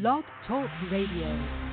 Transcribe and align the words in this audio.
Blog 0.00 0.22
Talk 0.46 0.70
Radio. 0.92 1.67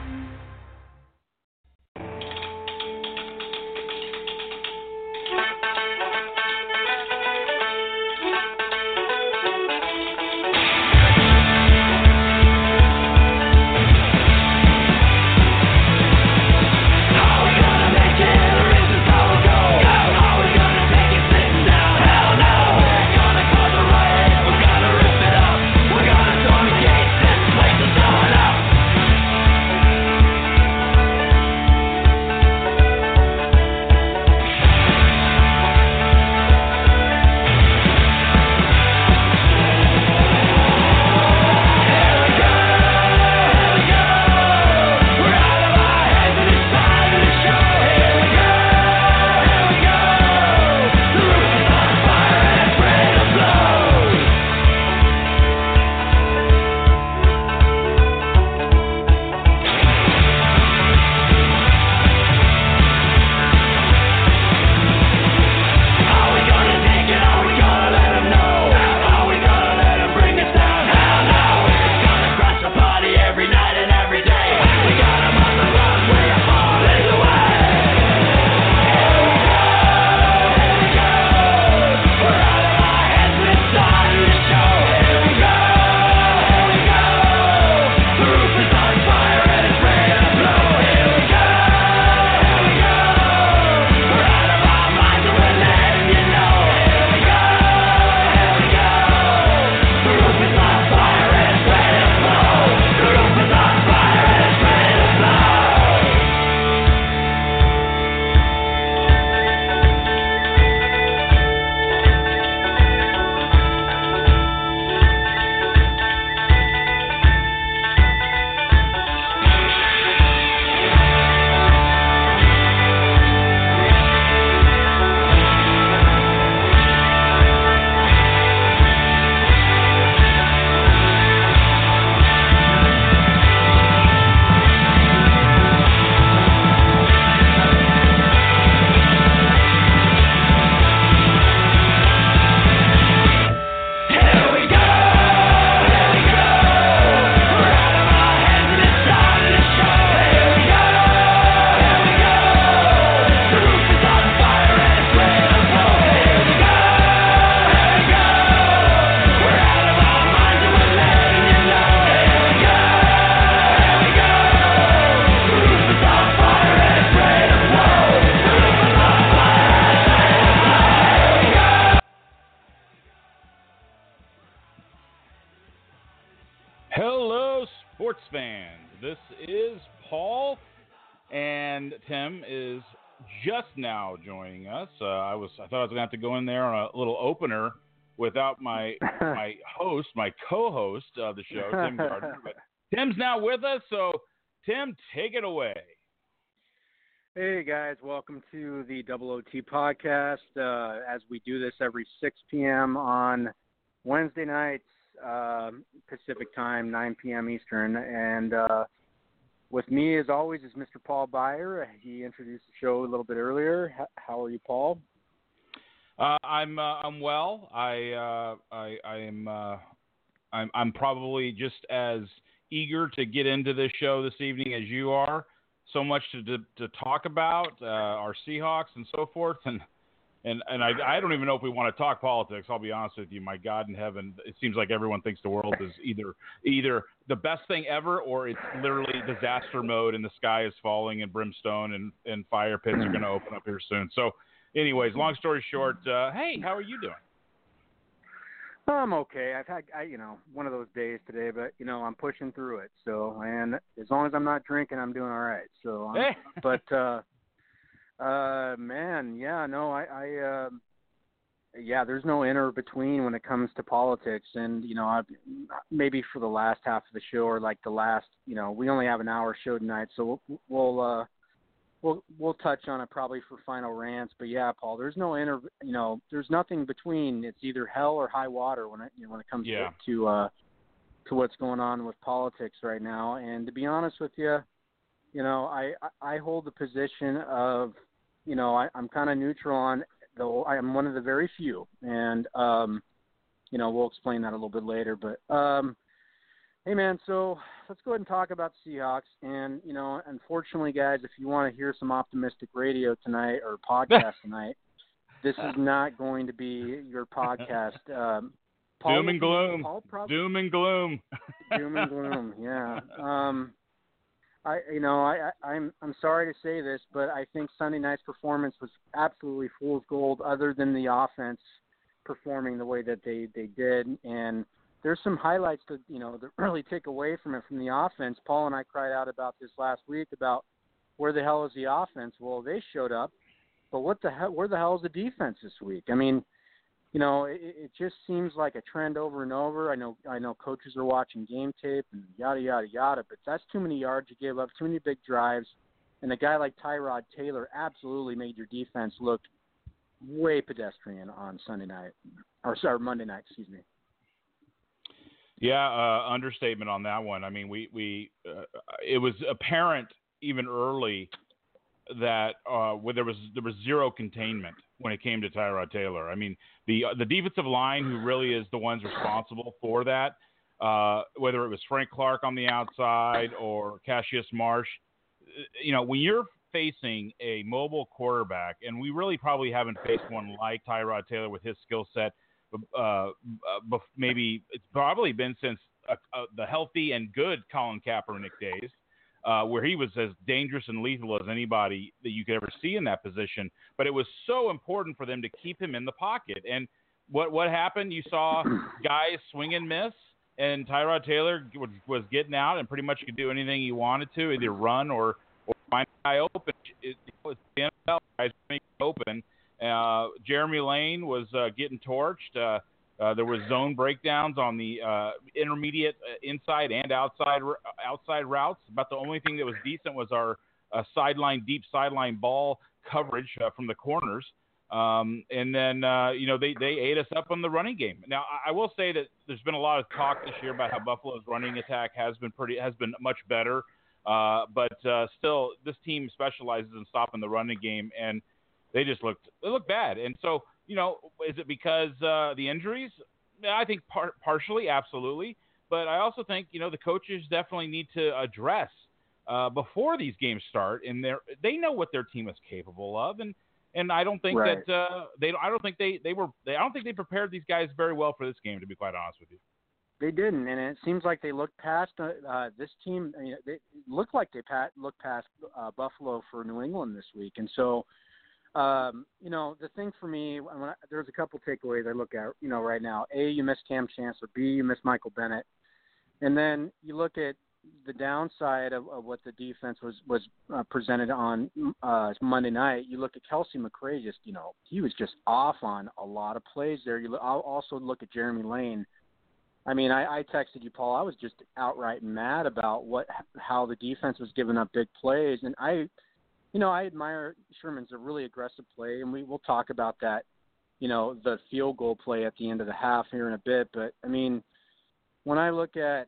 Thought 185.75 185.81
I 185.81 185.83
was 185.83 185.89
gonna 185.89 186.01
have 186.01 186.11
to 186.11 186.17
go 186.17 186.37
in 186.37 186.45
there 186.45 186.63
on 186.63 186.89
a 186.93 186.97
little 186.97 187.17
opener 187.19 187.71
without 188.15 188.61
my 188.61 188.93
my 189.21 189.55
host, 189.77 190.07
my 190.15 190.31
co-host 190.49 191.17
of 191.17 191.35
the 191.35 191.43
show, 191.51 191.69
Tim 191.69 191.97
Gardner. 191.97 192.37
But 192.43 192.53
Tim's 192.95 193.15
now 193.17 193.39
with 193.39 193.63
us, 193.65 193.81
so 193.89 194.13
Tim, 194.65 194.95
take 195.13 195.33
it 195.33 195.43
away. 195.43 195.75
Hey 197.35 197.63
guys, 197.63 197.97
welcome 198.01 198.41
to 198.53 198.85
the 198.87 199.03
Double 199.03 199.29
OT 199.31 199.61
podcast. 199.61 200.37
Uh, 200.57 201.01
as 201.13 201.19
we 201.29 201.41
do 201.45 201.59
this 201.59 201.73
every 201.81 202.07
6 202.21 202.37
p.m. 202.49 202.95
on 202.95 203.51
Wednesday 204.05 204.45
nights, 204.45 204.85
uh, 205.25 205.71
Pacific 206.07 206.55
time, 206.55 206.89
9 206.89 207.17
p.m. 207.21 207.49
Eastern, 207.49 207.97
and 207.97 208.53
uh, 208.53 208.85
with 209.71 209.91
me, 209.91 210.17
as 210.17 210.27
always, 210.29 210.61
is 210.61 210.71
Mr. 210.77 211.03
Paul 211.03 211.27
Beyer. 211.27 211.89
He 211.99 212.23
introduced 212.23 212.63
the 212.65 212.73
show 212.79 213.03
a 213.03 213.07
little 213.07 213.25
bit 213.25 213.35
earlier. 213.35 213.93
How 214.15 214.41
are 214.41 214.49
you, 214.49 214.59
Paul? 214.65 214.99
Uh, 216.17 216.37
I'm 216.43 216.79
uh, 216.79 217.01
I'm 217.01 217.19
well. 217.19 217.69
I 217.73 218.11
uh, 218.11 218.55
I, 218.71 218.95
I 219.03 219.17
am 219.17 219.47
uh, 219.47 219.77
I'm 220.53 220.71
I'm 220.73 220.91
probably 220.93 221.51
just 221.51 221.85
as 221.89 222.21
eager 222.71 223.09
to 223.09 223.25
get 223.25 223.45
into 223.45 223.73
this 223.73 223.91
show 223.99 224.23
this 224.23 224.39
evening 224.39 224.73
as 224.73 224.83
you 224.83 225.11
are. 225.11 225.45
So 225.91 226.03
much 226.03 226.23
to 226.31 226.43
to, 226.43 226.57
to 226.77 226.87
talk 227.03 227.25
about 227.25 227.73
uh, 227.81 227.85
our 227.85 228.33
Seahawks 228.47 228.95
and 228.95 229.05
so 229.13 229.29
forth, 229.33 229.57
and 229.65 229.81
and 230.45 230.63
and 230.69 230.81
I 230.81 230.91
I 231.05 231.19
don't 231.19 231.33
even 231.33 231.45
know 231.45 231.55
if 231.55 231.61
we 231.61 231.69
want 231.69 231.93
to 231.93 232.01
talk 232.01 232.21
politics. 232.21 232.67
I'll 232.69 232.79
be 232.79 232.93
honest 232.93 233.17
with 233.17 233.31
you. 233.33 233.41
My 233.41 233.57
God 233.57 233.89
in 233.89 233.93
heaven, 233.93 234.35
it 234.45 234.55
seems 234.61 234.77
like 234.77 234.91
everyone 234.91 235.21
thinks 235.21 235.41
the 235.43 235.49
world 235.49 235.75
is 235.81 235.91
either 236.01 236.33
either 236.65 237.03
the 237.27 237.35
best 237.35 237.63
thing 237.67 237.85
ever 237.87 238.21
or 238.21 238.47
it's 238.47 238.59
literally 238.81 239.21
disaster 239.27 239.83
mode 239.83 240.15
and 240.15 240.23
the 240.23 240.31
sky 240.37 240.65
is 240.65 240.73
falling 240.81 241.23
and 241.23 241.33
brimstone 241.33 241.93
and 241.93 242.13
and 242.25 242.45
fire 242.47 242.77
pits 242.77 242.99
are 242.99 243.09
going 243.09 243.21
to 243.21 243.27
open 243.27 243.53
up 243.53 243.63
here 243.65 243.81
soon. 243.89 244.09
So 244.15 244.31
anyways, 244.75 245.15
long 245.15 245.35
story 245.35 245.63
short, 245.71 245.97
uh, 246.07 246.31
hey, 246.31 246.59
how 246.61 246.75
are 246.75 246.81
you 246.81 246.99
doing? 247.01 247.13
I'm 248.87 249.13
okay. 249.13 249.55
I've 249.57 249.65
had, 249.65 249.83
I, 249.95 250.03
you 250.03 250.17
know, 250.17 250.37
one 250.53 250.67
of 250.67 250.71
those 250.71 250.87
days 250.95 251.19
today, 251.25 251.49
but 251.49 251.73
you 251.79 251.85
know, 251.85 252.03
I'm 252.03 252.13
pushing 252.13 252.51
through 252.51 252.79
it. 252.79 252.91
So, 253.03 253.41
and 253.43 253.75
as 253.75 254.09
long 254.11 254.27
as 254.27 254.33
I'm 254.35 254.43
not 254.43 254.63
drinking, 254.63 254.99
I'm 254.99 255.11
doing 255.11 255.31
all 255.31 255.39
right. 255.39 255.67
So, 255.81 256.13
hey. 256.13 256.37
but, 256.61 256.95
uh, 256.95 257.21
uh, 258.19 258.75
man, 258.77 259.37
yeah, 259.37 259.65
no, 259.65 259.91
I, 259.91 260.03
I, 260.03 260.35
uh, 260.37 260.69
yeah, 261.81 262.05
there's 262.05 262.23
no 262.23 262.45
inner 262.45 262.71
between 262.71 263.25
when 263.25 263.33
it 263.33 263.43
comes 263.43 263.69
to 263.75 263.83
politics, 263.83 264.47
and 264.55 264.83
you 264.83 264.95
know, 264.95 265.07
I've, 265.07 265.25
maybe 265.91 266.23
for 266.31 266.39
the 266.39 266.47
last 266.47 266.79
half 266.85 267.03
of 267.07 267.13
the 267.13 267.21
show 267.33 267.39
or 267.39 267.59
like 267.59 267.79
the 267.83 267.89
last, 267.89 268.27
you 268.45 268.55
know, 268.55 268.71
we 268.71 268.89
only 268.89 269.05
have 269.05 269.19
an 269.19 269.27
hour 269.27 269.57
show 269.63 269.77
tonight, 269.77 270.07
so 270.15 270.39
we'll, 270.47 270.59
we'll 270.69 271.01
uh, 271.01 271.25
we'll 272.05 272.23
we'll 272.37 272.53
touch 272.53 272.87
on 272.87 273.01
it 273.01 273.09
probably 273.09 273.41
for 273.49 273.57
final 273.65 273.91
rants. 273.91 274.33
But 274.37 274.47
yeah, 274.47 274.71
Paul, 274.79 274.95
there's 274.95 275.17
no 275.17 275.33
inter, 275.33 275.59
you 275.83 275.91
know, 275.91 276.21
there's 276.29 276.49
nothing 276.51 276.85
between. 276.85 277.43
It's 277.43 277.57
either 277.61 277.85
hell 277.87 278.13
or 278.13 278.27
high 278.27 278.47
water 278.47 278.87
when 278.87 279.01
it 279.01 279.11
you 279.17 279.25
know, 279.25 279.31
when 279.31 279.41
it 279.41 279.49
comes 279.49 279.67
yeah. 279.67 279.89
to 280.05 280.11
to, 280.11 280.27
uh, 280.27 280.49
to 281.27 281.35
what's 281.35 281.55
going 281.55 281.79
on 281.79 282.05
with 282.05 282.15
politics 282.21 282.77
right 282.83 283.01
now. 283.01 283.37
And 283.37 283.65
to 283.65 283.73
be 283.73 283.87
honest 283.87 284.17
with 284.21 284.31
you, 284.35 284.59
you 285.33 285.41
know, 285.41 285.65
I 285.65 285.93
I 286.21 286.37
hold 286.37 286.65
the 286.65 286.71
position 286.71 287.37
of, 287.49 287.93
you 288.45 288.55
know, 288.55 288.75
I, 288.75 288.87
I'm 288.93 289.09
kind 289.09 289.29
of 289.29 289.37
neutral 289.37 289.75
on 289.75 290.05
though 290.37 290.63
I'm 290.65 290.93
one 290.93 291.07
of 291.07 291.15
the 291.15 291.21
very 291.21 291.49
few, 291.57 291.87
and 292.03 292.47
um, 292.53 293.01
you 293.71 293.79
know, 293.79 293.89
we'll 293.89 294.07
explain 294.07 294.43
that 294.43 294.51
a 294.51 294.55
little 294.55 294.69
bit 294.69 294.83
later. 294.83 295.17
But 295.17 295.53
um, 295.53 295.95
Hey 296.85 296.93
man, 296.93 297.17
so 297.25 297.57
let's 297.89 297.99
go 298.05 298.11
ahead 298.11 298.19
and 298.19 298.27
talk 298.27 298.51
about 298.51 298.71
Seahawks. 298.85 299.21
And 299.41 299.81
you 299.83 299.91
know, 299.91 300.21
unfortunately, 300.27 300.91
guys, 300.91 301.21
if 301.23 301.31
you 301.39 301.47
want 301.47 301.71
to 301.71 301.75
hear 301.75 301.95
some 301.99 302.11
optimistic 302.11 302.69
radio 302.75 303.15
tonight 303.25 303.61
or 303.65 303.79
podcast 303.89 304.33
tonight, 304.43 304.77
this 305.43 305.55
is 305.55 305.73
not 305.77 306.15
going 306.15 306.45
to 306.45 306.53
be 306.53 307.01
your 307.09 307.25
podcast. 307.25 307.93
Um, 308.15 308.53
Paul 309.01 309.15
doom 309.15 309.29
and 309.29 309.39
gloom. 309.39 310.01
Prob- 310.09 310.29
doom 310.29 310.55
and 310.55 310.71
gloom. 310.71 311.19
doom 311.77 311.97
and 311.97 312.09
gloom. 312.09 312.53
Yeah. 312.59 312.99
Um, 313.19 313.73
I, 314.63 314.79
you 314.91 314.99
know, 314.99 315.21
I, 315.21 315.51
I, 315.63 315.73
I'm, 315.73 315.91
I'm 316.01 316.15
sorry 316.21 316.51
to 316.51 316.59
say 316.63 316.81
this, 316.81 317.01
but 317.13 317.29
I 317.29 317.45
think 317.51 317.69
Sunday 317.77 317.99
night's 317.99 318.21
performance 318.21 318.73
was 318.79 318.89
absolutely 319.15 319.69
fool's 319.79 320.03
gold. 320.07 320.39
Other 320.41 320.73
than 320.73 320.93
the 320.93 321.07
offense 321.11 321.59
performing 322.23 322.77
the 322.77 322.85
way 322.85 323.01
that 323.01 323.19
they, 323.25 323.47
they 323.53 323.67
did, 323.75 324.17
and 324.23 324.65
there's 325.05 325.19
some 325.23 325.37
highlights 325.37 325.83
to 325.87 325.99
you 326.09 326.17
know 326.17 326.35
that 326.37 326.49
really 326.57 326.81
take 326.81 327.05
away 327.05 327.37
from 327.41 327.53
it 327.53 327.61
from 327.67 327.77
the 327.77 327.93
offense. 327.93 328.39
Paul 328.45 328.65
and 328.65 328.75
I 328.75 328.81
cried 328.81 329.13
out 329.13 329.29
about 329.29 329.55
this 329.61 329.69
last 329.77 330.01
week 330.07 330.29
about 330.33 330.65
where 331.17 331.31
the 331.31 331.43
hell 331.43 331.63
is 331.63 331.71
the 331.75 331.85
offense? 331.89 332.33
Well, 332.39 332.63
they 332.63 332.81
showed 332.91 333.11
up, 333.11 333.31
but 333.91 333.99
what 333.99 334.19
the 334.23 334.31
hell? 334.31 334.51
Where 334.51 334.67
the 334.67 334.77
hell 334.77 334.95
is 334.95 335.03
the 335.03 335.09
defense 335.09 335.57
this 335.61 335.79
week? 335.79 336.05
I 336.09 336.15
mean, 336.15 336.43
you 337.13 337.19
know, 337.19 337.45
it, 337.45 337.59
it 337.61 337.91
just 337.95 338.15
seems 338.25 338.53
like 338.57 338.73
a 338.73 338.81
trend 338.81 339.15
over 339.15 339.43
and 339.43 339.53
over. 339.53 339.91
I 339.91 339.95
know 339.95 340.17
I 340.27 340.39
know 340.39 340.55
coaches 340.55 340.97
are 340.97 341.05
watching 341.05 341.45
game 341.45 341.71
tape 341.79 342.07
and 342.11 342.23
yada 342.35 342.59
yada 342.59 342.87
yada, 342.91 343.23
but 343.29 343.37
that's 343.45 343.63
too 343.71 343.79
many 343.79 343.99
yards 343.99 344.31
you 344.31 344.35
give 344.41 344.57
up, 344.57 344.69
too 344.77 344.85
many 344.85 344.97
big 344.97 345.19
drives, 345.23 345.67
and 346.23 346.33
a 346.33 346.37
guy 346.37 346.57
like 346.57 346.73
Tyrod 346.83 347.21
Taylor 347.37 347.69
absolutely 347.75 348.33
made 348.33 348.57
your 348.57 348.67
defense 348.71 349.13
look 349.19 349.41
way 350.27 350.61
pedestrian 350.61 351.29
on 351.29 351.59
Sunday 351.67 351.85
night 351.85 352.13
or 352.63 352.75
sorry 352.75 352.97
Monday 352.97 353.25
night, 353.25 353.43
excuse 353.45 353.69
me. 353.69 353.81
Yeah, 355.59 355.87
uh, 355.87 356.27
understatement 356.29 356.89
on 356.89 357.03
that 357.03 357.23
one. 357.23 357.43
I 357.43 357.49
mean, 357.49 357.69
we 357.69 357.89
we 357.93 358.31
uh, 358.47 358.63
it 359.05 359.17
was 359.17 359.33
apparent 359.49 360.07
even 360.41 360.67
early 360.67 361.29
that 362.19 362.55
uh, 362.69 362.91
where 362.93 363.13
there 363.13 363.23
was 363.23 363.37
there 363.53 363.63
was 363.63 363.73
zero 363.83 364.11
containment 364.11 364.75
when 364.99 365.13
it 365.13 365.21
came 365.21 365.41
to 365.41 365.49
Tyrod 365.49 365.91
Taylor. 365.91 366.29
I 366.29 366.35
mean, 366.35 366.55
the 366.87 367.05
uh, 367.05 367.13
the 367.17 367.25
defensive 367.25 367.65
line, 367.65 368.03
who 368.03 368.19
really 368.19 368.53
is 368.53 368.65
the 368.71 368.77
ones 368.77 369.03
responsible 369.03 369.75
for 369.81 370.03
that, 370.03 370.33
uh, 370.81 371.23
whether 371.37 371.65
it 371.65 371.69
was 371.69 371.79
Frank 371.87 372.09
Clark 372.09 372.43
on 372.43 372.53
the 372.53 372.67
outside 372.67 373.51
or 373.59 373.99
Cassius 374.05 374.45
Marsh, 374.51 374.89
you 375.81 375.93
know, 375.93 376.01
when 376.01 376.19
you're 376.19 376.45
facing 376.73 377.31
a 377.39 377.63
mobile 377.63 378.07
quarterback, 378.11 378.75
and 378.85 378.99
we 378.99 379.09
really 379.09 379.37
probably 379.37 379.71
haven't 379.71 379.97
faced 380.05 380.29
one 380.29 380.55
like 380.59 380.81
Tyrod 380.85 381.25
Taylor 381.27 381.49
with 381.49 381.63
his 381.63 381.77
skill 381.85 382.05
set 382.13 382.33
uh, 382.97 382.99
uh 382.99 383.29
maybe 384.17 384.63
it's 384.71 384.83
probably 384.91 385.31
been 385.31 385.55
since 385.61 385.79
uh, 386.09 386.15
uh, 386.33 386.45
the 386.55 386.65
healthy 386.65 387.13
and 387.13 387.33
good 387.33 387.59
Colin 387.71 387.99
Kaepernick 388.05 388.51
days, 388.61 388.89
uh, 389.43 389.63
where 389.63 389.83
he 389.83 389.95
was 389.95 390.09
as 390.17 390.29
dangerous 390.45 390.83
and 390.87 391.01
lethal 391.01 391.35
as 391.35 391.47
anybody 391.49 392.13
that 392.23 392.29
you 392.29 392.45
could 392.45 392.55
ever 392.55 392.69
see 392.81 392.95
in 392.95 393.03
that 393.05 393.23
position. 393.23 393.71
But 393.97 394.07
it 394.07 394.13
was 394.13 394.27
so 394.45 394.69
important 394.69 395.17
for 395.17 395.25
them 395.25 395.41
to 395.41 395.49
keep 395.61 395.81
him 395.81 395.95
in 395.95 396.05
the 396.05 396.11
pocket. 396.13 396.63
And 396.69 396.87
what 397.29 397.51
what 397.51 397.69
happened? 397.69 398.13
You 398.13 398.21
saw 398.29 398.63
guys 399.03 399.39
swing 399.51 399.75
and 399.75 399.87
miss, 399.87 400.13
and 400.57 400.87
Tyrod 400.87 401.25
Taylor 401.25 401.67
was, 401.75 401.89
was 402.07 402.23
getting 402.31 402.55
out 402.55 402.77
and 402.77 402.87
pretty 402.87 403.03
much 403.03 403.21
could 403.25 403.35
do 403.35 403.49
anything 403.49 403.81
he 403.81 403.91
wanted 403.91 404.29
to, 404.35 404.51
either 404.51 404.71
run 404.71 405.09
or 405.09 405.37
or 405.67 405.73
find 405.89 406.07
a 406.23 406.27
guy 406.27 406.37
open. 406.39 406.73
It, 407.01 407.15
it 407.25 407.33
was 407.43 407.55
the 407.75 407.89
NFL 408.07 408.19
guys 408.37 408.51
make 408.69 408.81
open 408.99 409.43
uh, 409.81 410.27
Jeremy 410.45 410.79
Lane 410.79 411.25
was 411.25 411.47
uh, 411.53 411.69
getting 411.77 411.99
torched. 411.99 412.55
Uh, 412.55 412.79
uh, 413.21 413.33
there 413.33 413.45
was 413.45 413.61
zone 413.69 413.95
breakdowns 413.95 414.57
on 414.57 414.77
the 414.77 414.99
uh, 415.05 415.31
intermediate 415.55 416.15
uh, 416.29 416.35
inside 416.43 416.91
and 416.91 417.11
outside 417.11 417.61
outside 418.05 418.45
routes. 418.45 418.81
About 418.91 419.09
the 419.09 419.15
only 419.15 419.39
thing 419.39 419.57
that 419.57 419.65
was 419.65 419.75
decent 419.83 420.15
was 420.15 420.27
our 420.31 420.57
sideline 421.13 421.63
deep 421.65 421.83
sideline 421.91 422.35
ball 422.35 422.79
coverage 423.09 423.49
from 423.75 423.87
the 423.87 423.95
corners. 423.95 424.45
Um, 424.91 425.43
and 425.49 425.73
then 425.73 425.97
you 426.37 426.45
know 426.45 426.57
they 426.57 426.75
they 426.79 426.97
ate 426.99 427.17
us 427.17 427.25
up 427.35 427.51
on 427.51 427.61
the 427.61 427.69
running 427.69 427.97
game. 427.97 428.23
Now 428.27 428.43
I, 428.65 428.69
I 428.69 428.71
will 428.71 428.91
say 428.97 429.11
that 429.13 429.27
there's 429.47 429.61
been 429.61 429.73
a 429.75 429.79
lot 429.79 429.99
of 429.99 430.05
talk 430.15 430.43
this 430.43 430.53
year 430.61 430.73
about 430.73 430.91
how 430.91 430.99
Buffalo's 430.99 431.41
running 431.47 431.77
attack 431.77 432.11
has 432.15 432.35
been 432.37 432.51
pretty 432.51 432.77
has 432.77 432.93
been 432.95 433.13
much 433.19 433.37
better. 433.47 433.83
Uh, 434.25 434.65
but 434.73 435.05
uh, 435.05 435.27
still, 435.37 435.71
this 435.85 435.95
team 436.03 436.29
specializes 436.33 436.91
in 436.95 437.05
stopping 437.09 437.39
the 437.39 437.49
running 437.49 437.77
game, 437.81 438.09
and 438.19 438.41
they 438.95 439.03
just 439.03 439.23
looked 439.23 439.47
they 439.61 439.69
looked 439.69 439.87
bad. 439.87 440.17
And 440.17 440.35
so, 440.41 440.63
you 440.87 440.95
know, 440.95 441.17
is 441.47 441.55
it 441.59 441.67
because 441.67 442.09
uh, 442.23 442.55
the 442.55 442.67
injuries? 442.67 443.11
I 443.69 443.85
think 443.85 444.01
par- 444.07 444.33
partially, 444.43 444.89
absolutely. 444.89 445.57
But 445.89 446.07
I 446.07 446.17
also 446.17 446.43
think 446.43 446.67
you 446.71 446.79
know 446.79 446.89
the 446.89 446.97
coaches 446.97 447.43
definitely 447.51 447.87
need 447.87 448.07
to 448.15 448.35
address 448.39 448.89
uh, 449.47 449.69
before 449.69 450.17
these 450.17 450.33
games 450.41 450.63
start, 450.69 451.01
and 451.07 451.23
they 451.23 451.33
they 451.61 451.77
know 451.77 451.91
what 451.91 452.11
their 452.11 452.23
team 452.23 452.49
is 452.49 452.55
capable 452.67 453.15
of, 453.19 453.39
and 453.39 453.53
and 453.93 454.11
I 454.11 454.23
don't 454.23 454.41
think 454.41 454.57
right. 454.57 454.83
that 454.87 454.93
uh, 454.93 455.25
they 455.39 455.51
I 455.61 455.69
don't 455.69 455.81
think 455.81 455.97
they 455.97 456.19
they 456.23 456.33
were 456.33 456.47
they, 456.65 456.75
I 456.75 456.79
don't 456.79 456.91
think 456.91 457.05
they 457.05 457.13
prepared 457.13 457.51
these 457.51 457.63
guys 457.67 457.89
very 457.95 458.13
well 458.13 458.33
for 458.35 458.47
this 458.47 458.55
game, 458.63 458.79
to 458.79 458.87
be 458.87 458.95
quite 458.95 459.13
honest 459.13 459.39
with 459.39 459.51
you. 459.51 459.57
They 460.21 460.31
didn't, 460.31 460.67
and 460.69 460.79
it 460.79 460.97
seems 461.03 461.25
like 461.25 461.41
they 461.41 461.51
looked 461.51 461.77
past 461.77 462.13
uh, 462.19 462.29
uh, 462.49 462.69
this 462.77 462.89
team. 463.03 463.33
I 463.37 463.43
mean, 463.43 463.57
they 463.65 463.77
looked 464.07 464.33
like 464.33 464.47
they 464.53 464.61
pat, 464.61 464.91
looked 464.97 465.19
past 465.19 465.47
uh, 465.77 465.91
Buffalo 465.95 466.41
for 466.49 466.63
New 466.63 466.81
England 466.81 467.15
this 467.15 467.25
week, 467.35 467.53
and 467.57 467.69
so 467.75 468.05
um, 468.75 469.25
you 469.41 469.49
know, 469.49 469.75
the 469.79 469.87
thing 469.89 470.11
for 470.19 470.27
me, 470.27 470.59
when 470.59 470.75
I, 470.77 470.93
there's 471.09 471.27
a 471.29 471.31
couple 471.31 471.59
takeaways 471.67 472.07
I 472.07 472.11
look 472.11 472.35
at, 472.35 472.49
you 472.61 472.69
know, 472.69 472.81
right 472.81 473.01
now. 473.01 473.25
A, 473.33 473.49
you 473.49 473.63
miss 473.63 473.77
Kam 473.87 474.07
Chancellor. 474.15 474.49
B, 474.53 474.63
you 474.63 474.83
miss 474.83 474.99
Michael 475.03 475.31
Bennett. 475.35 475.65
And 476.41 476.57
then 476.57 476.91
you 477.01 477.15
look 477.15 477.37
at 477.37 477.55
the 478.05 478.13
downside 478.13 478.93
of, 478.93 479.07
of 479.09 479.23
what 479.25 479.39
the 479.43 479.51
defense 479.53 479.99
was 480.01 480.15
was 480.27 480.41
uh, 480.73 480.83
presented 480.89 481.29
on 481.29 481.69
uh, 482.03 482.33
Monday 482.41 482.69
night. 482.69 483.05
You 483.07 483.19
look 483.19 483.35
at 483.35 483.41
Kelcie 483.49 483.77
McCray, 483.77 484.23
just 484.23 484.39
you 484.43 484.53
know, 484.53 484.73
he 484.83 485.01
was 485.01 485.13
just 485.17 485.33
off 485.47 485.77
on 485.81 486.09
a 486.17 486.25
lot 486.25 486.57
of 486.57 486.63
plays 486.65 486.99
there. 487.05 487.19
You 487.19 487.37
I'll 487.37 487.59
also 487.59 487.99
look 487.99 488.23
at 488.23 488.31
Jeremy 488.31 488.63
Lane. 488.63 489.05
I 489.87 489.93
mean, 489.93 490.09
I, 490.09 490.39
I 490.39 490.43
texted 490.53 490.81
you, 490.81 490.89
Paul. 490.89 491.15
I 491.15 491.21
was 491.21 491.35
just 491.39 491.55
outright 491.77 492.23
mad 492.23 492.65
about 492.65 493.05
what 493.05 493.27
how 493.57 493.85
the 493.85 493.95
defense 493.97 494.39
was 494.39 494.49
giving 494.55 494.77
up 494.77 494.89
big 494.93 495.07
plays, 495.21 495.59
and 495.61 495.75
I 495.77 496.09
you 496.75 496.81
know, 496.81 496.91
I 496.91 497.05
admire 497.05 497.55
Sherman's 497.81 498.11
a 498.11 498.17
really 498.17 498.43
aggressive 498.43 498.83
play, 498.93 499.21
and 499.21 499.31
we 499.31 499.43
will 499.43 499.59
talk 499.59 499.91
about 499.91 500.17
that. 500.19 500.43
You 500.99 501.07
know, 501.07 501.37
the 501.45 501.57
field 501.71 501.95
goal 501.95 502.17
play 502.17 502.45
at 502.45 502.53
the 502.59 502.69
end 502.69 502.81
of 502.81 502.87
the 502.87 502.93
half 502.93 503.27
here 503.31 503.47
in 503.47 503.53
a 503.53 503.57
bit. 503.59 503.87
But 503.93 504.13
I 504.25 504.27
mean, 504.27 504.61
when 505.45 505.57
I 505.57 505.69
look 505.69 505.95
at 505.95 506.27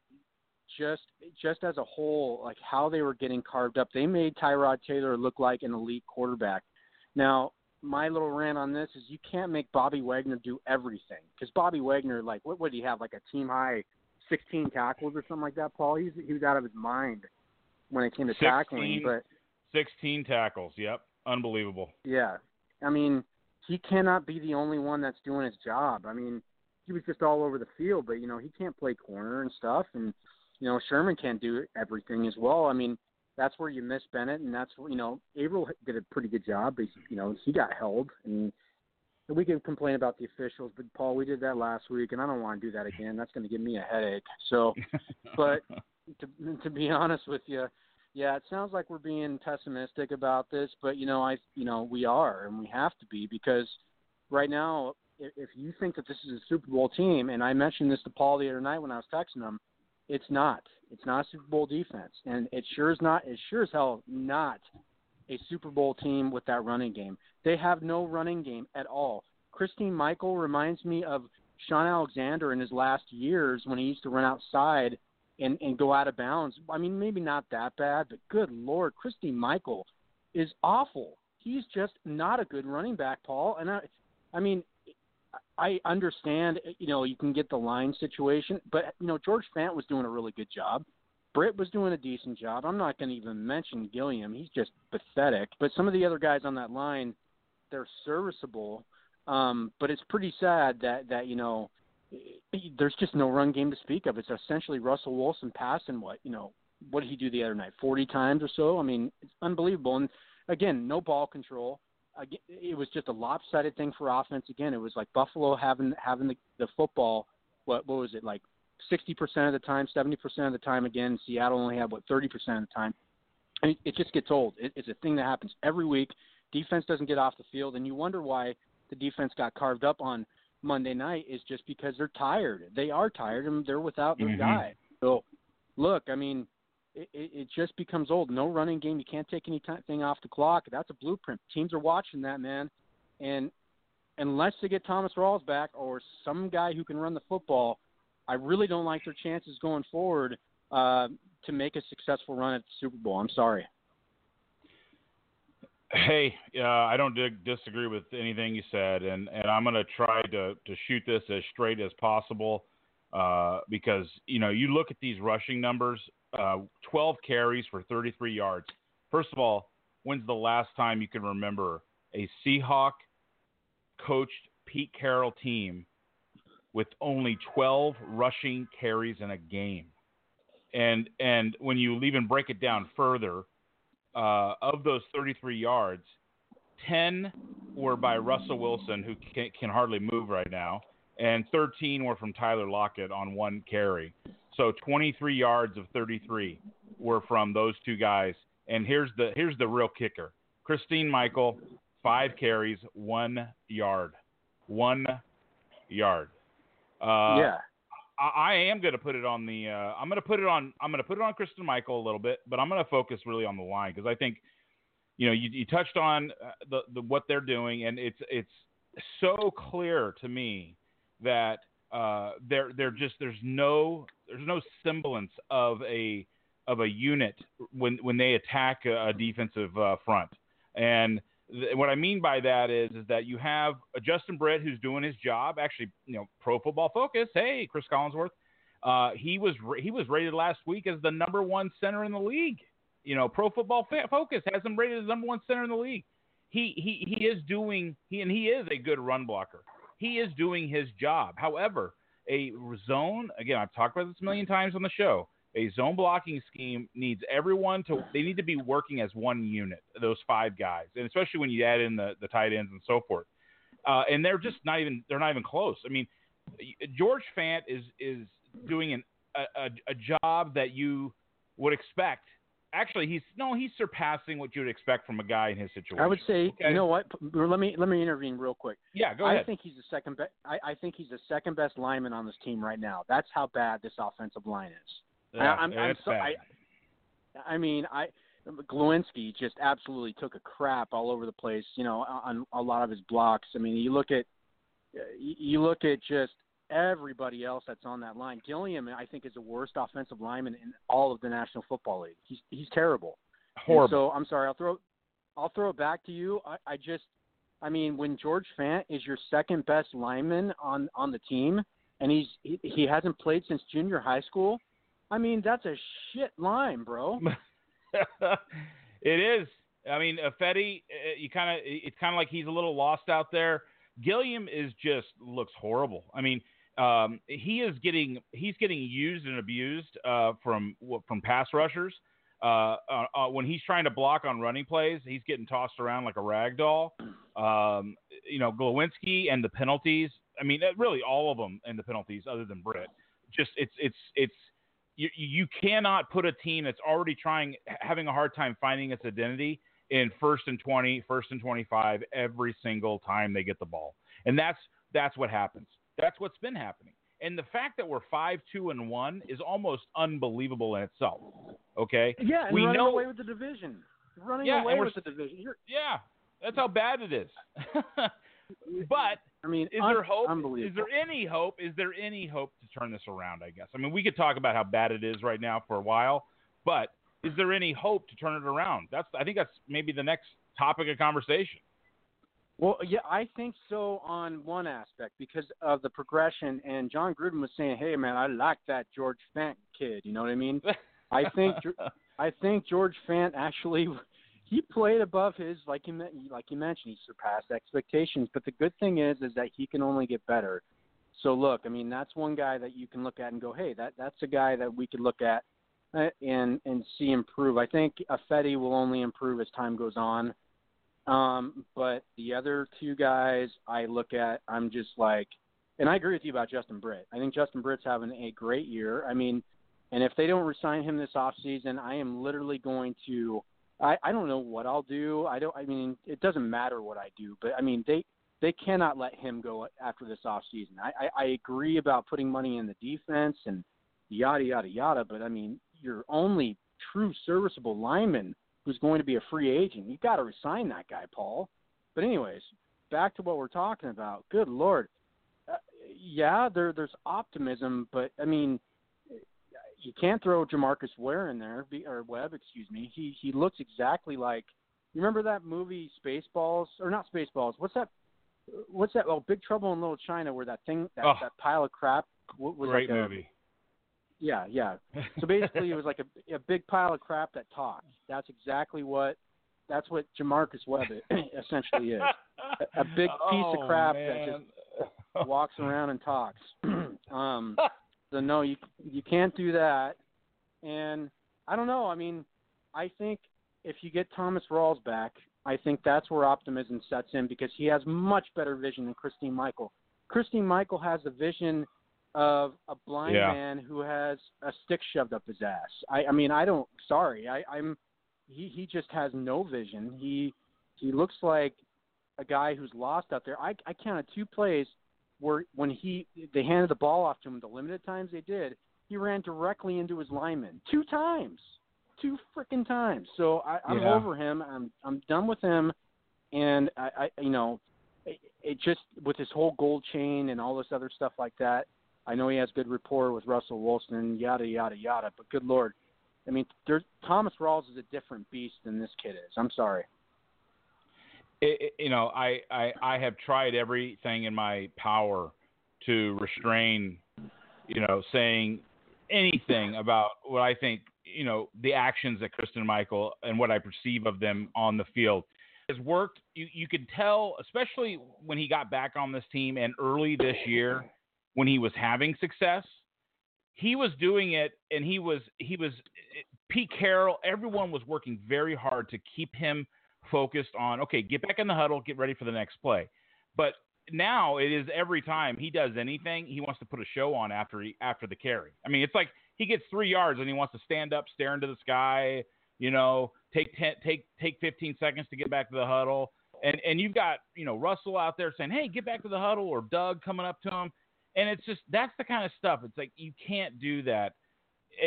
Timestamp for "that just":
474.07-475.27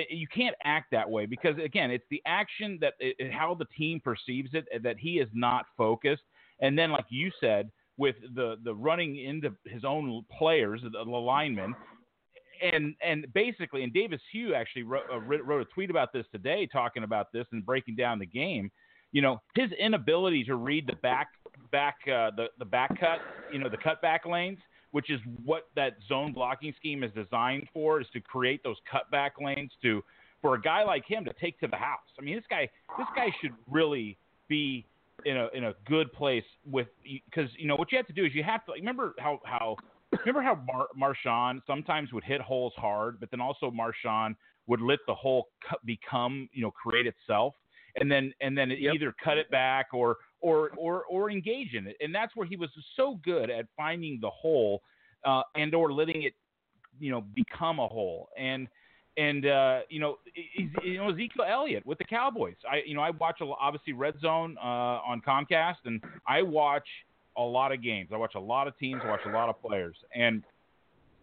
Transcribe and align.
you 0.08 0.26
can't 0.28 0.54
act 0.64 0.90
that 0.92 1.08
way 1.08 1.26
because 1.26 1.56
again, 1.62 1.90
it's 1.90 2.04
the 2.10 2.22
action 2.26 2.78
that 2.80 2.94
it, 3.00 3.32
how 3.32 3.54
the 3.54 3.66
team 3.76 4.00
perceives 4.00 4.50
it 4.52 4.66
that 4.82 4.98
he 4.98 5.18
is 5.18 5.28
not 5.32 5.66
focused. 5.76 6.22
And 6.60 6.78
then, 6.78 6.90
like 6.90 7.06
you 7.08 7.30
said, 7.40 7.70
with 7.96 8.16
the 8.34 8.56
the 8.64 8.74
running 8.74 9.18
into 9.18 9.54
his 9.66 9.84
own 9.84 10.24
players, 10.36 10.80
the, 10.82 10.90
the 10.90 11.02
linemen, 11.04 11.74
and 12.62 12.94
and 13.04 13.26
basically, 13.34 13.84
and 13.84 13.92
Davis 13.92 14.20
Hsu 14.32 14.54
actually 14.54 14.82
wrote, 14.82 15.04
uh, 15.12 15.20
wrote 15.20 15.62
a 15.62 15.66
tweet 15.66 15.90
about 15.90 16.12
this 16.12 16.26
today, 16.32 16.68
talking 16.70 17.02
about 17.02 17.32
this 17.32 17.46
and 17.52 17.64
breaking 17.64 17.96
down 17.96 18.18
the 18.18 18.26
game. 18.26 18.70
You 19.12 19.22
know, 19.22 19.40
his 19.56 19.72
inability 19.72 20.44
to 20.44 20.54
read 20.54 20.86
the 20.86 20.96
back 20.96 21.28
back 21.72 21.96
uh, 22.06 22.30
the 22.36 22.46
the 22.58 22.64
back 22.64 22.90
cut, 23.00 23.18
you 23.52 23.58
know, 23.58 23.68
the 23.68 23.76
cutback 23.76 24.24
lanes 24.24 24.58
which 24.92 25.10
is 25.10 25.20
what 25.44 25.68
that 25.76 25.94
zone 26.08 26.32
blocking 26.32 26.72
scheme 26.76 27.02
is 27.02 27.10
designed 27.12 27.68
for, 27.72 28.00
is 28.00 28.06
to 28.12 28.20
create 28.20 28.62
those 28.62 28.76
cutback 28.92 29.30
lanes 29.40 29.72
to 29.82 30.02
for 30.42 30.54
a 30.54 30.60
guy 30.60 30.82
like 30.82 31.04
him 31.06 31.24
to 31.24 31.32
take 31.40 31.58
to 31.60 31.66
the 31.66 31.76
house. 31.76 31.98
I 32.18 32.22
mean, 32.22 32.34
this 32.34 32.44
guy 32.48 32.68
this 32.98 33.06
guy 33.14 33.34
should 33.40 33.52
really 33.68 34.18
be 34.48 34.86
in 35.24 35.36
a 35.36 35.48
in 35.54 35.64
a 35.64 35.74
good 35.86 36.12
place 36.12 36.44
with 36.64 36.88
because 37.04 37.50
you 37.56 37.66
know 37.66 37.76
what 37.76 37.92
you 37.92 37.98
have 37.98 38.06
to 38.06 38.12
do 38.12 38.24
is 38.24 38.34
you 38.34 38.42
have 38.42 38.64
to 38.64 38.72
like, 38.72 38.80
remember 38.80 39.14
how 39.18 39.40
how 39.44 39.76
remember 40.24 40.42
how 40.42 40.58
Mar- 40.66 40.88
Marshawn 40.98 41.60
sometimes 41.66 42.12
would 42.12 42.24
hit 42.24 42.40
holes 42.40 42.72
hard, 42.76 43.20
but 43.20 43.30
then 43.30 43.40
also 43.40 43.70
Marshawn 43.70 44.34
would 44.66 44.80
let 44.80 44.98
the 45.06 45.14
hole 45.14 45.48
cut, 45.68 45.84
become 45.84 46.48
you 46.52 46.62
know 46.62 46.70
create 46.70 47.06
itself, 47.06 47.54
and 47.96 48.10
then 48.10 48.32
and 48.40 48.56
then 48.56 48.70
it 48.70 48.80
Yep. 48.80 48.94
either 48.94 49.14
cut 49.22 49.38
it 49.38 49.50
back 49.50 49.88
or 49.92 50.16
or 50.40 50.70
or 50.76 51.04
or 51.04 51.30
engage 51.30 51.74
in 51.74 51.86
it, 51.86 51.96
and 52.00 52.14
that's 52.14 52.34
where 52.36 52.46
he 52.46 52.56
was 52.56 52.70
so 52.96 53.18
good 53.24 53.50
at 53.50 53.66
finding 53.76 54.18
the 54.20 54.30
hole 54.30 54.82
uh, 55.24 55.42
and 55.54 55.74
or 55.74 55.92
letting 55.92 56.22
it 56.22 56.34
you 56.98 57.10
know 57.10 57.22
become 57.34 57.78
a 57.78 57.86
hole 57.86 58.28
and 58.38 58.68
and 59.16 59.46
uh, 59.46 59.80
you 59.88 60.00
know 60.00 60.18
you 60.82 60.98
know 60.98 61.10
Ezekiel 61.10 61.44
Elliott 61.48 61.84
with 61.84 61.98
the 61.98 62.04
Cowboys. 62.04 62.56
I 62.70 62.80
you 62.86 62.94
know 62.94 63.02
I 63.02 63.10
watch 63.10 63.40
a, 63.40 63.44
obviously 63.44 63.92
Red 63.92 64.14
Zone 64.20 64.56
uh, 64.62 64.66
on 64.66 65.20
Comcast, 65.26 65.76
and 65.84 66.00
I 66.26 66.42
watch 66.42 66.86
a 67.36 67.42
lot 67.42 67.72
of 67.72 67.82
games. 67.82 68.10
I 68.12 68.16
watch 68.16 68.34
a 68.34 68.40
lot 68.40 68.68
of 68.68 68.78
teams. 68.78 69.02
I 69.04 69.08
watch 69.08 69.20
a 69.26 69.30
lot 69.30 69.48
of 69.48 69.60
players, 69.60 69.96
and 70.14 70.42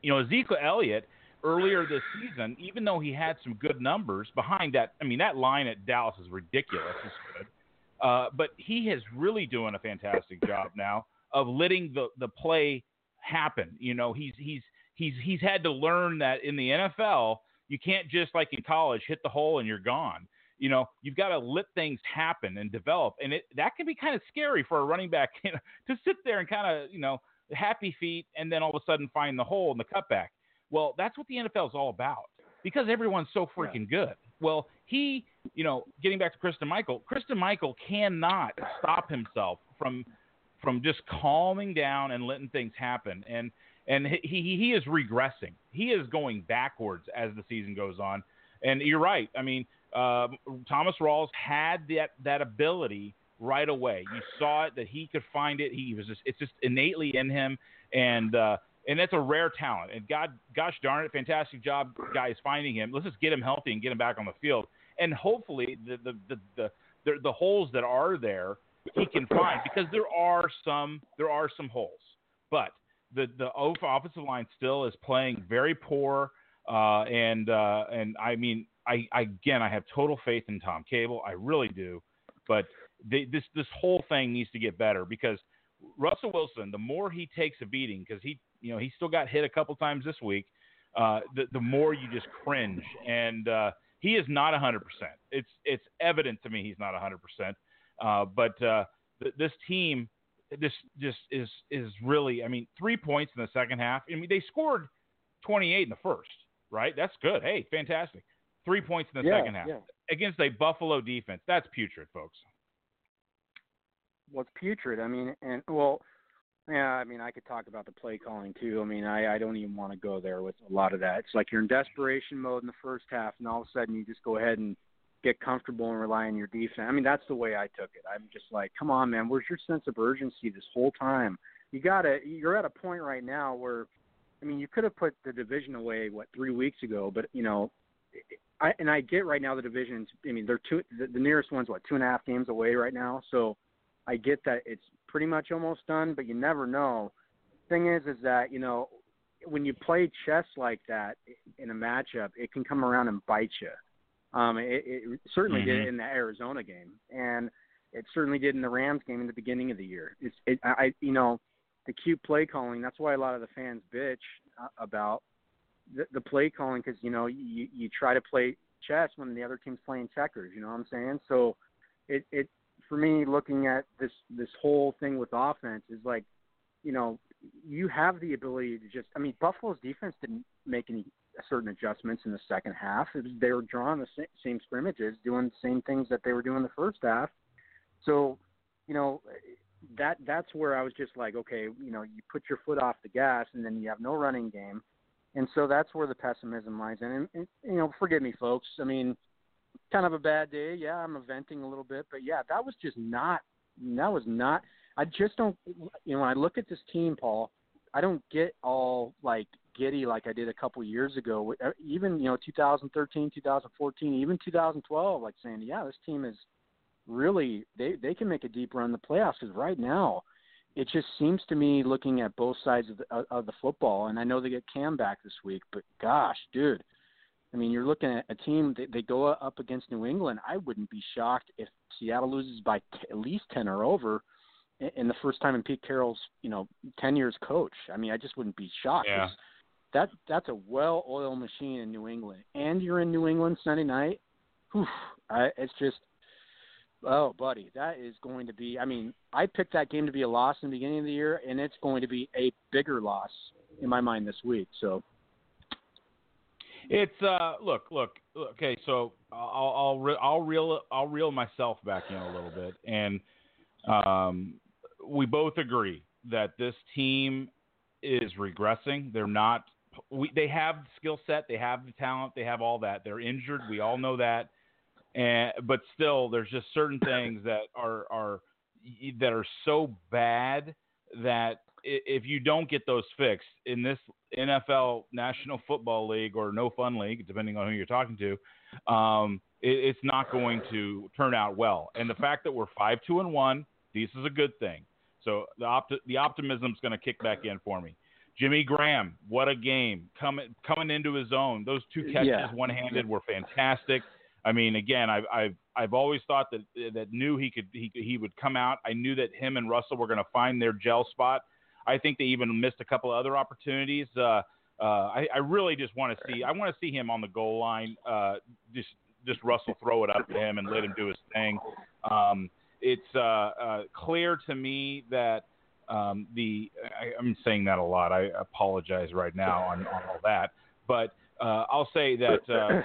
you 0.01 0.11
know 0.11 0.19
Ezekiel 0.19 0.57
Elliott 0.61 1.07
earlier 1.43 1.85
this 1.87 2.01
season, 2.19 2.57
even 2.59 2.83
though 2.83 2.99
he 2.99 3.13
had 3.13 3.37
some 3.43 3.53
good 3.55 3.81
numbers 3.81 4.27
behind 4.35 4.73
that. 4.75 4.93
I 5.01 5.05
mean 5.05 5.19
that 5.19 5.37
line 5.37 5.67
at 5.67 5.85
Dallas 5.85 6.15
is 6.21 6.29
ridiculous. 6.29 6.95
It's 7.03 7.13
good. 7.37 7.47
Uh, 8.01 8.27
but 8.33 8.49
he 8.57 8.89
is 8.89 9.01
really 9.15 9.45
doing 9.45 9.75
a 9.75 9.79
fantastic 9.79 10.45
job 10.45 10.71
now 10.75 11.05
of 11.33 11.47
letting 11.47 11.91
the, 11.93 12.07
the 12.17 12.27
play 12.27 12.83
happen. 13.19 13.75
You 13.79 13.93
know, 13.93 14.13
he's 14.13 14.33
he's 14.37 14.61
he's 14.95 15.13
he's 15.23 15.41
had 15.41 15.63
to 15.63 15.71
learn 15.71 16.17
that 16.19 16.43
in 16.43 16.55
the 16.55 16.69
NFL 16.69 17.37
you 17.67 17.77
can't 17.79 18.07
just 18.07 18.33
like 18.33 18.49
in 18.51 18.63
college 18.63 19.01
hit 19.07 19.19
the 19.23 19.29
hole 19.29 19.59
and 19.59 19.67
you're 19.67 19.79
gone. 19.79 20.27
you 20.59 20.69
know, 20.69 20.85
you've 21.01 21.15
got 21.15 21.29
to 21.29 21.37
let 21.37 21.65
things 21.75 21.99
happen 22.11 22.57
and 22.57 22.71
develop, 22.71 23.13
and 23.21 23.31
it 23.31 23.43
that 23.55 23.75
can 23.75 23.85
be 23.85 23.93
kind 23.93 24.15
of 24.15 24.21
scary 24.29 24.63
for 24.67 24.79
a 24.79 24.85
running 24.85 25.09
back 25.09 25.29
you 25.43 25.51
know, 25.51 25.59
to 25.87 25.95
sit 26.03 26.17
there 26.25 26.39
and 26.39 26.49
kind 26.49 26.75
of, 26.75 26.91
you 26.91 26.99
know, 26.99 27.19
happy 27.51 27.95
feet, 27.99 28.25
and 28.35 28.51
then 28.51 28.63
all 28.63 28.71
of 28.71 28.81
a 28.81 28.91
sudden 28.91 29.09
find 29.13 29.37
the 29.37 29.43
hole 29.43 29.71
in 29.71 29.77
the 29.77 29.83
cutback. 29.83 30.27
Well, 30.69 30.95
that's 30.97 31.17
what 31.17 31.27
the 31.27 31.35
NFL 31.35 31.69
is 31.69 31.75
all 31.75 31.89
about 31.89 32.25
because 32.63 32.87
everyone's 32.89 33.29
so 33.33 33.49
freaking 33.55 33.87
yeah. 33.89 34.05
good. 34.05 34.15
Well, 34.39 34.67
he, 34.85 35.25
you 35.55 35.63
know, 35.63 35.85
getting 36.01 36.19
back 36.19 36.33
to 36.33 36.39
Christine 36.39 36.67
Michael, 36.67 36.99
Christine 37.05 37.37
Michael 37.37 37.75
cannot 37.87 38.53
stop 38.79 39.09
himself 39.09 39.59
from 39.77 40.05
from 40.61 40.81
just 40.83 40.99
calming 41.21 41.73
down 41.73 42.11
and 42.11 42.25
letting 42.25 42.49
things 42.49 42.71
happen. 42.77 43.23
And 43.27 43.51
and 43.87 44.07
he 44.07 44.57
he 44.57 44.73
is 44.73 44.83
regressing. 44.85 45.53
He 45.71 45.85
is 45.91 46.07
going 46.09 46.41
backwards 46.47 47.05
as 47.15 47.31
the 47.35 47.43
season 47.49 47.75
goes 47.75 47.99
on. 47.99 48.23
And 48.63 48.81
you're 48.81 48.99
right. 48.99 49.29
I 49.37 49.41
mean, 49.41 49.65
uh, 49.93 50.27
Thomas 50.67 50.95
Rawls 50.99 51.29
had 51.33 51.87
that 51.89 52.11
that 52.23 52.41
ability 52.41 53.15
right 53.39 53.69
away. 53.69 54.03
You 54.13 54.21
saw 54.39 54.65
it 54.65 54.73
that 54.75 54.87
he 54.87 55.07
could 55.11 55.23
find 55.31 55.59
it. 55.61 55.71
He 55.73 55.93
was 55.93 56.07
just 56.07 56.21
it's 56.25 56.39
just 56.39 56.53
innately 56.61 57.15
in 57.15 57.29
him, 57.29 57.57
and 57.93 58.35
uh, 58.35 58.57
and 58.87 58.97
that's 58.97 59.13
a 59.13 59.19
rare 59.19 59.51
talent. 59.57 59.91
And 59.93 60.07
God, 60.07 60.31
gosh 60.55 60.75
darn 60.81 61.05
it, 61.05 61.11
fantastic 61.11 61.63
job, 61.63 61.91
guys, 62.13 62.35
finding 62.43 62.75
him. 62.75 62.91
Let's 62.91 63.05
just 63.05 63.19
get 63.19 63.33
him 63.33 63.41
healthy 63.41 63.73
and 63.73 63.81
get 63.81 63.91
him 63.91 63.97
back 63.97 64.17
on 64.17 64.25
the 64.25 64.33
field, 64.41 64.67
and 64.99 65.13
hopefully 65.13 65.77
the 65.85 65.97
the 66.03 66.13
the 66.29 66.39
the, 66.55 66.71
the, 67.05 67.11
the 67.23 67.31
holes 67.31 67.69
that 67.73 67.83
are 67.83 68.17
there 68.17 68.57
he 68.95 69.05
can 69.05 69.27
find 69.27 69.59
because 69.63 69.89
there 69.91 70.07
are 70.15 70.45
some 70.63 71.01
there 71.17 71.29
are 71.29 71.49
some 71.55 71.69
holes, 71.69 71.99
but 72.51 72.69
the 73.13 73.27
the 73.37 73.49
offensive 73.55 74.23
line 74.23 74.47
still 74.55 74.85
is 74.85 74.93
playing 75.03 75.43
very 75.47 75.75
poor. 75.75 76.31
Uh, 76.69 77.03
and 77.03 77.49
uh, 77.49 77.85
and 77.91 78.15
I 78.19 78.35
mean, 78.35 78.65
I, 78.85 79.07
I 79.13 79.21
again, 79.21 79.61
I 79.61 79.69
have 79.69 79.83
total 79.93 80.19
faith 80.25 80.43
in 80.49 80.59
Tom 80.59 80.83
Cable. 80.89 81.21
I 81.25 81.31
really 81.31 81.69
do, 81.69 82.01
but 82.47 82.65
this 83.09 83.43
this 83.55 83.65
whole 83.79 84.03
thing 84.09 84.33
needs 84.33 84.51
to 84.51 84.59
get 84.59 84.77
better 84.77 85.05
because 85.05 85.39
Russell 85.97 86.31
Wilson, 86.33 86.71
the 86.71 86.77
more 86.77 87.09
he 87.09 87.29
takes 87.37 87.57
a 87.61 87.65
beating, 87.65 88.03
because 88.05 88.21
he 88.21 88.39
you 88.61 88.71
know 88.71 88.77
he 88.77 88.91
still 88.95 89.07
got 89.07 89.27
hit 89.27 89.43
a 89.43 89.49
couple 89.49 89.75
times 89.75 90.05
this 90.05 90.15
week, 90.21 90.45
uh, 90.95 91.21
the 91.35 91.45
the 91.51 91.59
more 91.59 91.93
you 91.93 92.07
just 92.11 92.27
cringe, 92.43 92.83
and 93.07 93.47
uh, 93.47 93.71
he 93.99 94.15
is 94.15 94.25
not 94.27 94.57
hundred 94.59 94.81
percent. 94.81 95.17
It's 95.31 95.49
it's 95.65 95.83
evident 96.01 96.39
to 96.43 96.49
me 96.49 96.63
he's 96.63 96.79
not 96.79 96.93
hundred 96.99 97.19
percent. 97.21 97.55
Uh, 98.01 98.25
but 98.25 98.61
uh, 98.61 98.85
th- 99.21 99.33
this 99.37 99.51
team, 99.67 100.09
this 100.59 100.73
just 100.99 101.17
is 101.31 101.49
is 101.71 101.91
really. 102.03 102.43
I 102.43 102.47
mean, 102.47 102.67
three 102.77 102.97
points 102.97 103.31
in 103.35 103.41
the 103.41 103.49
second 103.53 103.79
half. 103.79 104.03
I 104.11 104.15
mean, 104.15 104.27
they 104.29 104.43
scored 104.47 104.87
28 105.45 105.83
in 105.83 105.89
the 105.89 105.95
first. 106.01 106.29
Right, 106.69 106.93
that's 106.97 107.13
good. 107.21 107.43
Hey, 107.43 107.65
fantastic. 107.71 108.23
Three 108.65 108.81
points 108.81 109.09
in 109.15 109.21
the 109.21 109.29
yeah, 109.29 109.39
second 109.39 109.55
half 109.55 109.67
yeah. 109.67 109.77
against 110.11 110.39
a 110.41 110.49
Buffalo 110.49 110.99
defense. 110.99 111.41
That's 111.47 111.65
putrid, 111.73 112.09
folks. 112.13 112.37
Well, 114.31 114.41
it's 114.41 114.51
putrid. 114.59 114.99
I 114.99 115.07
mean, 115.07 115.33
and 115.41 115.61
well, 115.69 116.01
yeah. 116.67 116.93
I 116.93 117.03
mean, 117.03 117.21
I 117.21 117.31
could 117.31 117.45
talk 117.45 117.67
about 117.67 117.85
the 117.85 117.91
play 117.91 118.17
calling 118.17 118.53
too. 118.59 118.81
I 118.81 118.85
mean, 118.85 119.03
I 119.03 119.35
I 119.35 119.37
don't 119.37 119.57
even 119.57 119.75
want 119.75 119.91
to 119.93 119.97
go 119.97 120.19
there 120.19 120.41
with 120.41 120.55
a 120.69 120.73
lot 120.73 120.93
of 120.93 120.99
that. 121.01 121.19
It's 121.19 121.33
like 121.33 121.51
you're 121.51 121.61
in 121.61 121.67
desperation 121.67 122.39
mode 122.39 122.63
in 122.63 122.67
the 122.67 122.73
first 122.81 123.05
half, 123.09 123.33
and 123.39 123.47
all 123.47 123.61
of 123.61 123.67
a 123.67 123.79
sudden 123.79 123.95
you 123.95 124.05
just 124.05 124.23
go 124.23 124.37
ahead 124.37 124.57
and 124.57 124.75
get 125.23 125.39
comfortable 125.39 125.89
and 125.89 125.99
rely 125.99 126.27
on 126.27 126.35
your 126.35 126.47
defense. 126.47 126.87
I 126.87 126.91
mean, 126.91 127.03
that's 127.03 127.23
the 127.27 127.35
way 127.35 127.55
I 127.55 127.67
took 127.79 127.89
it. 127.95 128.03
I'm 128.13 128.23
just 128.31 128.45
like, 128.51 128.71
come 128.77 128.91
on, 128.91 129.09
man, 129.09 129.27
where's 129.27 129.45
your 129.49 129.59
sense 129.65 129.83
of 129.87 129.97
urgency 129.97 130.49
this 130.49 130.63
whole 130.73 130.91
time? 130.91 131.37
You 131.71 131.81
got 131.81 132.03
to. 132.03 132.19
You're 132.25 132.57
at 132.57 132.65
a 132.65 132.69
point 132.69 133.01
right 133.01 133.23
now 133.23 133.55
where, 133.55 133.87
I 134.41 134.45
mean, 134.45 134.59
you 134.59 134.67
could 134.67 134.83
have 134.83 134.95
put 134.95 135.15
the 135.25 135.33
division 135.33 135.75
away 135.75 136.09
what 136.09 136.27
three 136.35 136.51
weeks 136.51 136.83
ago, 136.83 137.11
but 137.13 137.25
you 137.33 137.43
know, 137.43 137.71
I 138.61 138.73
and 138.79 138.89
I 138.89 139.01
get 139.01 139.25
right 139.25 139.41
now 139.41 139.55
the 139.55 139.61
divisions. 139.61 140.07
I 140.27 140.31
mean, 140.31 140.45
they're 140.45 140.61
two. 140.69 140.81
The, 140.97 141.07
the 141.07 141.19
nearest 141.19 141.51
one's 141.51 141.69
what 141.69 141.81
two 141.87 141.95
and 141.95 142.03
a 142.03 142.07
half 142.07 142.25
games 142.25 142.49
away 142.49 142.75
right 142.75 142.93
now. 142.93 143.21
So 143.31 143.57
I 144.07 144.17
get 144.17 144.43
that 144.45 144.61
it's 144.65 144.81
pretty 145.07 145.25
much 145.25 145.51
almost 145.51 145.85
done, 145.87 146.13
but 146.13 146.27
you 146.27 146.33
never 146.33 146.67
know. 146.67 147.11
Thing 147.69 147.87
is, 147.93 148.03
is 148.05 148.17
that 148.23 148.51
you 148.51 148.59
know 148.59 148.89
when 149.45 149.65
you 149.65 149.73
play 149.73 150.09
chess 150.25 150.45
like 150.55 150.79
that 150.87 151.17
in 151.57 151.71
a 151.71 151.73
matchup, 151.73 152.29
it 152.35 152.51
can 152.51 152.63
come 152.63 152.83
around 152.83 153.07
and 153.07 153.25
bite 153.25 153.51
you. 153.61 154.39
Um, 154.39 154.57
it, 154.57 154.83
it 154.85 155.19
certainly 155.33 155.61
mm-hmm. 155.61 155.69
did 155.69 155.87
in 155.87 155.97
the 155.97 156.03
Arizona 156.03 156.63
game, 156.63 156.91
and 157.09 157.49
it 157.93 158.05
certainly 158.13 158.39
did 158.39 158.55
in 158.55 158.61
the 158.61 158.69
Rams 158.69 159.01
game 159.07 159.21
in 159.21 159.27
the 159.27 159.33
beginning 159.33 159.71
of 159.71 159.77
the 159.77 159.85
year. 159.85 160.15
It's, 160.21 160.35
it, 160.45 160.59
I, 160.63 160.93
you 160.99 161.11
know, 161.11 161.39
the 161.85 161.93
cute 161.93 162.21
play 162.23 162.45
calling. 162.45 162.81
That's 162.81 162.99
why 162.99 163.13
a 163.13 163.17
lot 163.17 163.35
of 163.35 163.41
the 163.41 163.47
fans 163.55 163.81
bitch 163.93 164.17
uh, 164.61 164.67
about 164.77 165.23
the, 165.95 166.05
the 166.11 166.21
play 166.21 166.49
calling 166.49 166.81
because 166.85 166.99
you 167.01 167.09
know 167.09 167.27
you 167.27 167.67
you 167.75 167.89
try 167.97 168.13
to 168.13 168.21
play 168.21 168.57
chess 168.85 169.09
when 169.15 169.33
the 169.33 169.43
other 169.43 169.59
team's 169.63 169.79
playing 169.85 170.09
checkers. 170.13 170.51
You 170.53 170.61
know 170.61 170.67
what 170.67 170.75
I'm 170.75 170.85
saying? 170.91 171.19
So, 171.27 171.55
it 172.09 172.25
it 172.31 172.49
for 172.87 172.97
me 172.97 173.25
looking 173.25 173.67
at 173.67 173.85
this 173.99 174.11
this 174.29 174.49
whole 174.61 174.95
thing 174.99 175.17
with 175.17 175.29
offense 175.33 175.83
is 175.89 175.99
like, 176.03 176.23
you 176.83 176.91
know, 176.91 177.19
you 177.67 177.87
have 177.87 178.19
the 178.19 178.33
ability 178.33 178.79
to 178.79 178.85
just. 178.87 179.07
I 179.15 179.19
mean, 179.19 179.33
Buffalo's 179.39 179.77
defense 179.81 180.15
didn't 180.21 180.45
make 180.65 180.89
any 180.89 181.05
uh, 181.37 181.41
certain 181.49 181.69
adjustments 181.69 182.23
in 182.25 182.31
the 182.31 182.39
second 182.47 182.73
half. 182.73 183.07
Was, 183.13 183.25
they 183.39 183.51
were 183.51 183.61
drawing 183.63 183.99
the 183.99 184.25
same 184.43 184.59
scrimmages, 184.65 185.15
doing 185.23 185.45
the 185.45 185.67
same 185.67 185.81
things 185.83 186.07
that 186.09 186.21
they 186.23 186.33
were 186.33 186.41
doing 186.41 186.63
the 186.63 186.69
first 186.75 186.99
half. 187.03 187.29
So, 188.05 188.37
you 188.87 188.93
know, 188.93 189.21
that 189.97 190.17
that's 190.25 190.53
where 190.53 190.77
I 190.77 190.81
was 190.81 190.93
just 190.93 191.15
like, 191.17 191.35
okay, 191.35 191.63
you 191.63 191.91
know, 191.91 192.01
you 192.01 192.21
put 192.31 192.43
your 192.49 192.59
foot 192.65 192.81
off 192.81 192.95
the 193.03 193.09
gas, 193.09 193.45
and 193.53 193.63
then 193.63 193.77
you 193.77 193.89
have 193.89 193.99
no 193.99 194.13
running 194.13 194.49
game, 194.49 194.81
and 195.35 195.47
so 195.53 195.67
that's 195.67 195.93
where 195.93 196.07
the 196.07 196.15
pessimism 196.15 196.79
lies 196.79 196.97
in. 197.01 197.11
And, 197.11 197.29
and 197.33 197.47
you 197.63 197.77
know, 197.77 197.91
forgive 197.99 198.21
me, 198.21 198.33
folks. 198.39 198.67
I 198.79 198.83
mean, 198.83 199.15
kind 199.91 200.05
of 200.05 200.13
a 200.13 200.19
bad 200.19 200.51
day. 200.51 200.75
Yeah, 200.75 200.95
I'm 200.95 201.21
venting 201.25 201.63
a 201.63 201.67
little 201.67 201.83
bit, 201.83 202.05
but 202.11 202.23
yeah, 202.23 202.41
that 202.49 202.63
was 202.63 202.75
just 202.81 202.97
not. 202.97 203.41
That 203.81 204.11
was 204.11 204.23
not. 204.25 204.63
I 204.97 205.05
just 205.05 205.35
don't. 205.37 205.55
You 206.05 206.15
know, 206.15 206.21
when 206.21 206.29
I 206.29 206.33
look 206.33 206.57
at 206.57 206.67
this 206.67 206.79
team, 206.91 207.15
Paul, 207.19 207.51
I 207.93 208.01
don't 208.01 208.21
get 208.31 208.55
all 208.63 209.13
like 209.23 209.47
giddy 209.77 210.05
like 210.05 210.27
I 210.27 210.33
did 210.33 210.49
a 210.49 210.53
couple 210.53 210.83
years 210.83 211.17
ago. 211.17 211.53
Uh, 211.63 211.71
even 211.83 212.19
you 212.19 212.25
know 212.25 212.37
2013, 212.43 213.31
2014, 213.33 214.13
even 214.13 214.39
2012, 214.43 215.21
like 215.21 215.35
saying, 215.43 215.61
yeah, 215.61 215.83
this 215.85 215.95
team 216.05 216.25
is 216.25 216.35
really 217.07 217.65
they 217.77 217.95
they 218.01 218.13
can 218.13 218.27
make 218.27 218.43
a 218.43 218.49
deep 218.49 218.73
run 218.73 218.85
in 218.85 218.91
the 218.91 218.97
playoffs. 218.97 219.35
Because 219.39 219.55
right 219.55 219.79
now, 219.79 220.23
it 220.75 220.87
just 220.91 221.07
seems 221.19 221.41
to 221.49 221.55
me 221.55 221.83
looking 221.83 222.21
at 222.21 222.35
both 222.35 222.57
sides 222.63 222.89
of 222.89 222.97
the 222.97 223.25
of 223.31 223.45
the 223.45 223.53
football, 223.61 224.07
and 224.07 224.19
I 224.19 224.23
know 224.23 224.41
they 224.41 224.49
get 224.49 224.63
Kam 224.71 224.97
back 224.97 225.23
this 225.23 225.33
week, 225.43 225.61
but 225.71 225.83
gosh, 226.01 226.37
dude. 226.53 226.83
I 227.53 227.57
mean, 227.57 227.71
you're 227.71 227.85
looking 227.85 228.09
at 228.09 228.25
a 228.29 228.35
team 228.35 228.73
that 228.77 228.91
they 228.91 229.01
go 229.01 229.27
up 229.27 229.59
against 229.59 229.89
New 229.89 230.05
England. 230.05 230.39
I 230.47 230.57
wouldn't 230.57 230.89
be 230.89 231.01
shocked 231.15 231.51
if 231.57 231.69
Seattle 231.97 232.29
loses 232.29 232.59
by 232.61 232.79
t- 232.79 233.07
at 233.09 233.17
least 233.17 233.45
ten 233.53 233.67
or 233.67 233.83
over 233.83 234.21
in 234.95 235.07
the 235.07 235.15
first 235.21 235.41
time 235.41 235.55
in 235.55 235.63
Pete 235.63 235.81
Carroll's, 235.85 236.19
you 236.41 236.49
know, 236.49 236.67
ten 236.99 237.15
years 237.15 237.35
coach. 237.41 237.73
I 237.91 237.97
mean, 237.97 238.11
I 238.11 238.17
just 238.17 238.37
wouldn't 238.37 238.55
be 238.57 238.69
shocked. 238.83 239.07
Yeah 239.07 239.29
that 239.93 240.09
that's 240.27 240.49
a 240.49 240.55
well-oiled 240.67 241.39
machine 241.39 241.79
in 241.79 241.91
New 241.91 242.07
England, 242.07 242.43
and 242.55 242.81
you're 242.81 242.99
in 242.99 243.11
New 243.11 243.27
England 243.27 243.57
Sunday 243.63 243.83
night. 243.83 244.19
Whew, 244.71 244.85
I, 245.29 245.49
it's 245.57 245.73
just, 245.79 245.97
oh, 247.03 247.33
buddy, 247.37 247.71
that 247.73 247.97
is 247.99 248.15
going 248.21 248.47
to 248.47 248.53
be. 248.53 248.77
I 248.77 248.85
mean, 248.85 249.13
I 249.33 249.45
picked 249.45 249.73
that 249.73 249.89
game 249.89 250.05
to 250.05 250.11
be 250.11 250.23
a 250.23 250.29
loss 250.29 250.57
in 250.61 250.69
the 250.69 250.75
beginning 250.75 250.99
of 250.99 251.05
the 251.05 251.11
year, 251.11 251.41
and 251.47 251.59
it's 251.59 251.75
going 251.81 252.01
to 252.01 252.07
be 252.07 252.29
a 252.35 252.51
bigger 252.71 253.01
loss 253.01 253.29
in 253.81 253.89
my 253.89 254.01
mind 254.01 254.27
this 254.27 254.35
week. 254.43 254.67
So, 254.81 255.03
it's 256.89 257.21
uh, 257.21 257.53
look, 257.61 257.85
look, 257.91 258.11
okay. 258.35 258.77
So 258.85 259.13
I'll 259.31 259.99
I'll 260.05 260.17
I'll 260.21 260.41
reel 260.41 260.81
I'll 260.91 261.07
reel 261.07 261.31
myself 261.31 261.77
back 261.85 262.03
in 262.09 262.15
a 262.15 262.27
little 262.33 262.51
bit, 262.55 262.73
and 262.85 263.19
um, 263.87 264.55
we 265.05 265.25
both 265.25 265.57
agree 265.57 266.03
that 266.29 266.53
this 266.57 266.75
team 266.95 267.49
is 268.03 268.31
regressing. 268.39 269.11
They're 269.11 269.27
not 269.27 269.65
we, 270.09 270.31
they 270.35 270.47
have 270.47 270.75
the 270.77 270.89
skill 270.97 271.19
set, 271.25 271.45
they 271.47 271.57
have 271.57 271.85
the 271.85 271.91
talent, 271.93 272.33
they 272.35 272.43
have 272.43 272.61
all 272.61 272.79
that. 272.79 273.03
They're 273.03 273.19
injured, 273.19 273.61
we 273.69 273.79
all 273.79 273.97
know 273.97 274.17
that. 274.17 274.49
And 275.15 275.53
but 275.63 275.81
still, 275.93 276.29
there's 276.29 276.49
just 276.49 276.67
certain 276.73 276.99
things 276.99 277.43
that 277.43 277.61
are 277.75 278.05
are 278.11 278.39
that 279.19 279.33
are 279.33 279.45
so 279.65 279.95
bad 280.11 280.75
that 281.23 281.61
if 281.83 282.25
you 282.25 282.39
don't 282.39 282.69
get 282.69 282.85
those 282.85 283.03
fixed 283.17 283.47
in 283.65 283.81
this 283.81 283.97
NFL 284.37 285.03
National 285.11 285.61
Football 285.67 286.07
League 286.07 286.35
or 286.35 286.51
No 286.51 286.69
Fun 286.69 286.97
League, 286.97 287.25
depending 287.27 287.57
on 287.57 287.67
who 287.67 287.73
you're 287.73 287.85
talking 287.85 288.17
to, 288.17 288.93
um, 288.93 289.41
it, 289.61 289.69
it's 289.69 289.99
not 290.03 290.31
going 290.31 290.61
to 290.71 291.09
turn 291.15 291.33
out 291.33 291.57
well. 291.57 291.89
And 291.95 292.09
the 292.09 292.15
fact 292.15 292.43
that 292.43 292.51
we're 292.51 292.65
five 292.77 292.99
two 293.05 293.19
and 293.19 293.31
one, 293.31 293.65
this 293.93 294.09
is 294.17 294.25
a 294.25 294.29
good 294.29 294.51
thing. 294.59 294.83
So 295.23 295.45
the 295.57 295.65
opti- 295.65 295.99
the 296.05 296.17
optimism 296.17 296.71
is 296.71 296.79
going 296.81 296.91
to 296.91 296.97
kick 296.97 297.19
back 297.19 297.45
in 297.45 297.59
for 297.63 297.81
me. 297.81 297.95
Jimmy 298.39 298.63
Graham, 298.63 299.17
what 299.27 299.47
a 299.47 299.55
game 299.55 300.09
coming 300.19 300.53
coming 300.65 300.91
into 300.91 301.13
his 301.13 301.33
own. 301.33 301.63
Those 301.65 301.81
two 301.93 302.03
catches, 302.13 302.27
yeah. 302.27 302.53
one 302.53 302.69
handed, 302.69 303.07
were 303.07 303.21
fantastic. 303.27 304.03
I 304.45 304.51
mean, 304.51 304.75
again, 304.75 305.09
I've 305.09 305.25
I've 305.33 305.55
I've 305.75 305.93
always 305.93 306.21
thought 306.27 306.47
that 306.51 306.61
that 306.93 307.11
knew 307.11 307.37
he 307.37 307.49
could 307.49 307.67
he 307.73 307.91
he 307.93 308.17
would 308.17 308.35
come 308.37 308.55
out. 308.55 308.77
I 308.85 308.93
knew 308.93 309.15
that 309.15 309.29
him 309.37 309.57
and 309.57 309.69
Russell 309.69 309.97
were 309.97 310.07
going 310.07 310.19
to 310.19 310.25
find 310.31 310.61
their 310.61 310.73
gel 310.73 311.07
spot. 311.11 311.41
I 311.87 311.97
think 311.97 312.17
they 312.17 312.25
even 312.25 312.59
missed 312.59 312.77
a 312.79 312.85
couple 312.85 313.11
of 313.11 313.17
other 313.17 313.37
opportunities. 313.37 314.07
Uh, 314.15 314.41
uh, 314.79 314.83
I, 314.83 315.27
I 315.33 315.37
really 315.39 315.75
just 315.75 315.95
want 315.95 316.17
to 316.17 316.23
see 316.27 316.43
I 316.43 316.51
want 316.51 316.73
to 316.73 316.77
see 316.79 316.95
him 316.95 317.09
on 317.09 317.21
the 317.21 317.27
goal 317.27 317.59
line, 317.59 317.95
uh, 318.07 318.35
just 318.73 318.89
just 319.25 319.43
Russell 319.43 319.75
throw 319.81 320.03
it 320.03 320.09
up 320.09 320.27
to 320.27 320.33
him 320.37 320.57
and 320.57 320.69
let 320.69 320.83
him 320.83 320.93
do 320.95 321.07
his 321.07 321.17
thing. 321.33 321.57
Um, 322.09 322.49
it's 322.81 323.01
uh, 323.15 323.19
uh, 323.19 323.83
clear 323.93 324.39
to 324.45 324.55
me 324.55 325.03
that 325.09 325.45
um, 325.89 326.27
the 326.35 326.71
I, 326.83 327.17
I'm 327.17 327.35
saying 327.43 327.63
that 327.65 327.79
a 327.79 327.83
lot. 327.83 328.11
I 328.11 328.29
apologize 328.39 329.13
right 329.13 329.35
now 329.35 329.63
on, 329.63 329.79
on 329.87 330.01
all 330.09 330.19
that, 330.23 330.51
but 330.87 331.15
uh, 331.41 331.65
I'll 331.71 331.89
say 331.93 332.15
that 332.17 332.49
uh, 332.49 332.81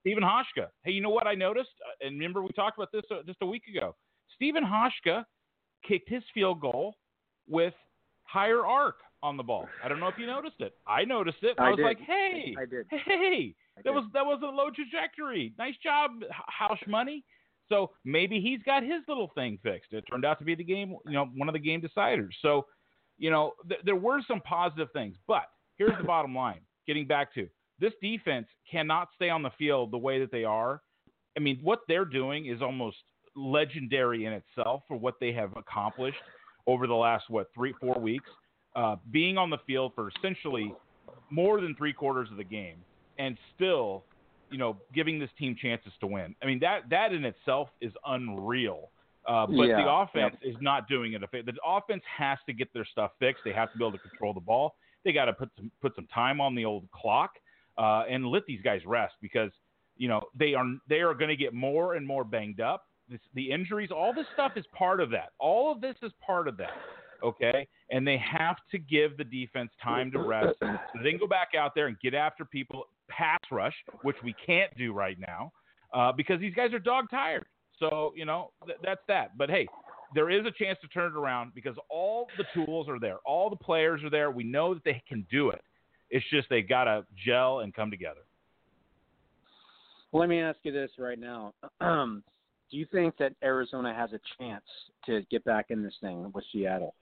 Stephen 0.00 0.24
Hauschka. 0.24 0.68
Hey, 0.84 0.92
you 0.92 1.00
know 1.00 1.10
what 1.10 1.26
I 1.26 1.34
noticed? 1.34 1.70
Uh, 1.80 2.06
and 2.06 2.16
remember 2.16 2.42
we 2.42 2.48
talked 2.50 2.78
about 2.78 2.90
this 2.92 3.04
uh, 3.10 3.22
just 3.26 3.38
a 3.42 3.46
week 3.46 3.64
ago. 3.68 3.94
Stephen 4.34 4.64
Hauschka 4.64 5.24
kicked 5.86 6.08
his 6.08 6.22
field 6.34 6.60
goal 6.60 6.96
with 7.48 7.74
higher 8.32 8.64
arc 8.64 8.96
on 9.22 9.36
the 9.36 9.42
ball. 9.42 9.68
I 9.84 9.88
don't 9.88 10.00
know 10.00 10.08
if 10.08 10.18
you 10.18 10.26
noticed 10.26 10.60
it. 10.60 10.74
I 10.86 11.04
noticed 11.04 11.38
it. 11.42 11.54
I, 11.58 11.66
I 11.66 11.70
was 11.70 11.76
did. 11.76 11.84
like, 11.84 12.00
hey, 12.00 12.54
I 12.58 12.64
did. 12.64 12.86
hey, 12.90 13.54
I 13.76 13.82
that 13.82 13.90
did. 13.90 13.94
was 13.94 14.04
that 14.14 14.24
was 14.24 14.40
a 14.42 14.46
low 14.46 14.70
trajectory. 14.70 15.52
Nice 15.58 15.74
job, 15.82 16.10
House 16.48 16.78
Money. 16.88 17.24
So 17.68 17.90
maybe 18.04 18.40
he's 18.40 18.60
got 18.64 18.82
his 18.82 19.02
little 19.08 19.30
thing 19.34 19.58
fixed. 19.62 19.92
It 19.92 20.04
turned 20.10 20.24
out 20.24 20.38
to 20.40 20.44
be 20.44 20.54
the 20.54 20.64
game, 20.64 20.96
you 21.06 21.12
know, 21.12 21.26
one 21.36 21.48
of 21.48 21.52
the 21.52 21.58
game 21.58 21.80
deciders. 21.80 22.30
So, 22.42 22.66
you 23.18 23.30
know, 23.30 23.52
th- 23.68 23.80
there 23.84 23.96
were 23.96 24.20
some 24.26 24.40
positive 24.40 24.88
things, 24.92 25.16
but 25.26 25.44
here's 25.78 25.96
the 25.96 26.04
bottom 26.04 26.34
line. 26.34 26.60
Getting 26.86 27.06
back 27.06 27.32
to 27.34 27.48
this 27.78 27.92
defense 28.02 28.46
cannot 28.70 29.08
stay 29.14 29.30
on 29.30 29.42
the 29.42 29.50
field 29.58 29.90
the 29.90 29.98
way 29.98 30.18
that 30.20 30.32
they 30.32 30.44
are. 30.44 30.82
I 31.36 31.40
mean, 31.40 31.60
what 31.62 31.80
they're 31.88 32.04
doing 32.04 32.46
is 32.46 32.60
almost 32.60 32.98
legendary 33.34 34.26
in 34.26 34.32
itself 34.32 34.82
for 34.88 34.96
what 34.96 35.14
they 35.20 35.32
have 35.32 35.56
accomplished 35.56 36.18
over 36.66 36.86
the 36.86 36.94
last 36.94 37.24
what 37.28 37.48
three, 37.54 37.74
four 37.80 37.98
weeks. 37.98 38.28
Uh, 38.74 38.96
being 39.10 39.36
on 39.36 39.50
the 39.50 39.58
field 39.66 39.92
for 39.94 40.10
essentially 40.16 40.72
more 41.30 41.60
than 41.60 41.74
three 41.76 41.92
quarters 41.92 42.28
of 42.30 42.38
the 42.38 42.44
game, 42.44 42.76
and 43.18 43.36
still, 43.54 44.02
you 44.50 44.56
know, 44.56 44.78
giving 44.94 45.18
this 45.18 45.28
team 45.38 45.54
chances 45.60 45.92
to 46.00 46.06
win. 46.06 46.34
I 46.42 46.46
mean, 46.46 46.58
that 46.60 46.88
that 46.90 47.12
in 47.12 47.24
itself 47.24 47.68
is 47.80 47.92
unreal. 48.06 48.90
Uh, 49.26 49.46
but 49.46 49.64
Yeah, 49.64 49.84
the 49.84 49.90
offense 49.90 50.36
is 50.42 50.56
not 50.60 50.88
doing 50.88 51.12
it. 51.12 51.20
The 51.30 51.52
offense 51.64 52.02
has 52.18 52.38
to 52.46 52.52
get 52.52 52.72
their 52.72 52.84
stuff 52.84 53.12
fixed. 53.20 53.42
They 53.44 53.52
have 53.52 53.70
to 53.72 53.78
be 53.78 53.84
able 53.84 53.92
to 53.92 53.98
control 53.98 54.34
the 54.34 54.40
ball. 54.40 54.74
They 55.04 55.12
got 55.12 55.26
to 55.26 55.32
put 55.32 55.50
some 55.56 55.70
put 55.80 55.94
some 55.94 56.06
time 56.06 56.40
on 56.40 56.54
the 56.54 56.64
old 56.64 56.90
clock 56.92 57.32
uh, 57.78 58.04
and 58.08 58.26
let 58.26 58.46
these 58.46 58.60
guys 58.62 58.80
rest 58.86 59.14
because 59.20 59.50
you 59.96 60.08
know 60.08 60.22
they 60.36 60.54
are 60.54 60.64
they 60.88 61.00
are 61.00 61.14
going 61.14 61.28
to 61.28 61.36
get 61.36 61.54
more 61.54 61.94
and 61.94 62.06
more 62.06 62.24
banged 62.24 62.60
up. 62.60 62.86
This, 63.12 63.20
the 63.34 63.50
injuries, 63.50 63.90
all 63.90 64.14
this 64.14 64.26
stuff 64.32 64.52
is 64.56 64.64
part 64.76 65.00
of 65.00 65.10
that. 65.10 65.32
All 65.38 65.70
of 65.70 65.80
this 65.80 65.94
is 66.02 66.12
part 66.24 66.48
of 66.48 66.56
that. 66.56 66.72
Okay, 67.22 67.68
and 67.90 68.04
they 68.04 68.18
have 68.18 68.56
to 68.72 68.78
give 68.78 69.16
the 69.16 69.22
defense 69.22 69.70
time 69.80 70.10
to 70.10 70.18
rest. 70.18 70.56
So 70.60 70.76
they 71.04 71.12
go 71.12 71.28
back 71.28 71.50
out 71.56 71.72
there 71.72 71.86
and 71.86 71.96
get 72.00 72.14
after 72.14 72.44
people, 72.44 72.88
pass 73.08 73.38
rush, 73.52 73.74
which 74.02 74.16
we 74.24 74.34
can't 74.44 74.76
do 74.76 74.92
right 74.92 75.16
now 75.20 75.52
uh, 75.94 76.10
because 76.10 76.40
these 76.40 76.54
guys 76.54 76.72
are 76.72 76.80
dog 76.80 77.10
tired. 77.10 77.44
So 77.78 78.12
you 78.16 78.24
know 78.24 78.50
th- 78.66 78.78
that's 78.82 79.02
that. 79.06 79.38
But 79.38 79.50
hey, 79.50 79.68
there 80.14 80.30
is 80.30 80.44
a 80.46 80.50
chance 80.50 80.78
to 80.82 80.88
turn 80.88 81.12
it 81.12 81.16
around 81.16 81.52
because 81.54 81.76
all 81.88 82.26
the 82.38 82.44
tools 82.54 82.88
are 82.88 82.98
there, 82.98 83.18
all 83.24 83.50
the 83.50 83.56
players 83.56 84.02
are 84.02 84.10
there. 84.10 84.30
We 84.30 84.44
know 84.44 84.74
that 84.74 84.82
they 84.84 85.00
can 85.08 85.24
do 85.30 85.50
it. 85.50 85.62
It's 86.10 86.28
just 86.30 86.48
they 86.50 86.62
got 86.62 86.84
to 86.84 87.06
gel 87.24 87.60
and 87.60 87.72
come 87.72 87.90
together. 87.90 88.20
Let 90.12 90.28
me 90.28 90.40
ask 90.40 90.58
you 90.62 90.72
this 90.72 90.90
right 90.98 91.18
now. 91.18 91.54
Um, 91.80 92.22
do 92.72 92.78
you 92.78 92.86
think 92.90 93.16
that 93.18 93.34
Arizona 93.44 93.94
has 93.94 94.10
a 94.12 94.20
chance 94.38 94.64
to 95.04 95.20
get 95.30 95.44
back 95.44 95.66
in 95.68 95.82
this 95.82 95.92
thing 96.00 96.32
with 96.34 96.42
Seattle? 96.52 96.94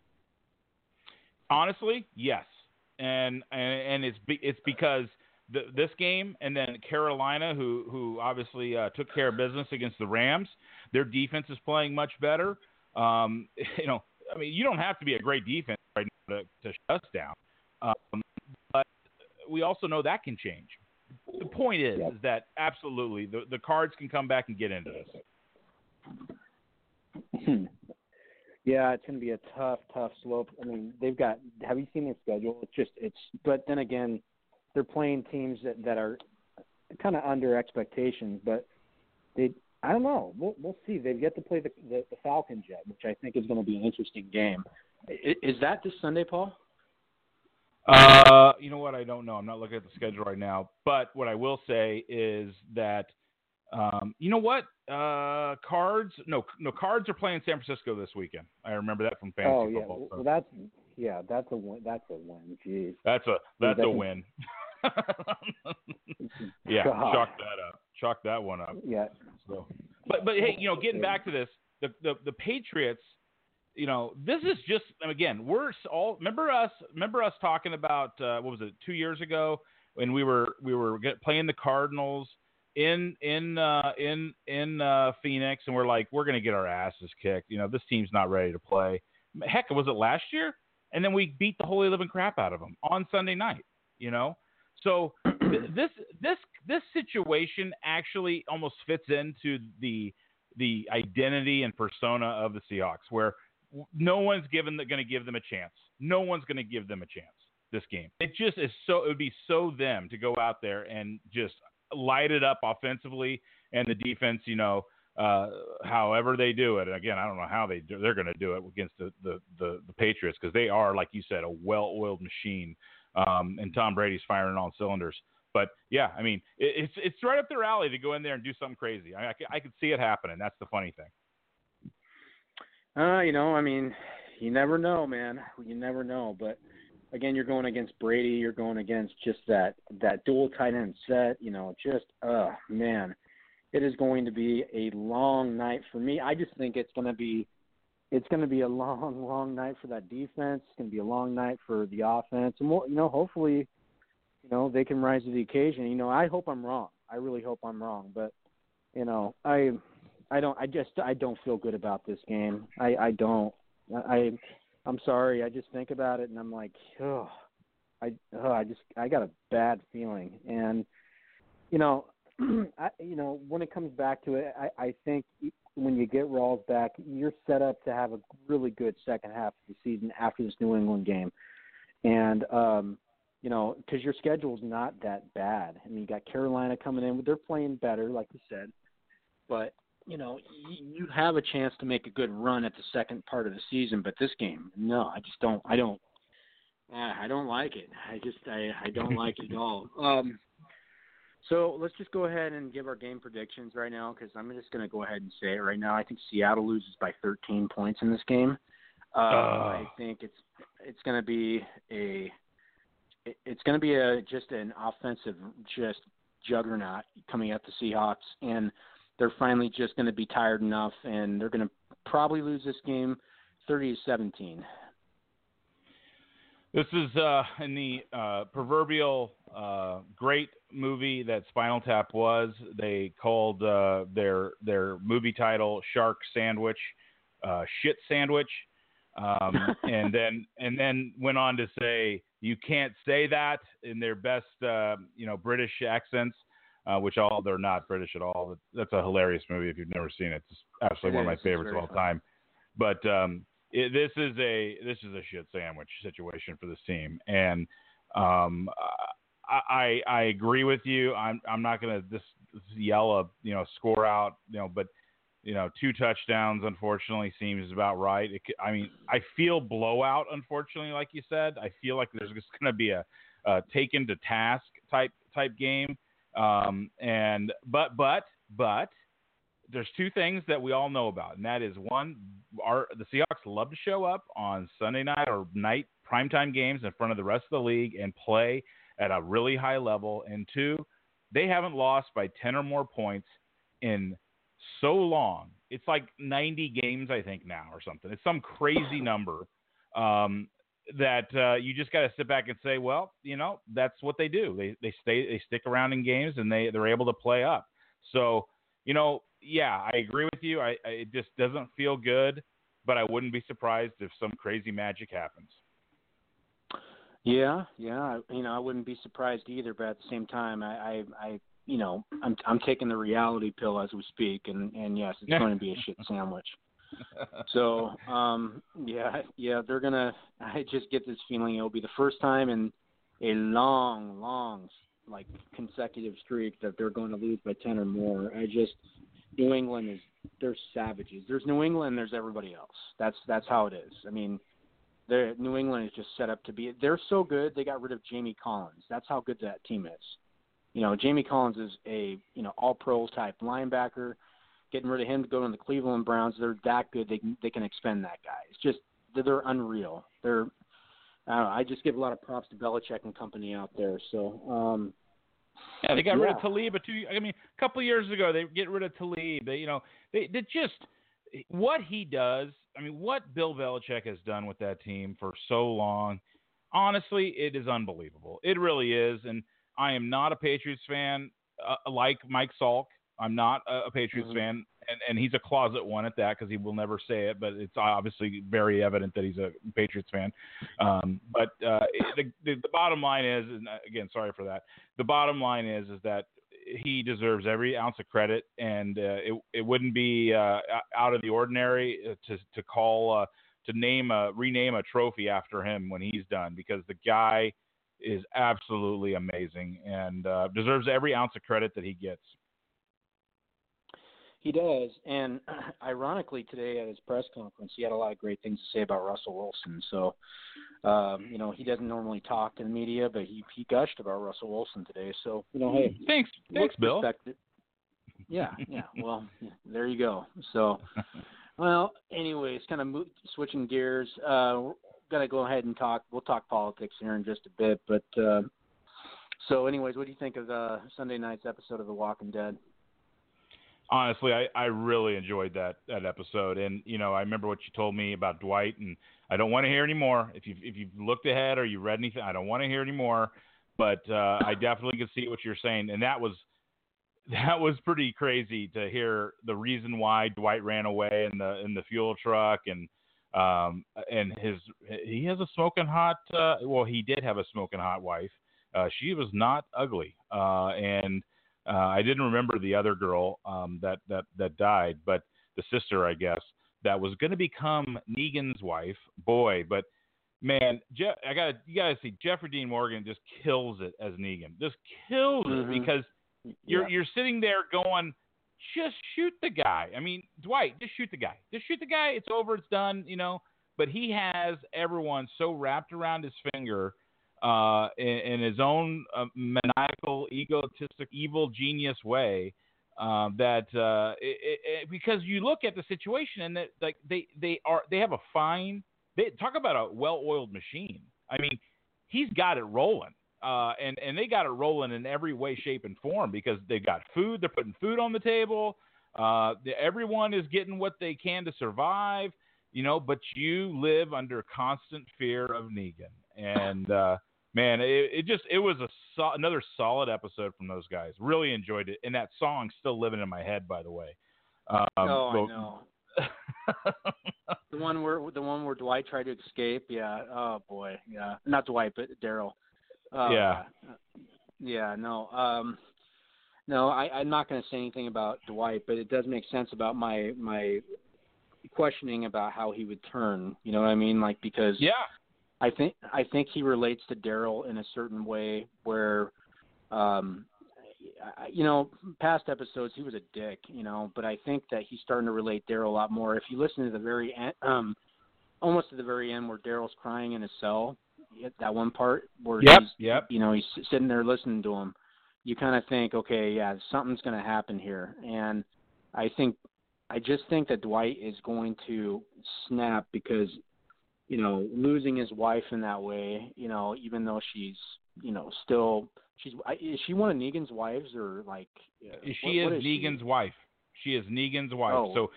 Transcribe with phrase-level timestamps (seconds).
[1.48, 2.44] Honestly, yes,
[2.98, 5.06] and and, and it's be, it's because
[5.52, 9.98] the, this game and then Carolina, who who obviously uh, took care of business against
[9.98, 10.48] the Rams,
[10.92, 12.58] their defense is playing much better.
[12.96, 14.02] Um, you know,
[14.34, 17.02] I mean, you don't have to be a great defense right now to, to shut
[17.02, 17.34] us down,
[17.82, 18.22] um,
[18.72, 18.86] but
[19.48, 20.68] we also know that can change.
[21.38, 24.90] The point is, is that absolutely the the Cards can come back and get into
[24.90, 25.22] this.
[28.64, 30.50] Yeah, it's going to be a tough, tough slope.
[30.62, 31.38] I mean, they've got.
[31.62, 32.58] Have you seen their schedule?
[32.62, 33.16] It's just it's.
[33.44, 34.20] But then again,
[34.74, 36.18] they're playing teams that that are
[37.02, 38.40] kind of under expectations.
[38.44, 38.66] But
[39.36, 40.34] they, I don't know.
[40.38, 40.98] We'll we'll see.
[40.98, 43.66] They've yet to play the the, the Falcons yet, which I think is going to
[43.66, 44.62] be an interesting game.
[45.08, 46.56] I- Is that this Sunday, Paul?
[47.88, 48.94] Uh, you know what?
[48.94, 49.36] I don't know.
[49.36, 50.70] I'm not looking at the schedule right now.
[50.84, 53.06] But what I will say is that,
[53.72, 54.64] um, you know what?
[54.90, 56.12] Uh, cards.
[56.26, 56.72] No, no.
[56.72, 58.46] Cards are playing San Francisco this weekend.
[58.64, 60.08] I remember that from fantasy oh yeah, football.
[60.10, 60.46] so well that's
[60.96, 61.80] yeah, that's a win.
[61.84, 62.58] That's a win.
[62.66, 62.94] Jeez.
[63.04, 64.24] that's a that's a win.
[66.68, 67.12] yeah, God.
[67.12, 67.80] chalk that up.
[68.00, 68.76] Chalk that one up.
[68.86, 69.06] Yeah.
[69.48, 69.66] So,
[70.06, 71.48] but but hey, you know, getting back to this,
[71.80, 73.02] the the, the Patriots.
[73.76, 78.40] You know, this is just again, we're all remember us remember us talking about uh,
[78.40, 79.60] what was it two years ago
[79.94, 82.28] when we were we were playing the Cardinals
[82.76, 87.10] in in uh, in in uh, Phoenix, and we're like we're gonna get our asses
[87.22, 87.50] kicked.
[87.50, 89.02] You know, this team's not ready to play.
[89.44, 90.54] Heck, was it last year?
[90.92, 93.64] And then we beat the holy living crap out of them on Sunday night.
[93.98, 94.36] You know,
[94.82, 100.12] so th- this this this situation actually almost fits into the
[100.56, 103.34] the identity and persona of the Seahawks, where
[103.94, 105.72] no one's given going to give them a chance.
[106.00, 107.34] No one's going to give them a chance
[107.72, 108.10] this game.
[108.20, 109.04] It just is so.
[109.04, 111.54] It would be so them to go out there and just
[111.94, 113.40] light it up offensively,
[113.72, 114.84] and the defense, you know.
[115.18, 115.50] Uh,
[115.84, 118.54] however they do it, again, I don't know how they do, they're going to do
[118.54, 122.22] it against the the, the, the Patriots because they are, like you said, a well-oiled
[122.22, 122.74] machine,
[123.16, 125.16] um, and Tom Brady's firing on cylinders.
[125.52, 128.34] But yeah, I mean, it, it's it's right up their alley to go in there
[128.34, 129.14] and do something crazy.
[129.14, 130.36] I, I, could- I could see it happening.
[130.38, 131.10] That's the funny thing.
[132.96, 133.94] Uh, you know, I mean,
[134.38, 135.40] you never know, man.
[135.64, 136.36] You never know.
[136.38, 136.58] But
[137.12, 138.28] again, you're going against Brady.
[138.28, 141.36] You're going against just that that dual tight end set.
[141.40, 143.14] You know, just uh, man,
[143.72, 146.20] it is going to be a long night for me.
[146.20, 147.46] I just think it's going to be
[148.10, 150.62] it's going to be a long, long night for that defense.
[150.66, 153.68] It's going to be a long night for the offense, and more, you know, hopefully,
[154.42, 155.86] you know, they can rise to the occasion.
[155.86, 156.88] You know, I hope I'm wrong.
[157.08, 158.32] I really hope I'm wrong, but
[158.94, 159.70] you know, I
[160.30, 162.66] I don't I just I don't feel good about this game.
[162.78, 163.54] I I don't.
[163.94, 164.32] I
[164.86, 165.42] I'm sorry.
[165.42, 167.28] I just think about it and I'm like, oh,
[168.02, 170.32] I oh, I just I got a bad feeling.
[170.48, 170.86] And
[171.70, 172.06] you know,
[172.78, 175.24] I you know, when it comes back to it, I I think
[175.74, 179.48] when you get Rawls back, you're set up to have a really good second half
[179.48, 181.32] of the season after this New England game.
[182.04, 182.98] And um
[183.42, 185.80] you know, because your schedule's not that bad.
[185.84, 188.70] I mean, you got Carolina coming in; they're playing better, like you said.
[189.48, 189.72] But
[190.10, 193.46] you know, you have a chance to make a good run at the second part
[193.46, 194.02] of the season.
[194.02, 195.62] But this game, no, I just don't.
[195.64, 196.00] I don't.
[196.92, 197.88] I don't like it.
[198.10, 199.88] I just I I don't like it at all.
[200.00, 200.38] Um,
[201.48, 204.70] so let's just go ahead and give our game predictions right now because I'm just
[204.72, 205.94] going to go ahead and say it right now.
[205.94, 208.58] I think Seattle loses by 13 points in this game.
[209.14, 209.22] Uh, uh.
[209.22, 210.34] I think it's
[210.84, 212.30] it's going to be a
[213.24, 215.36] it's going to be a just an offensive
[215.76, 216.00] just
[216.48, 218.72] juggernaut coming at the Seahawks, and
[219.20, 221.70] they're finally just going to be tired enough, and they're going to
[222.06, 223.16] probably lose this game
[223.68, 224.64] 30 to 17.
[226.72, 232.50] This is uh, in the uh, proverbial uh, great movie that Spinal Tap was.
[232.78, 236.78] They called uh, their their movie title Shark Sandwich,
[237.44, 238.50] uh, Shit Sandwich,
[239.18, 244.14] um, and then and then went on to say you can't say that in their
[244.14, 246.36] best uh, you know British accents.
[246.98, 248.56] Which all they're not British at all.
[248.74, 250.42] That's a hilarious movie if you've never seen it.
[250.50, 251.96] It's absolutely it one of my favorites of all fun.
[251.96, 252.22] time.
[252.76, 257.18] But um, it, this is a this is a shit sandwich situation for this team,
[257.26, 257.66] and
[258.14, 258.68] um,
[259.50, 261.14] I I agree with you.
[261.14, 262.24] I'm I'm not gonna just
[262.76, 264.86] yell a you know score out you know, but
[265.42, 268.30] you know two touchdowns unfortunately seems about right.
[268.30, 271.54] It, I mean I feel blowout unfortunately like you said.
[271.58, 273.04] I feel like there's just gonna be a,
[273.46, 275.96] a taken to task type type game.
[276.36, 278.24] Um, and but but
[278.56, 278.90] but
[279.72, 282.16] there's two things that we all know about, and that is one,
[282.64, 286.92] our the Seahawks love to show up on Sunday night or night primetime games in
[286.92, 288.62] front of the rest of the league and play
[288.98, 290.76] at a really high level, and two,
[291.32, 293.28] they haven't lost by 10 or more points
[293.82, 294.14] in
[294.80, 295.50] so long.
[295.70, 298.10] It's like 90 games, I think now, or something.
[298.10, 299.46] It's some crazy number
[299.96, 300.48] um,
[300.98, 304.16] that uh, you just got to sit back and say, well, you know, that's what
[304.18, 304.54] they do.
[304.56, 307.66] They they stay they stick around in games and they they're able to play up.
[308.12, 308.46] So
[308.84, 310.60] you know, yeah, I agree with you.
[310.60, 312.42] I, I, it just doesn't feel good,
[312.86, 315.48] but I wouldn't be surprised if some crazy magic happens.
[317.24, 319.74] Yeah, yeah, you know, I wouldn't be surprised either.
[319.74, 323.52] But at the same time, I, I, I you know, I'm I'm taking the reality
[323.56, 326.46] pill as we speak, and and yes, it's going to be a shit sandwich.
[327.52, 330.12] So, um, yeah, yeah, they're gonna.
[330.40, 332.72] I just get this feeling it'll be the first time in
[333.22, 334.68] a long, long,
[335.08, 338.32] like consecutive streak that they're going to lose by ten or more.
[338.36, 338.72] I just
[339.36, 340.00] New England is
[340.40, 341.24] they're savages.
[341.28, 342.76] There's New England, there's everybody else.
[342.98, 343.92] That's that's how it is.
[344.06, 344.38] I mean,
[345.08, 346.74] they New England is just set up to be.
[346.80, 347.54] They're so good.
[347.54, 348.82] They got rid of Jamie Collins.
[348.88, 349.92] That's how good that team is.
[350.72, 354.14] You know, Jamie Collins is a you know all pro type linebacker.
[354.72, 357.08] Getting rid of him to go to the Cleveland Browns, they're that good.
[357.08, 358.38] They can they can expend that guy.
[358.50, 358.78] It's just
[359.14, 360.04] they're unreal.
[360.22, 360.46] They're
[361.26, 363.70] I, don't know, I just give a lot of props to Belichick and company out
[363.76, 363.98] there.
[364.10, 364.92] So um,
[365.82, 366.24] yeah, they got yeah.
[366.24, 367.04] rid of Talib But two.
[367.14, 369.44] I mean, a couple of years ago, they get rid of Talib.
[369.44, 369.80] They, you know,
[370.12, 370.74] they, they just
[371.48, 372.48] what he does.
[372.76, 376.20] I mean, what Bill Belichick has done with that team for so long.
[376.72, 378.38] Honestly, it is unbelievable.
[378.44, 379.20] It really is.
[379.24, 379.42] And
[379.76, 381.30] I am not a Patriots fan
[381.66, 382.84] uh, like Mike Salk.
[383.20, 384.38] I'm not a, a Patriots mm-hmm.
[384.38, 387.38] fan and, and he's a closet one at that because he will never say it,
[387.38, 390.32] but it's obviously very evident that he's a Patriots fan.
[390.80, 391.80] Um, but uh,
[392.16, 394.64] the, the, the bottom line is, and uh, again, sorry for that.
[394.98, 396.26] The bottom line is, is that
[396.82, 400.60] he deserves every ounce of credit, and uh, it it wouldn't be uh,
[400.96, 403.26] out of the ordinary uh, to to call uh,
[403.66, 407.52] to name a rename a trophy after him when he's done because the guy
[408.00, 412.22] is absolutely amazing and uh, deserves every ounce of credit that he gets.
[414.42, 415.38] He does, and
[415.82, 418.82] ironically, today at his press conference, he had a lot of great things to say
[418.82, 419.82] about Russell Wilson.
[419.90, 420.14] So,
[420.88, 424.18] um, you know, he doesn't normally talk to the media, but he he gushed about
[424.18, 425.12] Russell Wilson today.
[425.24, 427.02] So, you know, hey, thanks, thanks, Bill.
[428.28, 428.82] Yeah, yeah.
[429.02, 429.26] Well,
[429.66, 430.24] there you go.
[430.52, 430.80] So,
[431.58, 434.08] well, anyways, kind of mo- switching gears.
[434.26, 434.72] Uh, we're
[435.10, 436.04] gonna go ahead and talk.
[436.10, 438.04] We'll talk politics here in just a bit, but.
[438.20, 438.42] Uh,
[439.48, 442.58] so, anyways, what do you think of uh, Sunday night's episode of The Walking Dead?
[443.90, 447.72] Honestly, I, I really enjoyed that that episode, and you know, I remember what you
[447.74, 448.96] told me about Dwight, and
[449.30, 450.32] I don't want to hear anymore.
[450.34, 452.82] If you if you've looked ahead or you read anything, I don't want to hear
[452.82, 453.30] anymore.
[453.78, 456.32] But uh, I definitely can see what you're saying, and that was
[457.30, 461.74] that was pretty crazy to hear the reason why Dwight ran away in the in
[461.74, 462.88] the fuel truck and
[463.32, 464.56] um and his
[465.04, 468.30] he has a smoking hot uh well he did have a smoking hot wife
[468.74, 471.22] uh she was not ugly uh and
[471.68, 475.22] uh, I didn't remember the other girl um, that that that died, but
[475.56, 476.40] the sister, I guess,
[476.84, 478.96] that was going to become Negan's wife.
[479.26, 479.84] Boy, but
[480.42, 484.12] man, Jeff, I got you got to see Jeffrey Dean Morgan just kills it as
[484.14, 484.76] Negan, just
[485.08, 485.62] kills Mhm.
[485.74, 486.04] it because
[486.64, 486.88] you're Yeah.
[486.88, 488.14] you're sitting there going,
[488.74, 489.90] just shoot the guy.
[489.96, 491.36] I mean, Dwight, just shoot the guy.
[491.52, 492.10] Just shoot the guy.
[492.10, 492.54] It's over.
[492.54, 493.04] It's done.
[493.06, 493.42] You know.
[493.76, 496.94] But he has everyone so wrapped around his finger
[497.42, 502.52] uh, in, in his own uh, maniacal, egotistic, evil genius way.
[502.98, 507.26] Uh, that uh, it, it, because you look at the situation and that like they
[507.40, 508.82] they are they have a fine
[509.16, 511.00] they talk about a well-oiled machine.
[511.30, 511.58] I mean,
[512.08, 515.84] he's got it rolling, uh, and and they got it rolling in every way, shape,
[515.84, 517.40] and form because they've got food.
[517.40, 518.76] They're putting food on the table.
[519.16, 522.30] Uh, the, everyone is getting what they can to survive,
[522.72, 523.00] you know.
[523.00, 527.16] But you live under constant fear of Negan, and uh,
[527.54, 531.12] man, it, it just it was a so, another solid episode from those guys.
[531.18, 534.16] Really enjoyed it, and that song's still living in my head, by the way.
[534.68, 535.80] Um, oh, but- I know.
[537.70, 539.86] The one where the one where Dwight tried to escape.
[539.88, 540.22] Yeah.
[540.32, 540.96] Oh boy.
[541.08, 541.36] Yeah.
[541.46, 542.52] Not Dwight, but Daryl.
[543.12, 543.62] Uh, Yeah.
[544.58, 544.96] Yeah.
[544.98, 545.28] No.
[545.28, 545.78] Um.
[546.66, 549.70] No, I, I'm not going to say anything about Dwight, but it does make sense
[549.72, 550.80] about my my
[551.72, 553.56] questioning about how he would turn.
[553.64, 554.20] You know what I mean?
[554.20, 554.92] Like because yeah,
[555.60, 559.32] I think I think he relates to Daryl in a certain way where,
[559.90, 560.46] um,
[561.38, 564.82] I- you know, past episodes he was a dick, you know, but I think that
[564.82, 566.36] he's starting to relate Daryl a lot more.
[566.36, 567.96] If you listen to the very end, um,
[568.62, 570.96] almost to the very end where Daryl's crying in his cell,
[571.58, 573.26] that one part where Yep, he's, yep.
[573.30, 574.94] you know, he's sitting there listening to him,
[575.44, 578.64] you kind of think, okay, yeah, something's going to happen here, and
[579.14, 579.56] I think
[580.10, 582.22] I just think that Dwight is going to
[582.66, 583.48] snap because
[584.30, 587.76] you know, losing his wife in that way, you know, even though she's,
[588.22, 589.08] you know, still
[589.38, 591.68] she's I- is she one of Negan's wives or like
[592.08, 593.52] uh, she what, is what Negan's wife.
[594.04, 594.94] She is Negan's wife.
[594.96, 595.12] Oh.
[595.14, 595.30] So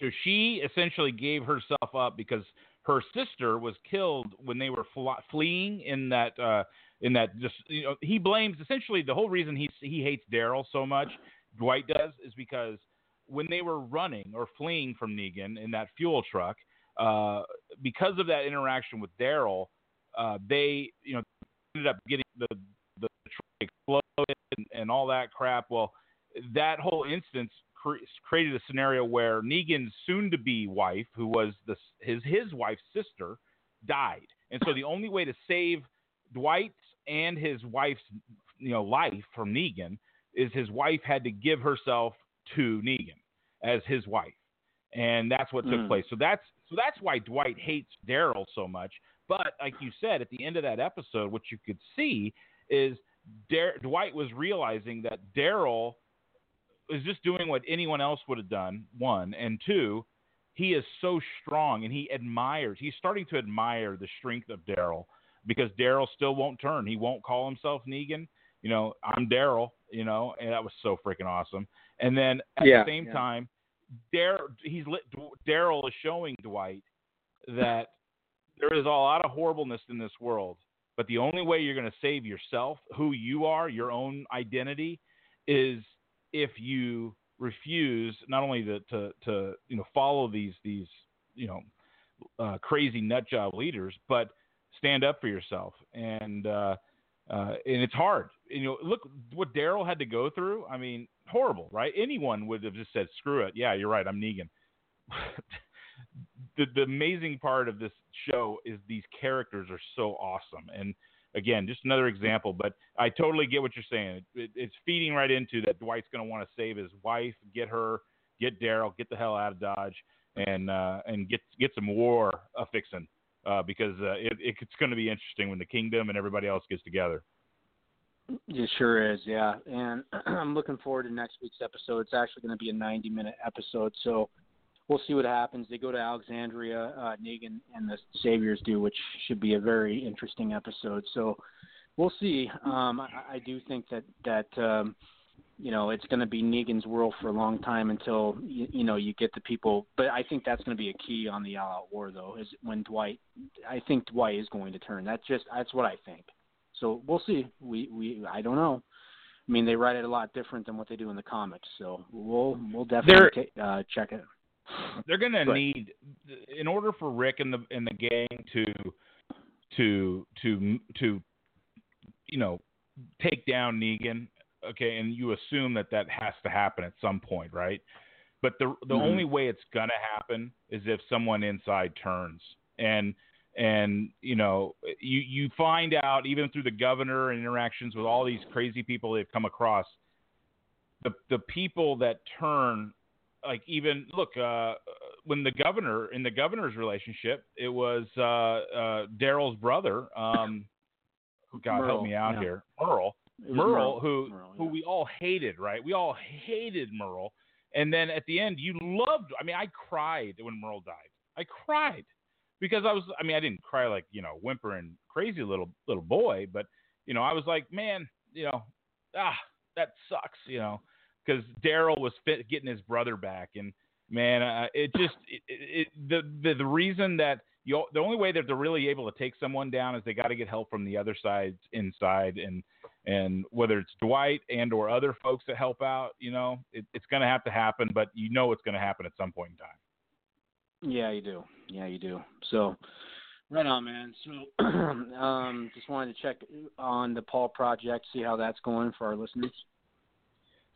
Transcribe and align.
so 0.00 0.06
she 0.24 0.62
essentially 0.64 1.12
gave 1.12 1.44
herself 1.44 1.94
up 1.94 2.16
because 2.16 2.42
her 2.82 3.02
sister 3.12 3.58
was 3.58 3.74
killed 3.88 4.28
when 4.42 4.58
they 4.58 4.70
were 4.70 4.86
fl- 4.94 5.10
fleeing 5.30 5.82
in 5.82 6.08
that 6.08 6.38
uh 6.38 6.64
in 7.02 7.12
that 7.12 7.38
just 7.38 7.54
you 7.66 7.82
know 7.82 7.96
he 8.00 8.18
blames 8.18 8.56
essentially 8.62 9.02
the 9.02 9.14
whole 9.14 9.28
reason 9.28 9.56
he 9.56 9.68
he 9.80 10.02
hates 10.02 10.24
Daryl 10.32 10.64
so 10.72 10.86
much 10.86 11.08
Dwight 11.58 11.86
does 11.86 12.12
is 12.26 12.32
because 12.34 12.78
when 13.26 13.46
they 13.50 13.60
were 13.60 13.80
running 13.80 14.32
or 14.34 14.46
fleeing 14.56 14.94
from 14.98 15.10
Negan 15.10 15.62
in 15.62 15.70
that 15.72 15.88
fuel 15.98 16.22
truck 16.30 16.56
uh 16.98 17.42
because 17.82 18.18
of 18.18 18.26
that 18.26 18.44
interaction 18.46 19.00
with 19.00 19.10
Daryl 19.18 19.66
uh 20.16 20.38
they 20.48 20.90
you 21.02 21.14
know 21.14 21.22
ended 21.74 21.88
up 21.88 21.98
getting 22.08 22.24
the 22.38 22.46
the 23.00 23.08
truck 23.30 23.60
exploded 23.60 24.36
and, 24.56 24.66
and 24.72 24.90
all 24.90 25.06
that 25.06 25.32
crap 25.32 25.66
well 25.70 25.92
that 26.54 26.78
whole 26.78 27.04
instance 27.04 27.50
cre- 27.80 28.04
created 28.28 28.54
a 28.54 28.60
scenario 28.66 29.04
where 29.04 29.42
Negan's 29.42 29.92
soon-to-be 30.06 30.66
wife, 30.68 31.06
who 31.14 31.26
was 31.26 31.54
the, 31.66 31.76
his 32.00 32.22
his 32.24 32.52
wife's 32.52 32.82
sister, 32.94 33.36
died, 33.86 34.26
and 34.50 34.60
so 34.64 34.74
the 34.74 34.84
only 34.84 35.08
way 35.08 35.24
to 35.24 35.34
save 35.46 35.82
Dwight's 36.34 36.74
and 37.06 37.38
his 37.38 37.64
wife's 37.64 38.02
you 38.58 38.70
know 38.70 38.82
life 38.82 39.24
from 39.34 39.52
Negan 39.54 39.98
is 40.34 40.52
his 40.52 40.70
wife 40.70 41.00
had 41.04 41.24
to 41.24 41.30
give 41.30 41.60
herself 41.60 42.14
to 42.56 42.80
Negan 42.84 43.18
as 43.62 43.80
his 43.86 44.06
wife, 44.06 44.34
and 44.92 45.30
that's 45.30 45.52
what 45.52 45.64
took 45.64 45.80
Mm. 45.80 45.88
place. 45.88 46.04
So 46.10 46.16
that's 46.18 46.44
so 46.68 46.76
that's 46.76 47.00
why 47.00 47.18
Dwight 47.18 47.56
hates 47.58 47.90
Daryl 48.08 48.44
so 48.54 48.68
much. 48.68 48.92
But 49.28 49.54
like 49.60 49.74
you 49.80 49.90
said, 50.00 50.22
at 50.22 50.30
the 50.30 50.44
end 50.44 50.56
of 50.56 50.62
that 50.62 50.80
episode, 50.80 51.30
what 51.30 51.42
you 51.50 51.58
could 51.64 51.78
see 51.94 52.32
is 52.70 52.96
Dar- 53.50 53.78
Dwight 53.82 54.14
was 54.14 54.32
realizing 54.32 55.02
that 55.02 55.20
Daryl 55.36 55.94
is 56.88 57.02
just 57.04 57.22
doing 57.22 57.48
what 57.48 57.62
anyone 57.68 58.00
else 58.00 58.20
would 58.28 58.38
have 58.38 58.48
done. 58.48 58.84
One 58.96 59.34
and 59.34 59.60
two, 59.66 60.04
he 60.54 60.72
is 60.72 60.84
so 61.00 61.20
strong, 61.42 61.84
and 61.84 61.92
he 61.92 62.10
admires. 62.10 62.78
He's 62.80 62.94
starting 62.98 63.26
to 63.26 63.36
admire 63.36 63.96
the 63.96 64.08
strength 64.18 64.48
of 64.48 64.60
Daryl 64.60 65.04
because 65.46 65.70
Daryl 65.78 66.06
still 66.14 66.34
won't 66.34 66.60
turn. 66.60 66.86
He 66.86 66.96
won't 66.96 67.22
call 67.22 67.46
himself 67.46 67.82
Negan. 67.86 68.26
You 68.62 68.70
know, 68.70 68.94
I'm 69.04 69.28
Daryl. 69.28 69.68
You 69.90 70.04
know, 70.04 70.34
and 70.40 70.52
that 70.52 70.62
was 70.62 70.72
so 70.82 70.96
freaking 71.06 71.26
awesome. 71.26 71.66
And 72.00 72.16
then 72.16 72.40
at 72.58 72.66
Yeah, 72.66 72.84
the 72.84 72.90
same 72.90 73.06
yeah. 73.06 73.12
time, 73.12 73.48
He's 74.12 74.84
Daryl 75.46 75.86
is 75.88 75.94
showing 76.02 76.36
Dwight 76.42 76.82
that 77.48 77.88
there 78.58 78.74
is 78.74 78.84
a 78.84 78.88
lot 78.88 79.24
of 79.24 79.30
horribleness 79.30 79.80
in 79.88 79.98
this 79.98 80.12
world, 80.20 80.58
but 80.96 81.06
the 81.06 81.18
only 81.18 81.42
way 81.42 81.60
you're 81.60 81.74
going 81.74 81.86
to 81.86 81.96
save 82.02 82.26
yourself, 82.26 82.78
who 82.96 83.12
you 83.12 83.46
are, 83.46 83.68
your 83.68 83.90
own 83.92 84.24
identity, 84.32 85.00
is 85.46 85.82
if 86.32 86.50
you 86.58 87.14
refuse 87.38 88.16
not 88.28 88.42
only 88.42 88.64
to 88.64 88.80
to, 88.90 89.12
to 89.24 89.54
you 89.68 89.76
know 89.76 89.84
follow 89.94 90.28
these 90.28 90.54
these 90.64 90.88
you 91.34 91.46
know 91.46 91.60
uh, 92.38 92.58
crazy 92.58 93.00
nut 93.00 93.28
job 93.28 93.54
leaders, 93.54 93.94
but 94.08 94.30
stand 94.76 95.04
up 95.04 95.20
for 95.20 95.28
yourself. 95.28 95.74
And 95.94 96.46
uh, 96.46 96.76
uh, 97.30 97.54
and 97.66 97.82
it's 97.82 97.94
hard. 97.94 98.30
You 98.48 98.64
know, 98.64 98.78
look 98.82 99.00
what 99.34 99.54
Daryl 99.54 99.86
had 99.86 99.98
to 99.98 100.06
go 100.06 100.30
through. 100.30 100.66
I 100.66 100.78
mean, 100.78 101.06
horrible, 101.26 101.68
right? 101.70 101.92
Anyone 101.96 102.46
would 102.46 102.64
have 102.64 102.74
just 102.74 102.92
said, 102.92 103.06
"Screw 103.18 103.44
it." 103.44 103.52
Yeah, 103.54 103.74
you're 103.74 103.88
right. 103.88 104.06
I'm 104.06 104.20
Negan. 104.20 104.48
the 106.56 106.64
the 106.74 106.82
amazing 106.82 107.38
part 107.38 107.68
of 107.68 107.78
this 107.78 107.92
show 108.30 108.58
is 108.64 108.78
these 108.88 109.02
characters 109.20 109.68
are 109.70 109.80
so 109.96 110.12
awesome. 110.14 110.70
And 110.74 110.94
again, 111.34 111.66
just 111.66 111.84
another 111.84 112.08
example. 112.08 112.54
But 112.54 112.72
I 112.98 113.10
totally 113.10 113.46
get 113.46 113.60
what 113.60 113.72
you're 113.76 113.84
saying. 113.90 114.16
It, 114.16 114.24
it, 114.34 114.50
it's 114.54 114.74
feeding 114.86 115.12
right 115.12 115.30
into 115.30 115.60
that. 115.62 115.78
Dwight's 115.80 116.08
going 116.10 116.24
to 116.24 116.30
want 116.30 116.48
to 116.48 116.54
save 116.56 116.78
his 116.78 116.90
wife, 117.02 117.34
get 117.54 117.68
her, 117.68 118.00
get 118.40 118.60
Daryl, 118.60 118.96
get 118.96 119.10
the 119.10 119.16
hell 119.16 119.36
out 119.36 119.52
of 119.52 119.60
Dodge, 119.60 119.96
and 120.36 120.70
uh, 120.70 121.02
and 121.06 121.28
get 121.28 121.40
get 121.60 121.72
some 121.74 121.88
war 121.88 122.32
uh, 122.58 122.64
fixing 122.72 123.06
uh, 123.46 123.62
because 123.62 123.94
uh, 124.00 124.12
it, 124.12 124.36
it's 124.40 124.72
going 124.78 124.90
to 124.90 124.96
be 124.96 125.08
interesting 125.08 125.48
when 125.48 125.58
the 125.58 125.66
kingdom 125.66 126.08
and 126.08 126.18
everybody 126.18 126.46
else 126.46 126.64
gets 126.68 126.82
together. 126.82 127.22
It 128.46 128.70
sure 128.76 129.12
is, 129.12 129.20
yeah. 129.24 129.54
And 129.70 130.04
I'm 130.26 130.54
looking 130.54 130.78
forward 130.78 131.04
to 131.04 131.12
next 131.12 131.38
week's 131.42 131.58
episode. 131.62 132.00
It's 132.00 132.14
actually 132.14 132.42
going 132.42 132.56
to 132.58 132.62
be 132.62 132.70
a 132.70 132.74
90 132.74 133.08
minute 133.10 133.34
episode, 133.44 133.92
so 134.02 134.28
we'll 134.88 135.00
see 135.06 135.14
what 135.14 135.24
happens. 135.24 135.66
They 135.70 135.78
go 135.78 135.92
to 135.92 135.98
Alexandria, 135.98 136.94
uh, 136.98 137.16
Negan 137.24 137.60
and 137.74 137.88
the 137.88 137.96
Saviors 138.22 138.60
do, 138.64 138.80
which 138.80 138.96
should 139.26 139.40
be 139.40 139.54
a 139.54 139.60
very 139.60 139.98
interesting 139.98 140.52
episode. 140.52 141.04
So 141.14 141.36
we'll 141.96 142.12
see. 142.20 142.50
Um, 142.64 143.00
I, 143.00 143.08
I 143.34 143.38
do 143.44 143.60
think 143.68 143.86
that 143.90 144.04
that 144.24 144.62
um, 144.62 144.94
you 145.58 145.70
know 145.70 145.90
it's 145.90 146.04
going 146.06 146.20
to 146.20 146.26
be 146.26 146.42
Negan's 146.42 146.86
world 146.86 147.14
for 147.20 147.28
a 147.28 147.32
long 147.32 147.58
time 147.60 147.90
until 147.90 148.36
you, 148.42 148.66
you 148.70 148.84
know 148.84 148.96
you 148.96 149.12
get 149.14 149.32
the 149.34 149.40
people. 149.40 149.86
But 149.96 150.06
I 150.08 150.22
think 150.22 150.44
that's 150.44 150.62
going 150.64 150.76
to 150.76 150.80
be 150.80 150.90
a 150.90 150.94
key 150.94 151.28
on 151.28 151.42
the 151.42 151.56
All 151.56 151.70
Out 151.70 151.92
War, 151.92 152.10
though, 152.10 152.36
is 152.40 152.46
when 152.62 152.82
Dwight. 152.84 153.18
I 153.68 153.80
think 153.86 154.06
Dwight 154.06 154.38
is 154.38 154.48
going 154.50 154.72
to 154.72 154.78
turn. 154.78 155.04
That's 155.04 155.26
just 155.26 155.44
that's 155.54 155.74
what 155.74 155.84
I 155.84 155.94
think. 156.04 156.24
So 156.80 157.02
we'll 157.06 157.22
see. 157.26 157.46
We 157.60 157.88
we 157.92 158.24
I 158.30 158.40
don't 158.42 158.56
know. 158.56 158.82
I 159.48 159.52
mean, 159.52 159.64
they 159.64 159.76
write 159.76 159.96
it 159.96 160.04
a 160.04 160.08
lot 160.08 160.32
different 160.34 160.66
than 160.66 160.76
what 160.76 160.88
they 160.88 160.96
do 160.96 161.10
in 161.10 161.16
the 161.16 161.22
comics. 161.22 161.68
So 161.78 162.04
we'll 162.12 162.58
we'll 162.72 162.84
definitely 162.84 163.50
ta- 163.56 163.62
uh, 163.62 163.82
check 163.94 164.12
it. 164.12 164.22
They're 165.06 165.18
going 165.18 165.32
to 165.32 165.46
need, 165.46 165.92
in 166.58 166.68
order 166.68 166.92
for 166.98 167.10
Rick 167.10 167.36
and 167.38 167.52
the 167.52 167.64
and 167.70 167.86
the 167.86 167.94
gang 167.94 168.44
to 168.52 168.64
to 169.76 170.26
to 170.42 170.78
to 170.98 171.20
you 172.26 172.38
know 172.38 172.60
take 173.22 173.44
down 173.46 173.80
Negan. 173.80 174.28
Okay, 174.64 174.98
and 174.98 175.14
you 175.14 175.32
assume 175.32 175.74
that 175.74 175.90
that 175.90 176.08
has 176.10 176.34
to 176.42 176.48
happen 176.50 176.84
at 176.84 176.92
some 177.00 177.20
point, 177.20 177.52
right? 177.52 177.80
But 178.42 178.54
the 178.58 178.74
the 178.86 178.94
Mhm. 178.94 179.02
only 179.02 179.24
way 179.24 179.48
it's 179.48 179.64
gonna 179.72 179.92
happen 180.16 180.52
is 180.68 180.82
if 180.86 181.00
someone 181.08 181.42
inside 181.42 181.94
turns, 181.96 182.42
and 182.78 183.14
and 183.56 184.10
you 184.20 184.36
know 184.36 184.76
you 185.00 185.20
you 185.20 185.48
find 185.56 185.94
out 186.02 186.26
even 186.26 186.48
through 186.50 186.62
the 186.62 186.70
governor 186.70 187.30
and 187.30 187.40
interactions 187.40 187.94
with 187.96 188.06
all 188.06 188.24
these 188.24 188.40
crazy 188.52 188.82
people 188.82 189.12
they've 189.12 189.30
come 189.32 189.44
across 189.44 189.86
the 191.02 191.12
the 191.30 191.38
people 191.40 191.96
that 191.96 192.20
turn 192.38 192.92
like 193.46 193.62
even 193.66 194.06
look 194.12 194.36
uh 194.36 194.74
when 195.24 195.42
the 195.42 195.50
governor 195.50 196.06
in 196.12 196.22
the 196.22 196.30
governor's 196.30 196.76
relationship 196.76 197.44
it 197.56 197.68
was 197.68 198.04
uh 198.16 198.22
uh 198.22 199.06
Daryl's 199.18 199.56
brother 199.56 200.06
um 200.16 200.64
God 201.64 201.78
Merle, 201.78 201.88
help 201.88 202.02
me 202.04 202.14
out 202.14 202.34
yeah. 202.34 202.40
here 202.40 202.64
Merle 202.80 203.16
Was 203.46 203.56
Merle, 203.56 204.00
who 204.00 204.28
Merle, 204.30 204.54
who 204.56 204.64
we 204.64 204.82
all 204.82 205.08
hated, 205.20 205.58
right? 205.58 205.82
We 205.82 205.92
all 205.92 206.16
hated 206.44 206.88
Merle, 206.92 207.32
and 207.74 207.92
then 207.92 208.10
at 208.10 208.24
the 208.26 208.40
end, 208.40 208.58
you 208.58 208.76
loved. 208.82 209.32
I 209.40 209.44
mean, 209.44 209.56
I 209.56 209.66
cried 209.66 210.34
when 210.40 210.60
Merle 210.60 210.80
died. 210.80 210.94
I 211.36 211.44
cried 211.44 212.04
because 212.60 212.84
I 212.84 212.92
was. 212.92 213.04
I 213.18 213.22
mean, 213.22 213.36
I 213.36 213.40
didn't 213.40 213.62
cry 213.62 213.86
like 213.86 214.06
you 214.10 214.22
know 214.22 214.38
whimpering 214.42 214.96
crazy 215.08 215.42
little 215.42 215.70
little 215.86 216.02
boy, 216.02 216.46
but 216.52 216.66
you 217.06 217.14
know, 217.14 217.22
I 217.22 217.32
was 217.32 217.44
like, 217.46 217.66
man, 217.72 218.08
you 218.32 218.44
know, 218.44 218.62
ah, 219.16 219.36
that 219.76 219.92
sucks, 220.08 220.38
you 220.46 220.58
know, 220.58 220.80
because 221.24 221.42
Daryl 221.64 221.98
was 221.98 222.12
fit, 222.24 222.48
getting 222.48 222.68
his 222.68 222.80
brother 222.82 223.16
back, 223.16 223.50
and 223.54 223.72
man, 224.10 224.42
uh, 224.42 224.66
it 224.74 224.90
just 224.96 225.14
it, 225.28 225.42
it, 225.48 225.88
the, 226.08 226.22
the 226.42 226.54
the 226.54 226.66
reason 226.66 227.16
that 227.18 227.40
you 227.64 227.84
the 227.92 228.00
only 228.00 228.16
way 228.16 228.32
that 228.32 228.46
they're 228.46 228.56
really 228.56 228.88
able 228.88 229.10
to 229.10 229.18
take 229.18 229.34
someone 229.38 229.70
down 229.70 229.94
is 229.94 230.02
they 230.04 230.14
got 230.14 230.28
to 230.28 230.34
get 230.34 230.48
help 230.48 230.70
from 230.70 230.84
the 230.84 230.96
other 230.96 231.14
side 231.20 231.56
inside 231.72 232.38
and 232.38 232.62
and 233.06 233.44
whether 233.50 233.78
it's 233.78 233.90
Dwight 234.00 234.40
and 234.50 234.72
or 234.72 234.90
other 234.90 235.16
folks 235.22 235.44
that 235.46 235.56
help 235.56 235.82
out, 235.82 236.10
you 236.18 236.30
know, 236.30 236.58
it, 236.72 236.84
it's 236.94 237.06
going 237.06 237.22
to 237.22 237.28
have 237.28 237.44
to 237.44 237.50
happen, 237.50 237.88
but 237.94 238.08
you 238.14 238.30
know 238.30 238.52
it's 238.52 238.62
going 238.62 238.74
to 238.74 238.80
happen 238.80 239.06
at 239.06 239.12
some 239.16 239.32
point 239.32 239.52
in 239.52 239.56
time. 239.56 240.94
Yeah, 240.94 241.10
you 241.10 241.22
do. 241.22 241.44
Yeah, 241.68 241.86
you 241.86 241.98
do. 241.98 242.20
So, 242.50 242.76
right 243.50 243.66
on, 243.66 243.84
man. 243.84 244.14
So, 244.24 244.64
um, 244.64 245.70
just 245.74 245.88
wanted 245.88 246.14
to 246.16 246.22
check 246.22 246.36
on 246.78 247.14
the 247.14 247.22
Paul 247.22 247.48
project, 247.48 248.06
see 248.12 248.22
how 248.22 248.36
that's 248.36 248.58
going 248.64 248.92
for 248.96 249.08
our 249.08 249.16
listeners. 249.16 249.52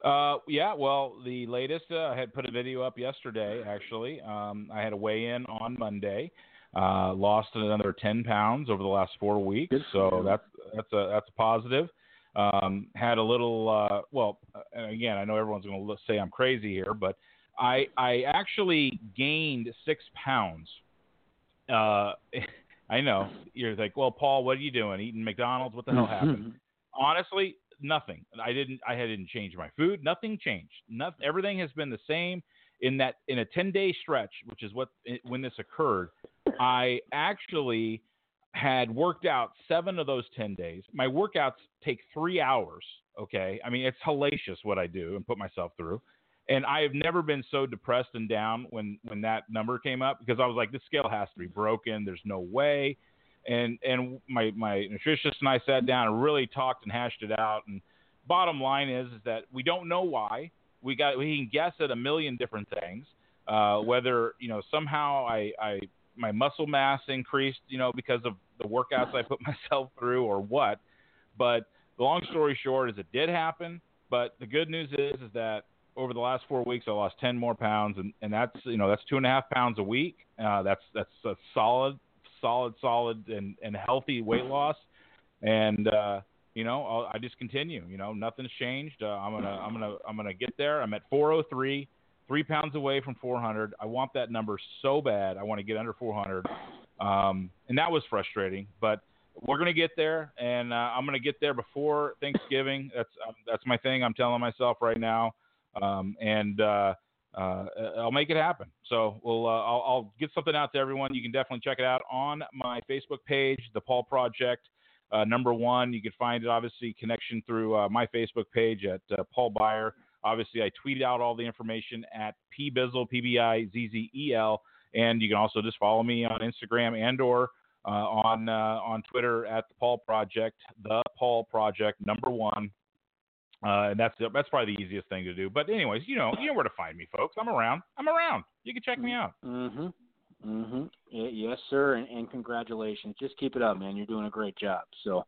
Uh, 0.05 0.39
yeah, 0.49 0.75
well, 0.75 1.15
the 1.25 1.47
latest, 1.47 1.85
uh, 1.93 2.09
I 2.09 2.19
had 2.19 2.35
put 2.35 2.45
a 2.45 2.51
video 2.51 2.83
up 2.83 2.99
yesterday, 2.99 3.63
actually. 3.67 4.21
Um, 4.21 4.69
I 4.73 4.81
had 4.81 4.93
a 4.93 4.97
weigh 4.97 5.27
in 5.27 5.47
on 5.47 5.77
Monday. 5.79 6.33
Uh, 6.75 7.13
lost 7.13 7.51
another 7.55 7.95
10 8.01 8.25
pounds 8.25 8.69
over 8.71 8.83
the 8.83 8.89
last 8.89 9.13
four 9.21 9.45
weeks. 9.45 9.77
So 9.93 10.23
that's, 10.25 10.43
that's 10.75 10.93
a, 10.93 11.09
that's 11.13 11.29
a 11.29 11.33
positive. 11.33 11.89
Um, 12.35 12.87
had 12.95 13.19
a 13.19 13.23
little, 13.23 13.69
uh, 13.69 14.03
well, 14.11 14.39
uh, 14.55 14.87
again, 14.87 15.19
I 15.19 15.25
know 15.25 15.37
everyone's 15.37 15.67
going 15.67 15.87
to 15.87 15.97
say 16.07 16.19
I'm 16.19 16.31
crazy 16.31 16.73
here, 16.73 16.95
but 16.95 17.17
I, 17.59 17.87
I 17.99 18.23
actually 18.27 18.99
gained 19.17 19.69
six 19.85 20.03
pounds. 20.15 20.69
Uh, 21.69 22.13
I 22.91 23.01
know 23.01 23.29
you're 23.55 23.75
like, 23.77 23.97
well, 23.97 24.11
Paul, 24.11 24.45
what 24.45 24.59
are 24.59 24.61
you 24.61 24.71
doing? 24.71 25.01
Eating 25.01 25.25
McDonald's? 25.25 25.75
What 25.75 25.87
the 25.87 25.93
hell 25.93 26.07
happened? 26.07 26.55
honestly, 26.95 27.57
nothing. 27.81 28.25
I 28.43 28.53
didn't. 28.53 28.81
I 28.87 28.95
didn't 28.97 29.29
change 29.29 29.55
my 29.57 29.71
food. 29.77 30.03
Nothing 30.05 30.39
changed. 30.43 30.73
Nothing. 30.89 31.25
Everything 31.25 31.59
has 31.59 31.71
been 31.73 31.91
the 31.91 31.99
same. 32.07 32.43
In 32.81 32.97
that, 32.97 33.17
in 33.29 33.39
a 33.39 33.45
ten 33.45 33.71
day 33.71 33.95
stretch, 34.03 34.33
which 34.47 34.63
is 34.63 34.75
what 34.75 34.89
when 35.25 35.41
this 35.41 35.53
occurred, 35.59 36.09
I 36.59 37.01
actually 37.13 38.03
had 38.53 38.95
worked 38.95 39.27
out 39.27 39.53
seven 39.69 39.99
of 39.99 40.07
those 40.07 40.25
ten 40.37 40.55
days. 40.55 40.83
My 40.93 41.07
workouts 41.07 41.61
take 41.85 42.01
three 42.13 42.41
hours. 42.41 42.85
Okay, 43.19 43.61
I 43.65 43.71
mean 43.71 43.85
it's 43.85 43.99
hellacious 44.07 44.59
what 44.63 44.79
I 44.79 44.87
do 44.87 45.17
and 45.17 45.27
put 45.27 45.39
myself 45.39 45.73
through. 45.77 46.01
And 46.49 46.67
I 46.67 46.81
have 46.81 46.93
never 46.93 47.23
been 47.23 47.45
so 47.51 47.67
depressed 47.67 48.11
and 48.15 48.29
down 48.29 48.67
when 48.71 48.99
when 49.05 49.21
that 49.23 49.45
number 49.51 49.79
came 49.79 50.03
up 50.03 50.19
because 50.19 50.41
I 50.41 50.47
was 50.47 50.57
like, 50.57 50.73
this 50.73 50.83
scale 50.87 51.09
has 51.11 51.29
to 51.35 51.39
be 51.39 51.47
broken. 51.47 52.05
There's 52.05 52.21
no 52.25 52.41
way 52.41 52.97
and 53.47 53.79
and 53.83 54.21
my 54.29 54.51
my 54.57 54.87
nutritionist 54.89 55.37
and 55.41 55.49
I 55.49 55.61
sat 55.67 55.87
down 55.87 56.09
and 56.09 56.23
really 56.23 56.47
talked 56.47 56.85
and 56.85 56.93
hashed 56.93 57.23
it 57.23 57.37
out. 57.39 57.63
And 57.67 57.81
bottom 58.27 58.61
line 58.61 58.89
is 58.89 59.07
is 59.09 59.21
that 59.25 59.45
we 59.53 59.63
don't 59.63 59.89
know 59.89 60.03
why. 60.03 60.51
We 60.81 60.97
got 60.97 61.19
we 61.19 61.37
can 61.37 61.51
guess 61.53 61.73
at 61.81 61.91
a 61.91 61.97
million 61.97 62.37
different 62.37 62.69
things. 62.81 63.07
Uh, 63.49 63.79
whether 63.81 64.35
you 64.39 64.49
know 64.49 64.63
somehow 64.71 65.27
I 65.27 65.53
I 65.61 65.81
my 66.17 66.31
muscle 66.31 66.67
mass 66.67 67.01
increased, 67.09 67.61
you 67.69 67.79
know, 67.79 67.91
because 67.95 68.21
of 68.25 68.35
the 68.63 68.69
workouts 68.69 69.15
I 69.15 69.23
put 69.23 69.39
myself 69.47 69.91
through, 69.99 70.25
or 70.25 70.41
what. 70.41 70.81
But 71.39 71.67
the 71.99 72.05
long 72.05 72.23
story 72.31 72.59
short 72.63 72.91
is 72.91 72.99
it 72.99 73.07
did 73.13 73.29
happen. 73.29 73.81
But 74.11 74.35
the 74.41 74.47
good 74.47 74.69
news 74.69 74.91
is 74.93 75.21
is 75.21 75.33
that 75.35 75.63
over 75.97 76.13
the 76.13 76.21
last 76.21 76.45
four 76.49 76.63
weeks 76.65 76.85
I 76.89 76.91
lost 76.93 77.17
ten 77.21 77.37
more 77.37 77.55
pounds, 77.55 77.97
and, 77.99 78.13
and 78.23 78.33
that's 78.33 78.57
you 78.65 78.77
know 78.77 78.89
that's 78.89 79.03
two 79.09 79.17
and 79.17 79.27
a 79.27 79.29
half 79.29 79.49
pounds 79.51 79.79
a 79.79 79.83
week. 79.83 80.17
Uh, 80.43 80.63
that's 80.63 80.83
that's 80.95 81.11
a 81.25 81.35
solid 81.55 81.99
solid, 82.43 82.75
solid, 82.83 83.27
and, 83.29 83.55
and 83.63 83.75
healthy 83.75 84.21
weight 84.21 84.45
loss. 84.45 84.77
And 85.41 85.89
uh, 85.89 86.21
you 86.55 86.65
know, 86.65 86.85
I'll, 86.85 87.11
I 87.15 87.19
just 87.19 87.39
continue. 87.39 87.83
You 87.89 87.97
know, 87.97 88.13
nothing's 88.13 88.51
changed. 88.59 89.03
Uh, 89.03 89.07
I'm 89.07 89.33
gonna, 89.33 89.49
I'm 89.49 89.73
gonna, 89.73 89.97
I'm 90.07 90.17
gonna 90.17 90.35
get 90.35 90.55
there. 90.59 90.83
I'm 90.83 90.93
at 90.93 91.03
403, 91.09 91.89
three 92.29 92.43
pounds 92.43 92.75
away 92.75 93.01
from 93.01 93.15
400. 93.15 93.73
I 93.81 93.87
want 93.87 94.13
that 94.13 94.31
number 94.31 94.59
so 94.83 95.01
bad. 95.01 95.39
I 95.39 95.43
want 95.43 95.61
to 95.61 95.63
get 95.63 95.79
under 95.79 95.95
400. 95.95 96.47
Um, 97.03 97.51
and 97.69 97.77
that 97.77 97.91
was 97.91 98.03
frustrating, 98.09 98.67
but 98.81 99.01
we're 99.41 99.59
gonna 99.59 99.73
get 99.73 99.91
there, 99.97 100.33
and 100.39 100.73
uh, 100.73 100.77
I'm 100.77 101.05
gonna 101.05 101.19
get 101.19 101.41
there 101.41 101.55
before 101.55 102.15
Thanksgiving. 102.21 102.91
That's 102.95 103.09
um, 103.27 103.35
that's 103.47 103.65
my 103.67 103.77
thing. 103.79 104.05
I'm 104.05 104.15
telling 104.15 104.41
myself 104.41 104.77
right 104.81 104.99
now. 104.99 105.33
Um, 105.81 106.17
and 106.21 106.61
uh, 106.61 106.95
uh, 107.35 107.65
I'll 107.97 108.13
make 108.13 108.31
it 108.31 108.37
happen. 108.37 108.67
So 108.89 109.21
we'll 109.23 109.47
uh, 109.47 109.51
I'll, 109.51 109.85
I'll 109.87 110.15
get 110.21 110.31
something 110.35 110.55
out 110.55 110.73
to 110.75 110.79
everyone. 110.79 111.15
You 111.15 111.23
can 111.23 111.33
definitely 111.33 111.61
check 111.65 111.79
it 111.79 111.85
out 111.85 112.03
on 112.11 112.43
my 112.53 112.81
Facebook 112.89 113.25
page, 113.27 113.61
The 113.75 113.81
Paul 113.81 114.05
Project. 114.05 114.69
Uh, 115.11 115.25
number 115.25 115.53
one, 115.53 115.93
you 115.93 116.01
can 116.01 116.13
find 116.19 116.43
it 116.45 116.49
obviously 116.49 116.95
connection 116.99 117.43
through 117.47 117.77
uh, 117.77 117.89
my 117.89 118.07
Facebook 118.07 118.45
page 118.55 118.85
at 118.85 119.01
Paul 119.35 119.53
Byer. 119.53 119.93
Obviously, 120.25 120.63
I 120.63 120.71
tweet 120.81 121.03
out 121.03 121.21
all 121.21 121.35
the 121.35 121.43
information 121.43 122.05
at 122.15 122.35
pbizzle, 122.59 123.09
p 123.09 123.21
b 123.21 123.39
i 123.39 123.67
z 123.73 123.89
z 123.91 124.11
e 124.15 124.35
l, 124.35 124.63
and 124.95 125.21
you 125.23 125.29
can 125.29 125.37
also 125.37 125.63
just 125.63 125.79
follow 125.79 126.03
me 126.03 126.25
on 126.25 126.41
Instagram 126.41 127.01
and 127.01 127.21
or 127.21 127.51
uh, 127.85 127.89
on 127.89 128.49
uh, 128.49 128.81
on 128.85 129.03
Twitter 129.11 129.47
at 129.47 129.69
the 129.69 129.75
Paul 129.79 129.99
Project, 129.99 130.57
the 130.83 131.03
Paul 131.19 131.45
Project, 131.45 132.05
number 132.05 132.31
one. 132.31 132.71
Uh, 133.65 133.91
and 133.91 134.01
that's 134.01 134.15
that's 134.33 134.49
probably 134.49 134.75
the 134.75 134.83
easiest 134.83 135.09
thing 135.09 135.25
to 135.25 135.35
do. 135.35 135.49
But 135.49 135.69
anyways, 135.69 136.03
you 136.07 136.17
know 136.17 136.33
you 136.41 136.49
know 136.49 136.55
where 136.55 136.65
to 136.65 136.71
find 136.77 136.97
me, 136.97 137.07
folks. 137.17 137.37
I'm 137.39 137.49
around. 137.49 137.83
I'm 137.97 138.09
around. 138.09 138.45
You 138.65 138.73
can 138.73 138.83
check 138.83 138.99
me 138.99 139.13
out. 139.13 139.33
Mm-hmm. 139.45 139.87
Mm-hmm. 140.47 140.83
Yes, 141.11 141.59
sir, 141.71 141.95
and, 141.95 142.09
and 142.09 142.31
congratulations. 142.31 143.15
Just 143.21 143.37
keep 143.39 143.55
it 143.55 143.63
up, 143.63 143.79
man. 143.79 143.97
You're 143.97 144.07
doing 144.07 144.27
a 144.27 144.31
great 144.31 144.57
job. 144.57 144.83
So 145.05 145.25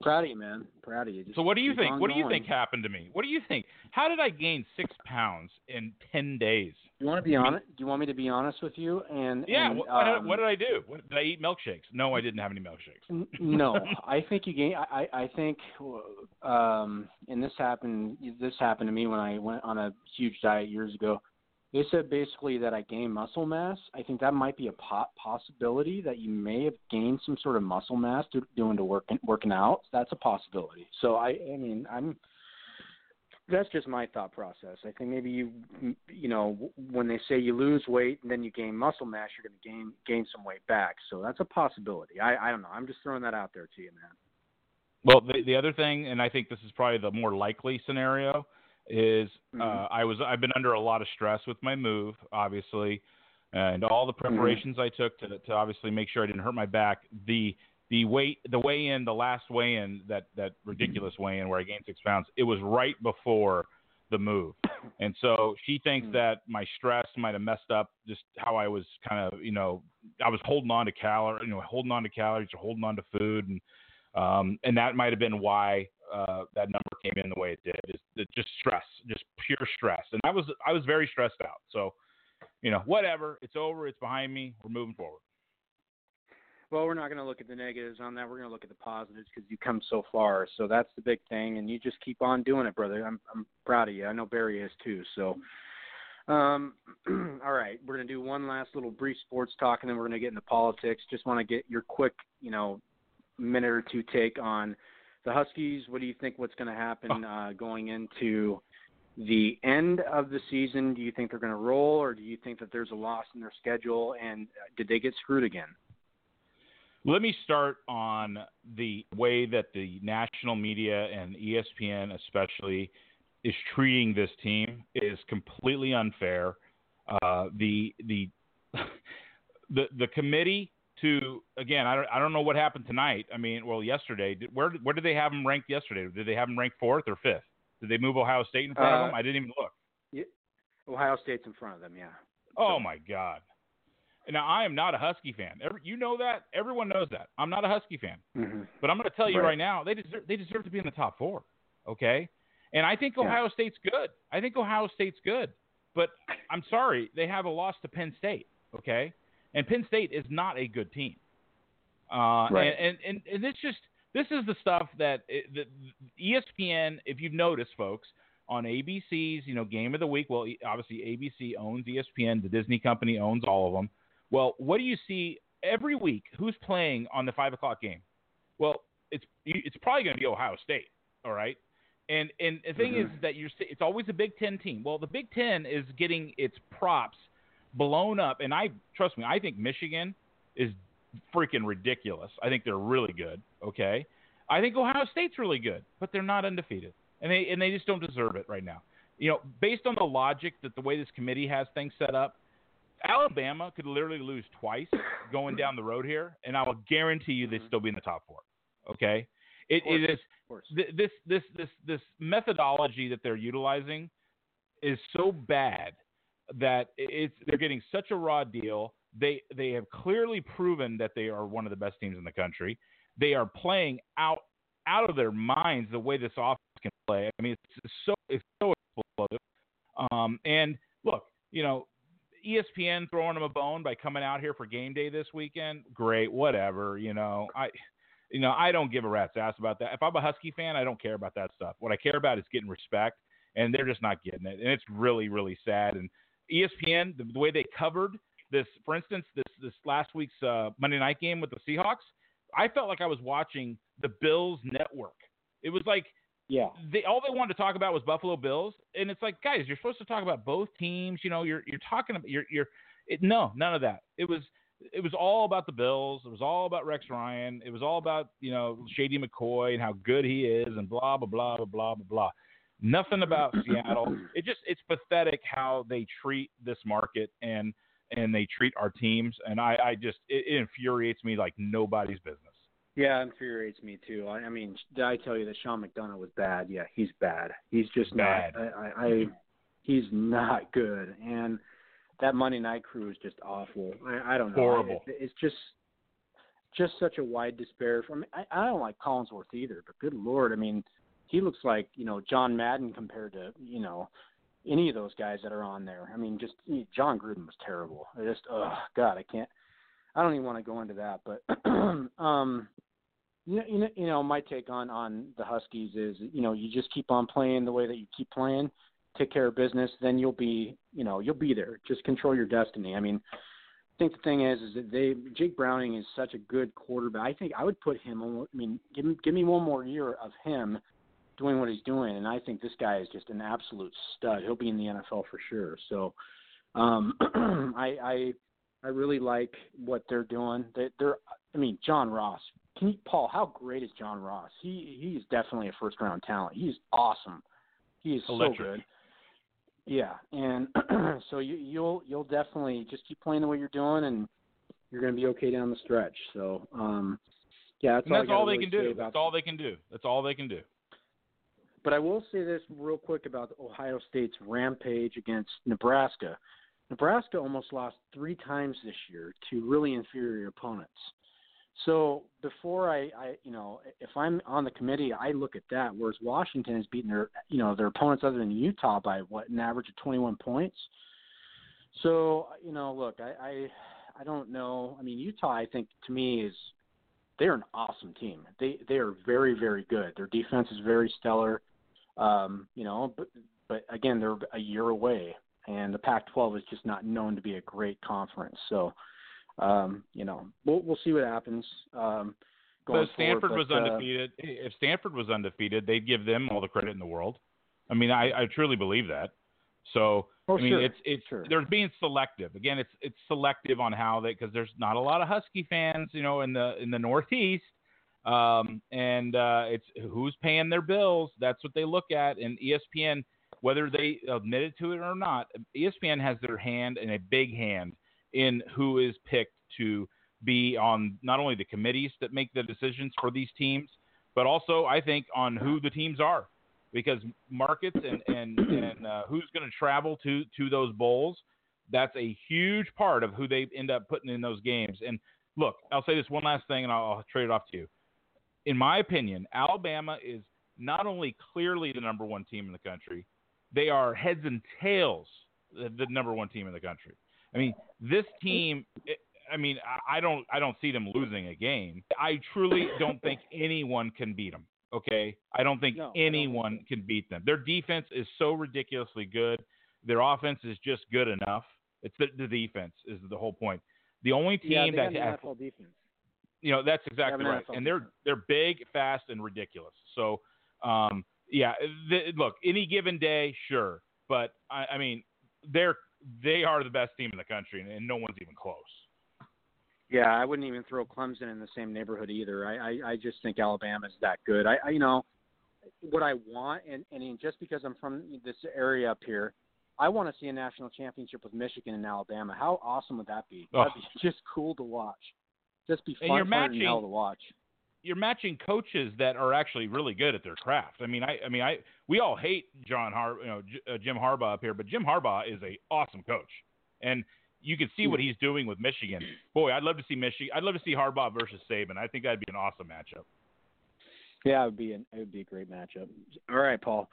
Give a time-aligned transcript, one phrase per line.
[0.00, 0.64] proud of you, man.
[0.82, 1.24] Proud of you.
[1.24, 2.00] Just So what do you think?
[2.00, 2.34] What do you going.
[2.42, 3.10] think happened to me?
[3.12, 3.66] What do you think?
[3.90, 6.72] How did I gain six pounds in ten days?
[6.98, 7.64] Do you want to be honest?
[7.66, 9.02] Do you want me to be honest with you?
[9.10, 9.70] And Yeah.
[9.70, 10.82] and, what, um, what did I do?
[10.86, 11.82] What, did I eat milkshakes?
[11.92, 13.08] No, I didn't have any milkshakes.
[13.08, 13.76] N- No,
[14.06, 14.74] I think you gain.
[14.74, 15.58] I I I think,
[16.42, 18.16] um, and this happened.
[18.40, 21.20] This happened to me when I went on a huge diet years ago.
[21.72, 23.76] They said basically that I gained muscle mass.
[23.94, 27.56] I think that might be a po- possibility that you may have gained some sort
[27.56, 29.82] of muscle mass do, doing to working working out.
[29.92, 30.86] That's a possibility.
[31.00, 32.16] So I, I mean, I'm.
[33.50, 34.76] That's just my thought process.
[34.84, 35.50] I think maybe you,
[36.06, 39.50] you know, when they say you lose weight and then you gain muscle mass, you're
[39.50, 40.96] going to gain gain some weight back.
[41.10, 42.20] So that's a possibility.
[42.20, 42.68] I I don't know.
[42.72, 44.10] I'm just throwing that out there to you, man.
[45.04, 48.46] Well, the, the other thing, and I think this is probably the more likely scenario,
[48.88, 49.88] is uh, Mhm.
[49.90, 53.02] I was I've been under a lot of stress with my move, obviously,
[53.52, 56.66] and all the preparations I took to to obviously make sure I didn't hurt my
[56.66, 56.98] back.
[57.26, 57.56] The
[57.90, 61.60] the weight the weigh in the last weigh in that that ridiculous weigh in where
[61.60, 62.26] I gained six pounds.
[62.36, 63.66] It was right before
[64.10, 64.54] the move,
[65.00, 66.12] and so she thinks Mhm.
[66.12, 69.82] that my stress might have messed up just how I was kind of you know
[70.24, 72.96] I was holding on to calories, you know, holding on to calories or holding on
[72.96, 73.60] to food and
[74.14, 77.60] um, and that might have been why uh, that number came in the way it
[77.64, 77.80] did.
[77.88, 80.04] Is it's just stress, just pure stress.
[80.12, 81.60] And I was I was very stressed out.
[81.70, 81.94] So,
[82.62, 83.38] you know, whatever.
[83.42, 83.88] It's over.
[83.88, 84.54] It's behind me.
[84.62, 85.20] We're moving forward.
[86.70, 88.28] Well, we're not going to look at the negatives on that.
[88.28, 90.46] We're going to look at the positives because you come so far.
[90.58, 93.06] So that's the big thing, and you just keep on doing it, brother.
[93.06, 94.06] I'm I'm proud of you.
[94.06, 95.02] I know Barry is too.
[95.14, 95.38] So,
[96.32, 96.74] um,
[97.44, 100.08] all right, we're going to do one last little brief sports talk, and then we're
[100.08, 101.02] going to get into politics.
[101.10, 102.80] Just want to get your quick, you know,
[103.38, 104.76] minute or two take on
[105.24, 105.84] the Huskies.
[105.88, 106.38] What do you think?
[106.38, 108.60] What's going to happen uh, going into
[109.16, 110.94] the end of the season?
[110.94, 113.24] Do you think they're going to roll, or do you think that there's a loss
[113.34, 114.14] in their schedule?
[114.22, 115.68] And uh, did they get screwed again?
[117.04, 118.38] Let me start on
[118.76, 122.90] the way that the national media and ESPN, especially,
[123.44, 126.56] is treating this team is completely unfair.
[127.22, 128.28] Uh, the the
[129.70, 130.70] the the committee
[131.02, 133.26] to again, I don't I don't know what happened tonight.
[133.32, 134.34] I mean, well, yesterday.
[134.34, 136.08] Did, where where did they have them ranked yesterday?
[136.14, 137.42] Did they have them ranked fourth or fifth?
[137.80, 139.14] Did they move Ohio State in front uh, of them?
[139.14, 139.72] I didn't even look.
[140.12, 140.24] Yeah,
[140.88, 141.92] Ohio State's in front of them.
[141.96, 142.06] Yeah.
[142.56, 143.40] Oh my God.
[144.30, 145.58] Now I am not a Husky fan.
[145.62, 146.44] Every, you know that.
[146.52, 147.28] Everyone knows that.
[147.38, 148.18] I'm not a Husky fan.
[148.36, 148.62] Mm-hmm.
[148.80, 149.48] But I'm going to tell you right.
[149.48, 149.58] right.
[149.58, 151.44] now, they deserve they deserve to be in the top four.
[151.88, 152.28] Okay.
[152.74, 153.50] And I think Ohio yeah.
[153.54, 154.10] State's good.
[154.30, 155.52] I think Ohio State's good.
[155.94, 156.10] But
[156.50, 158.46] I'm sorry, they have a loss to Penn State.
[158.76, 159.12] Okay.
[159.54, 161.16] And Penn State is not a good team.
[162.12, 162.74] Uh, right.
[162.78, 163.78] and, and, and, this just
[164.14, 165.64] this is the stuff that the,
[166.20, 168.08] ESPN, if you've noticed, folks,
[168.48, 170.26] on ABC's you know game of the week.
[170.30, 172.42] Well, obviously ABC owns ESPN.
[172.42, 173.90] The Disney company owns all of them.
[174.30, 176.24] Well, what do you see every week?
[176.38, 178.00] Who's playing on the five o'clock game?
[178.58, 178.76] Well,
[179.10, 180.88] it's it's probably going to be Ohio State.
[181.24, 181.56] All right.
[182.08, 183.14] And and the thing mm-hmm.
[183.14, 184.82] is that you're it's always a Big Ten team.
[184.82, 187.18] Well, the Big Ten is getting its props
[187.74, 190.14] blown up, and I trust me, I think Michigan
[190.56, 190.70] is
[191.34, 192.30] freaking ridiculous.
[192.42, 193.40] I think they're really good.
[193.64, 194.06] Okay,
[194.50, 197.86] I think Ohio State's really good, but they're not undefeated, and they and they just
[197.86, 198.82] don't deserve it right now.
[199.18, 202.36] You know, based on the logic that the way this committee has things set up,
[203.04, 204.86] Alabama could literally lose twice
[205.32, 207.66] going down the road here, and I will guarantee you they'd Mm-hmm.
[207.66, 208.40] still be in the top four.
[208.90, 209.26] Okay,
[209.68, 210.18] it, course, it is
[210.76, 214.08] th- this this this this methodology that they're utilizing
[214.82, 215.92] is so bad
[216.56, 218.94] that it's they're getting such a raw deal.
[219.18, 222.32] They they have clearly proven that they are one of the best teams in the
[222.32, 222.78] country.
[223.18, 224.40] They are playing out
[224.86, 227.30] out of their minds the way this offense can play.
[227.38, 229.38] I mean, it's so it's so explosive.
[230.10, 231.86] Um, and look, you know,
[232.46, 235.82] ESPN throwing them a bone by coming out here for game day this weekend.
[235.92, 236.98] Great, whatever.
[236.98, 237.68] You know, I,
[238.30, 239.92] you know, I don't give a rat's ass about that.
[239.94, 241.76] If I'm a Husky fan, I don't care about that stuff.
[241.80, 243.18] What I care about is getting respect,
[243.56, 245.96] and they're just not getting it, and it's really, really sad.
[245.96, 246.08] And
[246.52, 248.12] ESPN, the, the way they covered
[248.50, 252.06] this, for instance, this this last week's uh, Monday night game with the Seahawks,
[252.56, 255.12] I felt like I was watching the Bills network.
[255.62, 256.06] It was like
[256.48, 256.68] yeah.
[256.90, 259.76] They all they wanted to talk about was Buffalo Bills, and it's like, guys, you're
[259.76, 261.20] supposed to talk about both teams.
[261.22, 262.66] You know, you're you're talking about you're you're
[263.06, 264.00] it, no, none of that.
[264.16, 264.40] It was
[264.80, 266.22] it was all about the Bills.
[266.24, 267.60] It was all about Rex Ryan.
[267.64, 271.18] It was all about you know Shady McCoy and how good he is and blah
[271.18, 272.30] blah blah blah blah blah blah.
[272.80, 274.16] Nothing about Seattle.
[274.34, 277.74] It just it's pathetic how they treat this market and
[278.12, 279.34] and they treat our teams.
[279.46, 282.54] And I I just it, it infuriates me like nobody's business.
[282.94, 284.26] Yeah, it infuriates me too.
[284.28, 286.68] I, I mean, did I tell you that Sean McDonough was bad?
[286.68, 287.52] Yeah, he's bad.
[287.70, 288.54] He's just bad.
[288.56, 288.74] not.
[288.76, 289.24] I, I, I
[289.82, 291.58] he's not good, and
[292.20, 293.92] that Monday Night Crew is just awful.
[294.06, 294.62] I, I don't know.
[294.62, 295.00] Horrible.
[295.06, 295.54] It, it's just
[296.76, 298.02] just such a wide despair.
[298.02, 300.84] From I, I don't like Collinsworth either, but good lord, I mean,
[301.28, 304.08] he looks like you know John Madden compared to you know
[304.68, 306.10] any of those guys that are on there.
[306.12, 306.54] I mean, just
[306.94, 308.08] Jon Gruden was terrible.
[308.18, 309.48] I just oh god, I can't.
[310.14, 311.42] I don't even want to go into that, but
[312.22, 312.68] um
[313.46, 316.52] you know, you know, you know, my take on on the Huskies is, you know,
[316.52, 318.70] you just keep on playing the way that you keep playing,
[319.16, 321.78] take care of business, then you'll be, you know, you'll be there.
[321.88, 322.94] Just control your destiny.
[322.94, 326.38] I mean, I think the thing is, is that they Jake Browning is such a
[326.38, 327.22] good quarterback.
[327.22, 328.22] I think I would put him.
[328.22, 330.78] I mean, give me give me one more year of him
[331.38, 334.42] doing what he's doing, and I think this guy is just an absolute stud.
[334.42, 335.78] He'll be in the NFL for sure.
[335.88, 336.14] So,
[336.74, 337.14] um,
[337.76, 338.32] I I
[338.84, 340.64] I really like what they're doing.
[340.76, 341.16] They, they're,
[341.54, 342.40] I mean, John Ross
[342.78, 344.50] can you, Paul, how great is John Ross?
[344.62, 346.56] He he's definitely a first round talent.
[346.56, 347.42] He's awesome.
[348.02, 348.58] He is Electric.
[348.58, 348.84] so good.
[349.86, 350.68] Yeah, and
[351.30, 354.28] so you, you'll you'll definitely just keep playing the way you're doing, and
[354.90, 356.14] you're going to be okay down the stretch.
[356.34, 357.18] So, um,
[357.80, 358.94] yeah, that's and all, that's all, really they can do.
[358.96, 359.76] That's all they can do.
[359.90, 360.60] That's all they can do.
[361.88, 366.36] But I will say this real quick about Ohio State's rampage against Nebraska.
[366.90, 370.92] Nebraska almost lost three times this year to really inferior opponents.
[371.86, 375.96] So before I, I, you know, if I'm on the committee, I look at that.
[375.96, 379.58] Whereas Washington has beaten their, you know, their opponents other than Utah by what an
[379.58, 380.76] average of 21 points.
[382.02, 383.68] So you know, look, I, I,
[384.20, 384.98] I don't know.
[385.00, 386.52] I mean, Utah, I think to me is
[387.38, 388.46] they're an awesome team.
[388.60, 390.12] They they are very very good.
[390.18, 391.62] Their defense is very stellar.
[392.18, 393.28] Um, you know, but
[393.68, 395.34] but again, they're a year away,
[395.66, 398.56] and the Pac-12 is just not known to be a great conference.
[398.68, 398.92] So,
[399.58, 401.64] um, you know, we'll we'll see what happens.
[401.94, 402.34] Um,
[402.86, 406.48] but if Stanford forward, was but, uh, undefeated, if Stanford was undefeated, they'd give them
[406.50, 407.38] all the credit in the world.
[407.90, 409.30] I mean, I, I truly believe that.
[409.92, 410.80] So Oh, I mean, sure.
[410.80, 411.44] it's it's Sure.
[411.48, 412.54] they're being selective.
[412.54, 416.08] Again, it's it's selective on how they because there's not a lot of Husky fans,
[416.12, 417.64] you know, in the in the Northeast.
[418.28, 421.30] Um, and uh, it's who's paying their bills.
[421.40, 422.38] That's what they look at.
[422.38, 423.24] And ESPN,
[423.62, 427.94] whether they admitted to it or not, ESPN has their hand and a big hand
[428.34, 430.06] in who is picked to
[430.44, 433.88] be on not only the committees that make the decisions for these teams,
[434.34, 436.48] but also I think on who the teams are,
[436.92, 437.20] because
[437.50, 441.38] markets and and and uh, who's going to travel to to those bowls,
[441.90, 444.98] that's a huge part of who they end up putting in those games.
[445.06, 445.18] And
[445.56, 447.88] look, I'll say this one last thing, and I'll, I'll trade it off to you.
[448.68, 450.42] In my opinion, Alabama is
[450.78, 453.24] not only clearly the number one team in the country,
[453.74, 455.26] they are heads and tails
[455.74, 457.14] the, the number one team in the country.
[457.54, 458.84] I mean, this team.
[459.06, 459.18] It,
[459.50, 462.04] I mean, I- I don't, I don't see them losing a game.
[462.18, 464.66] I truly don't think anyone can beat them.
[464.92, 467.42] Okay, I don't think No, I don't think anyone can beat them.
[467.46, 469.62] Their defense is so ridiculously good.
[470.04, 471.64] Their offense is just good enough.
[472.02, 473.80] It's the, the defense is the whole point.
[474.22, 475.90] The only team yeah, that has, NFL defense.
[476.60, 477.64] You know, that's exactly right.
[477.68, 479.94] And they're they're big, fast, and ridiculous.
[480.14, 480.40] So,
[480.82, 481.74] um, yeah,
[482.10, 485.22] th- look, any given day, sure, but I, I mean,
[485.72, 485.96] they're
[486.42, 488.76] they are the best team in the country, and, and no one's even close.
[490.10, 492.66] Yeah, I wouldn't even throw Clemson in the same neighborhood either.
[492.66, 494.66] I I, I just think Alabama's that good.
[494.66, 495.24] I, I you know
[496.00, 499.54] what I want, and and just because I'm from this area up here,
[499.98, 502.56] I want to see a national championship with Michigan and Alabama.
[502.58, 503.68] How awesome would that be?
[503.74, 503.78] Oh.
[503.78, 505.16] That'd be just cool to watch.
[505.88, 507.38] Just be And fun, you're matching- hell to watch.
[508.02, 511.02] You're matching coaches that are actually really good at their craft.
[511.02, 513.98] I mean, I, I mean, I, we all hate John Har, you know, J- uh,
[513.98, 516.48] Jim Harbaugh up here, but Jim Harbaugh is a awesome coach,
[517.02, 517.24] and
[517.60, 519.20] you can see what he's doing with Michigan.
[519.52, 520.50] Boy, I'd love to see Michigan.
[520.54, 521.96] I'd love to see Harbaugh versus Saban.
[521.98, 523.24] I think that'd be an awesome matchup.
[524.44, 526.08] Yeah, it would be an, it would be a great matchup.
[526.48, 527.10] All right, Paul.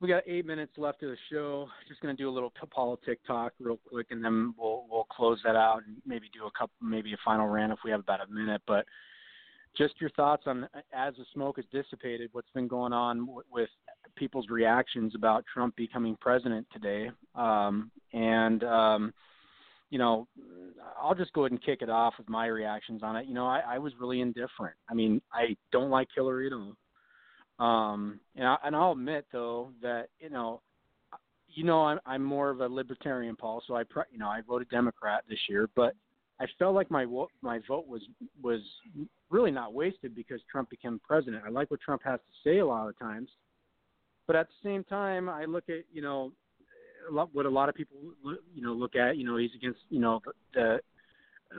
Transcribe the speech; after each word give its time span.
We 0.00 0.08
got 0.08 0.22
eight 0.26 0.46
minutes 0.46 0.72
left 0.78 1.02
of 1.02 1.10
the 1.10 1.16
show. 1.30 1.68
Just 1.86 2.00
going 2.00 2.16
to 2.16 2.22
do 2.22 2.28
a 2.28 2.32
little 2.32 2.52
politic 2.70 3.18
talk 3.26 3.52
real 3.60 3.78
quick, 3.86 4.06
and 4.10 4.24
then 4.24 4.54
we'll 4.56 4.86
we'll 4.90 5.04
close 5.04 5.38
that 5.44 5.56
out 5.56 5.82
and 5.86 5.96
maybe 6.06 6.30
do 6.32 6.46
a 6.46 6.50
couple, 6.58 6.74
maybe 6.80 7.12
a 7.12 7.18
final 7.22 7.46
rant 7.46 7.72
if 7.72 7.80
we 7.84 7.90
have 7.90 8.00
about 8.00 8.26
a 8.26 8.32
minute. 8.32 8.62
But 8.66 8.86
just 9.76 10.00
your 10.00 10.10
thoughts 10.10 10.44
on 10.46 10.66
as 10.94 11.14
the 11.16 11.24
smoke 11.34 11.56
has 11.56 11.66
dissipated, 11.70 12.30
what's 12.32 12.50
been 12.54 12.66
going 12.66 12.94
on 12.94 13.26
w- 13.26 13.42
with 13.52 13.68
people's 14.16 14.48
reactions 14.48 15.14
about 15.14 15.44
Trump 15.52 15.76
becoming 15.76 16.16
president 16.18 16.66
today, 16.72 17.10
um, 17.34 17.90
and 18.14 18.64
um, 18.64 19.12
you 19.90 19.98
know, 19.98 20.26
I'll 21.00 21.14
just 21.14 21.32
go 21.34 21.42
ahead 21.42 21.52
and 21.52 21.62
kick 21.62 21.82
it 21.82 21.90
off 21.90 22.14
with 22.16 22.28
my 22.28 22.46
reactions 22.46 23.02
on 23.02 23.16
it. 23.16 23.26
You 23.26 23.34
know, 23.34 23.46
I, 23.46 23.60
I 23.68 23.78
was 23.78 23.92
really 24.00 24.20
indifferent. 24.20 24.76
I 24.88 24.94
mean, 24.94 25.20
I 25.32 25.56
don't 25.72 25.90
like 25.90 26.08
Hillary 26.14 26.46
at 26.46 26.52
all. 26.52 26.74
Um, 27.60 28.18
and, 28.36 28.46
I, 28.46 28.56
and 28.64 28.74
I'll 28.74 28.92
admit 28.92 29.26
though 29.32 29.70
that 29.82 30.08
you 30.18 30.30
know, 30.30 30.62
you 31.48 31.64
know, 31.64 31.82
I'm 31.82 32.00
I'm 32.06 32.24
more 32.24 32.50
of 32.50 32.60
a 32.60 32.66
libertarian, 32.66 33.36
Paul. 33.36 33.62
So 33.66 33.76
I, 33.76 33.84
pre- 33.84 34.04
you 34.10 34.18
know, 34.18 34.28
I 34.28 34.40
voted 34.40 34.70
Democrat 34.70 35.24
this 35.28 35.38
year, 35.48 35.68
but 35.76 35.94
I 36.40 36.46
felt 36.58 36.74
like 36.74 36.90
my 36.90 37.04
wo- 37.04 37.28
my 37.42 37.60
vote 37.68 37.86
was 37.86 38.02
was 38.42 38.60
really 39.28 39.50
not 39.50 39.74
wasted 39.74 40.14
because 40.14 40.40
Trump 40.50 40.70
became 40.70 41.00
president. 41.06 41.42
I 41.46 41.50
like 41.50 41.70
what 41.70 41.80
Trump 41.80 42.02
has 42.04 42.18
to 42.20 42.48
say 42.48 42.58
a 42.58 42.66
lot 42.66 42.88
of 42.88 42.98
times, 42.98 43.28
but 44.26 44.36
at 44.36 44.48
the 44.48 44.68
same 44.68 44.82
time, 44.84 45.28
I 45.28 45.44
look 45.44 45.64
at 45.68 45.84
you 45.92 46.00
know 46.00 46.32
what 47.10 47.46
a 47.46 47.50
lot 47.50 47.68
of 47.68 47.74
people 47.74 47.96
you 48.54 48.62
know 48.62 48.72
look 48.72 48.96
at. 48.96 49.18
You 49.18 49.26
know, 49.26 49.36
he's 49.36 49.54
against 49.54 49.80
you 49.90 50.00
know 50.00 50.20
the 50.54 50.80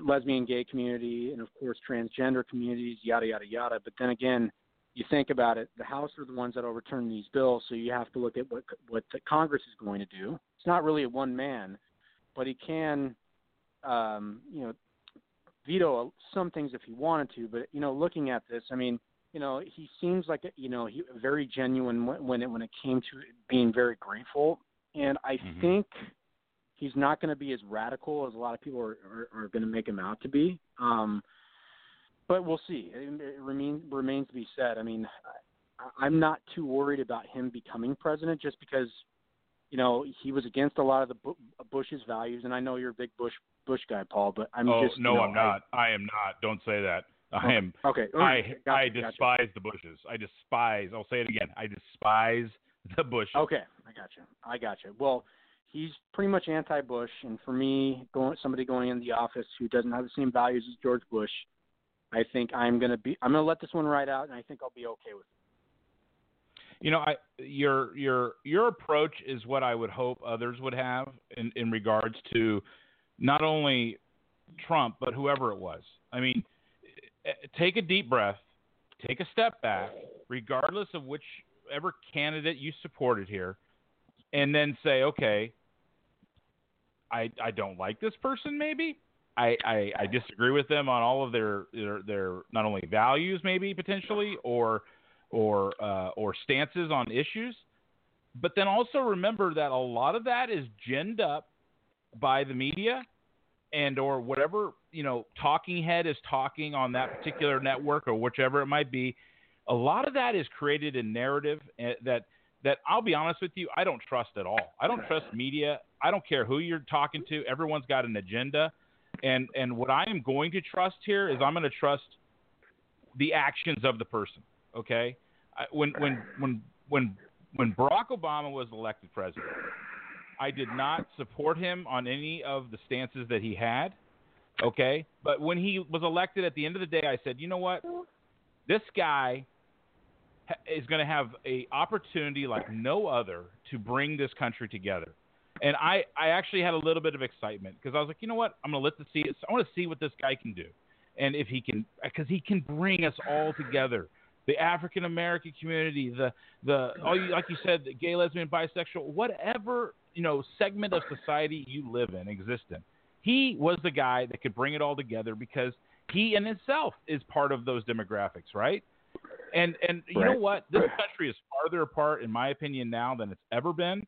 lesbian, 0.04 0.46
gay 0.46 0.64
community, 0.64 1.32
and 1.32 1.42
of 1.42 1.50
course 1.60 1.78
transgender 1.88 2.44
communities, 2.50 2.98
yada 3.04 3.28
yada 3.28 3.46
yada. 3.48 3.80
But 3.84 3.94
then 4.00 4.10
again, 4.10 4.52
you 4.94 5.06
think 5.10 5.30
about 5.30 5.58
it, 5.58 5.70
the 5.78 5.84
House 5.84 6.12
are 6.18 6.26
the 6.26 6.34
ones 6.34 6.56
that 6.56 6.66
overturn 6.66 7.08
these 7.08 7.26
bills, 7.34 7.64
so 7.70 7.76
you 7.76 7.92
have 7.92 8.12
to 8.14 8.20
look 8.20 8.38
at 8.38 8.52
what 8.52 8.64
what 8.90 9.04
the 9.14 9.20
Congress 9.22 9.62
is 9.62 9.86
going 9.86 10.00
to 10.00 10.06
do. 10.06 10.38
It's 10.58 10.68
not 10.68 10.84
really 10.84 11.04
a 11.04 11.10
one 11.10 11.36
man, 11.36 11.78
but 12.36 12.46
he 12.48 12.56
can, 12.56 13.16
um, 13.84 14.42
you 14.54 14.62
know, 14.62 14.74
veto 15.66 16.14
some 16.34 16.52
things 16.52 16.72
if 16.74 16.82
he 16.86 16.94
wanted 16.94 17.30
to. 17.36 17.48
But 17.48 17.68
you 17.72 17.80
know, 17.80 17.94
looking 17.94 18.30
at 18.30 18.44
this, 18.50 18.64
I 18.72 18.76
mean, 18.76 19.00
you 19.34 19.40
know, 19.40 19.62
he 19.66 19.90
seems 20.02 20.28
like 20.28 20.44
a, 20.44 20.52
you 20.56 20.70
know 20.70 20.88
he 20.88 21.04
very 21.22 21.46
genuine 21.46 22.06
when 22.06 22.26
when 22.26 22.42
it 22.42 22.50
when 22.50 22.62
it 22.62 22.70
came 22.84 23.00
to 23.00 23.22
being 23.50 23.72
very 23.74 23.96
grateful, 24.00 24.60
and 24.96 25.18
I 25.24 25.38
Mhm. 25.38 25.62
think 25.62 25.88
he's 26.76 26.96
not 26.96 27.22
going 27.22 27.30
to 27.30 27.36
be 27.36 27.54
as 27.54 27.64
radical 27.64 28.28
as 28.28 28.34
a 28.34 28.38
lot 28.38 28.54
of 28.54 28.62
people 28.62 28.82
are 28.82 28.98
are, 29.10 29.30
are 29.34 29.48
going 29.48 29.64
to 29.64 29.70
make 29.70 29.88
him 29.88 30.00
out 30.00 30.20
to 30.22 30.28
be. 30.28 30.60
Um, 30.80 31.24
but 32.32 32.46
we'll 32.46 32.62
see. 32.66 32.90
It, 32.96 33.22
it 33.22 33.42
remains 33.42 33.82
remains 33.92 34.26
to 34.30 34.34
be 34.34 34.48
said. 34.56 34.78
I 34.78 34.84
mean, 34.84 35.06
I, 35.78 36.06
I'm 36.06 36.18
not 36.18 36.40
too 36.56 36.66
worried 36.66 37.02
about 37.02 37.28
him 37.28 37.50
becoming 37.50 37.94
president 37.94 38.42
just 38.42 38.58
because, 38.62 38.88
you 39.70 39.78
know, 39.78 40.06
he 40.24 40.32
was 40.32 40.46
against 40.46 40.78
a 40.78 40.84
lot 40.84 41.04
of 41.04 41.10
the 41.10 41.16
Bu- 41.16 41.36
Bush's 41.70 42.00
values, 42.08 42.44
and 42.46 42.54
I 42.54 42.62
know 42.62 42.78
you're 42.78 42.92
a 42.92 42.94
big 42.94 43.10
Bush 43.18 43.34
Bush 43.68 43.82
guy, 43.90 44.04
Paul. 44.10 44.32
But 44.34 44.50
I'm 44.54 44.66
just. 44.66 44.76
oh 44.78 44.88
just 44.88 45.00
no, 45.02 45.12
you 45.12 45.18
know, 45.18 45.24
I'm 45.24 45.34
not. 45.34 45.64
I, 45.74 45.90
am 45.90 46.06
not. 46.06 46.40
Don't 46.42 46.62
say 46.66 46.82
that. 46.82 47.04
I 47.34 47.52
am. 47.52 47.74
I, 47.84 47.88
okay. 47.90 48.06
I 48.18 48.42
gotcha, 48.66 48.78
I 48.78 48.88
gotcha. 48.88 49.08
despise 49.08 49.50
the 49.54 49.60
Bushes. 49.60 50.00
I 50.10 50.16
despise. 50.16 50.90
I'll 50.94 51.08
say 51.10 51.20
it 51.20 51.28
again. 51.28 51.50
I 51.58 51.68
despise 51.68 52.50
the 52.96 53.04
Bushes. 53.04 53.36
Okay, 53.36 53.64
I 53.86 53.92
got 53.92 54.10
you. 54.16 54.24
I 54.46 54.58
got 54.58 54.78
you. 54.86 54.96
Well, 54.98 55.26
he's 55.68 55.90
pretty 56.14 56.30
much 56.30 56.48
anti-Bush, 56.48 57.12
and 57.24 57.40
for 57.44 57.52
me, 57.52 58.08
going 58.14 58.38
somebody 58.42 58.64
going 58.64 58.88
in 58.88 59.02
the 59.02 59.12
office 59.12 59.48
who 59.60 59.68
doesn't 59.68 59.92
have 59.92 60.06
the 60.06 60.12
same 60.16 60.32
values 60.32 60.64
as 60.70 60.78
George 60.82 61.02
Bush, 61.12 61.30
I 62.14 62.24
think 62.34 62.54
I'm 62.54 62.80
gonna 62.80 62.98
be. 62.98 63.18
I'm 63.22 63.32
gonna 63.32 63.44
let 63.44 63.62
this 63.62 63.74
one 63.74 63.86
ride 63.86 64.10
out, 64.10 64.26
and 64.28 64.34
I 64.34 64.42
think 64.42 64.62
I'll 64.62 64.74
be 64.76 64.86
okay 64.86 65.14
with 65.14 65.24
it. 65.24 65.42
You 66.86 66.92
know, 66.92 67.00
I 67.00 67.16
your 67.38 67.96
your 67.96 68.34
your 68.44 68.68
approach 68.68 69.14
is 69.26 69.46
what 69.46 69.64
I 69.64 69.76
would 69.76 69.90
hope 69.90 70.20
others 70.26 70.60
would 70.60 70.74
have 70.74 71.10
in 71.38 71.52
in 71.56 71.72
regards 71.72 72.16
to 72.34 72.62
not 73.20 73.42
only 73.42 73.98
Trump 74.68 74.96
but 75.00 75.14
whoever 75.14 75.52
it 75.52 75.60
was. 75.60 75.84
I 76.12 76.20
mean, 76.20 76.44
eh, 77.26 77.32
take 77.58 77.78
a 77.78 77.82
deep 77.82 78.10
breath, 78.10 78.38
take 79.08 79.20
a 79.20 79.28
step 79.32 79.62
back, 79.62 79.92
regardless 80.28 80.88
of 80.94 81.04
whichever 81.04 81.94
candidate 82.14 82.58
you 82.58 82.74
supported 82.82 83.30
here, 83.30 83.58
and 84.34 84.54
then 84.54 84.76
say, 84.84 85.04
okay, 85.04 85.54
I 87.12 87.32
I 87.42 87.52
don't 87.52 87.78
like 87.78 88.00
this 88.00 88.14
person, 88.22 88.58
maybe. 88.58 88.98
I, 89.38 89.56
I, 89.64 89.92
I 89.98 90.06
disagree 90.08 90.52
with 90.52 90.68
them 90.68 90.90
on 90.90 91.02
all 91.02 91.24
of 91.26 91.32
their, 91.32 91.66
their 91.74 92.02
their 92.06 92.42
not 92.52 92.66
only 92.66 92.84
values 92.90 93.40
maybe 93.44 93.74
potentially 93.74 94.36
or 94.44 94.82
or 95.30 95.74
uh, 95.82 96.10
or 96.10 96.34
stances 96.44 96.92
on 96.92 97.10
issues, 97.12 97.56
but 98.36 98.52
then 98.56 98.68
also 98.68 99.00
remember 99.00 99.54
that 99.54 99.72
a 99.72 99.76
lot 99.76 100.16
of 100.16 100.26
that 100.26 100.50
is 100.50 100.66
ginned 100.88 101.22
up 101.22 101.48
by 102.20 102.44
the 102.44 102.54
media 102.54 103.04
and 103.74 103.98
or 103.98 104.20
whatever 104.20 104.72
you 104.92 105.04
know 105.04 105.26
talking 105.42 105.82
head 105.82 106.06
is 106.06 106.18
talking 106.30 106.76
on 106.76 106.92
that 106.92 107.18
particular 107.18 107.62
network 107.62 108.08
or 108.08 108.16
whichever 108.16 108.62
it 108.62 108.68
might 108.68 108.92
be. 108.92 109.16
A 109.70 109.74
lot 109.74 110.08
of 110.08 110.14
that 110.16 110.36
is 110.36 110.46
created 110.58 110.98
in 110.98 111.14
narrative 111.14 111.62
eh, 111.80 111.94
that 112.04 112.26
that 112.66 112.80
I'll 112.86 113.02
be 113.02 113.14
honest 113.14 113.42
with 113.42 113.52
you 113.56 113.70
I 113.78 113.86
don't 113.86 114.02
trust 114.08 114.32
at 114.36 114.46
all. 114.46 114.76
I 114.82 114.88
don't 114.88 115.06
trust 115.08 115.28
media. 115.34 115.80
I 116.02 116.12
don't 116.12 116.28
care 116.28 116.44
who 116.44 116.60
you're 116.60 116.84
talking 116.90 117.24
to. 117.30 117.46
Everyone's 117.46 117.86
got 117.88 118.04
an 118.04 118.18
agenda 118.18 118.74
and 119.24 119.48
and 119.56 119.76
what 119.76 119.90
I 119.90 120.06
am 120.08 120.22
going 120.22 120.52
to 120.52 120.62
trust 120.62 120.98
here 121.06 121.30
is 121.30 121.38
I'm 121.44 121.54
going 121.54 121.64
to 121.64 121.70
trust 121.70 122.04
the 123.18 123.34
actions 123.34 123.80
of 123.84 124.00
the 124.00 124.06
person 124.06 124.42
okay 124.76 125.18
I, 125.58 125.64
when 125.72 125.94
when 126.00 126.22
when 126.40 126.62
when 126.90 127.18
when 127.56 127.74
Barack 127.74 128.08
Obama 128.12 128.52
was 128.52 128.68
elected 128.72 129.14
president 129.14 129.46
I 130.42 130.50
did 130.50 130.70
not 130.76 131.06
support 131.18 131.60
him 131.60 131.86
on 131.88 132.08
any 132.08 132.44
of 132.44 132.72
the 132.72 132.80
stances 132.88 133.28
that 133.30 133.44
he 133.44 133.54
had. 133.54 133.94
Okay, 134.64 135.06
but 135.24 135.40
when 135.40 135.58
he 135.58 135.80
was 135.80 136.02
elected, 136.02 136.44
at 136.44 136.56
the 136.56 136.66
end 136.66 136.76
of 136.76 136.80
the 136.80 136.88
day, 136.88 137.04
I 137.06 137.18
said, 137.24 137.40
you 137.40 137.48
know 137.48 137.58
what, 137.58 137.84
this 138.68 138.82
guy 138.96 139.46
is 140.68 140.86
going 140.88 141.00
to 141.00 141.06
have 141.06 141.30
a 141.46 141.68
opportunity 141.72 142.48
like 142.48 142.72
no 142.72 143.08
other 143.08 143.46
to 143.70 143.78
bring 143.78 144.18
this 144.18 144.32
country 144.38 144.68
together. 144.68 145.14
And 145.62 145.76
I, 145.76 146.04
I 146.18 146.30
actually 146.30 146.62
had 146.62 146.74
a 146.74 146.78
little 146.78 147.04
bit 147.04 147.14
of 147.14 147.22
excitement 147.22 147.76
because 147.82 147.96
I 147.96 148.00
was 148.00 148.08
like, 148.08 148.18
you 148.20 148.28
know 148.28 148.36
what, 148.36 148.58
I'm 148.64 148.72
going 148.72 148.82
to 148.82 148.86
let 148.86 148.98
the 148.98 149.06
see. 149.14 149.24
I 149.48 149.54
want 149.54 149.66
to 149.66 149.74
see 149.74 149.86
what 149.88 150.00
this 150.00 150.12
guy 150.20 150.36
can 150.36 150.54
do, 150.54 150.66
and 151.18 151.36
if 151.36 151.48
he 151.48 151.62
can, 151.62 151.86
because 152.04 152.28
he 152.28 152.40
can 152.40 152.62
bring 152.62 153.06
us 153.06 153.14
all 153.30 153.54
together 153.54 154.10
the 154.48 154.58
African 154.58 155.06
American 155.06 155.54
community, 155.60 156.10
the 156.10 156.34
the 156.64 156.94
all 157.04 157.20
you 157.20 157.30
like 157.32 157.46
you 157.50 157.58
said, 157.64 157.84
the 157.86 157.94
gay, 157.94 158.16
lesbian, 158.16 158.48
bisexual, 158.48 159.04
whatever 159.04 159.94
you 160.14 160.24
know 160.24 160.44
segment 160.58 160.94
of 160.94 161.04
society 161.10 161.64
you 161.68 161.90
live 161.92 162.10
in, 162.14 162.28
exist 162.28 162.64
in. 162.70 162.78
He 163.22 163.56
was 163.60 163.78
the 163.84 163.92
guy 163.92 164.26
that 164.28 164.42
could 164.42 164.56
bring 164.56 164.74
it 164.74 164.82
all 164.82 164.96
together 164.96 165.36
because 165.36 165.74
he 166.12 166.36
in 166.36 166.44
himself 166.44 166.94
is 167.08 167.22
part 167.28 167.52
of 167.52 167.66
those 167.66 167.84
demographics, 167.86 168.56
right? 168.56 168.84
And 169.54 169.76
and 169.88 170.02
you 170.08 170.24
know 170.24 170.38
what? 170.38 170.66
This 170.72 170.82
country 170.98 171.30
is 171.30 171.36
farther 171.52 171.82
apart, 171.84 172.24
in 172.24 172.32
my 172.32 172.50
opinion, 172.50 172.90
now 172.90 173.16
than 173.16 173.32
it's 173.32 173.42
ever 173.52 173.74
been. 173.74 174.06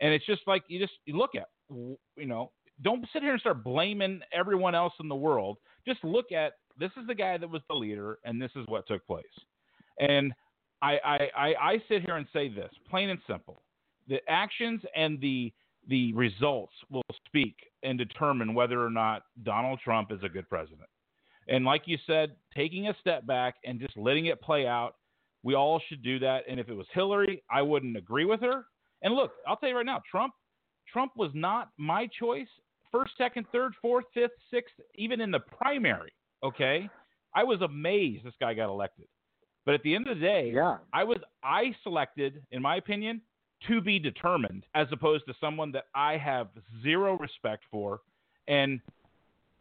And 0.00 0.12
it's 0.12 0.26
just 0.26 0.42
like 0.46 0.64
you 0.68 0.78
just 0.78 0.92
you 1.06 1.16
look 1.16 1.34
at, 1.34 1.48
you 1.70 2.26
know, 2.26 2.52
don't 2.82 3.06
sit 3.12 3.22
here 3.22 3.32
and 3.32 3.40
start 3.40 3.62
blaming 3.64 4.20
everyone 4.32 4.74
else 4.74 4.92
in 5.00 5.08
the 5.08 5.14
world. 5.14 5.58
Just 5.86 6.02
look 6.04 6.32
at 6.32 6.54
this 6.78 6.90
is 7.00 7.06
the 7.06 7.14
guy 7.14 7.38
that 7.38 7.48
was 7.48 7.62
the 7.68 7.74
leader, 7.74 8.18
and 8.24 8.40
this 8.40 8.50
is 8.56 8.66
what 8.66 8.86
took 8.86 9.06
place. 9.06 9.24
And 10.00 10.32
I, 10.82 10.98
I, 11.04 11.18
I, 11.36 11.54
I 11.60 11.82
sit 11.88 12.02
here 12.02 12.16
and 12.16 12.26
say 12.32 12.48
this, 12.48 12.70
plain 12.90 13.10
and 13.10 13.20
simple: 13.26 13.62
the 14.08 14.18
actions 14.28 14.82
and 14.96 15.20
the 15.20 15.52
the 15.88 16.12
results 16.14 16.72
will 16.90 17.02
speak 17.26 17.54
and 17.82 17.98
determine 17.98 18.54
whether 18.54 18.84
or 18.84 18.90
not 18.90 19.22
Donald 19.42 19.80
Trump 19.84 20.10
is 20.10 20.20
a 20.22 20.28
good 20.28 20.48
president. 20.48 20.88
And 21.46 21.64
like 21.64 21.82
you 21.84 21.98
said, 22.06 22.32
taking 22.56 22.88
a 22.88 22.96
step 23.00 23.26
back 23.26 23.56
and 23.64 23.78
just 23.78 23.96
letting 23.96 24.26
it 24.26 24.40
play 24.40 24.66
out, 24.66 24.94
we 25.42 25.54
all 25.54 25.80
should 25.88 26.02
do 26.02 26.18
that. 26.20 26.44
And 26.48 26.58
if 26.58 26.70
it 26.70 26.74
was 26.74 26.86
Hillary, 26.92 27.42
I 27.50 27.60
wouldn't 27.60 27.98
agree 27.98 28.24
with 28.24 28.40
her. 28.40 28.64
And 29.04 29.14
look, 29.14 29.32
I'll 29.46 29.56
tell 29.56 29.68
you 29.68 29.76
right 29.76 29.86
now, 29.86 30.02
Trump 30.10 30.32
Trump 30.92 31.12
was 31.16 31.30
not 31.34 31.70
my 31.78 32.08
choice 32.18 32.48
first, 32.90 33.12
second, 33.18 33.46
third, 33.52 33.72
fourth, 33.82 34.04
fifth, 34.14 34.32
sixth, 34.50 34.74
even 34.96 35.20
in 35.20 35.30
the 35.30 35.40
primary. 35.40 36.12
Okay. 36.42 36.88
I 37.34 37.42
was 37.42 37.60
amazed 37.60 38.24
this 38.24 38.34
guy 38.40 38.54
got 38.54 38.70
elected. 38.70 39.06
But 39.66 39.74
at 39.74 39.82
the 39.82 39.94
end 39.94 40.06
of 40.06 40.18
the 40.18 40.24
day, 40.24 40.52
yeah. 40.54 40.78
I 40.92 41.04
was 41.04 41.18
I 41.42 41.74
selected, 41.82 42.42
in 42.52 42.62
my 42.62 42.76
opinion, 42.76 43.20
to 43.68 43.80
be 43.80 43.98
determined, 43.98 44.64
as 44.74 44.86
opposed 44.92 45.26
to 45.26 45.34
someone 45.40 45.72
that 45.72 45.84
I 45.94 46.16
have 46.16 46.48
zero 46.82 47.16
respect 47.18 47.64
for, 47.70 48.00
and 48.46 48.80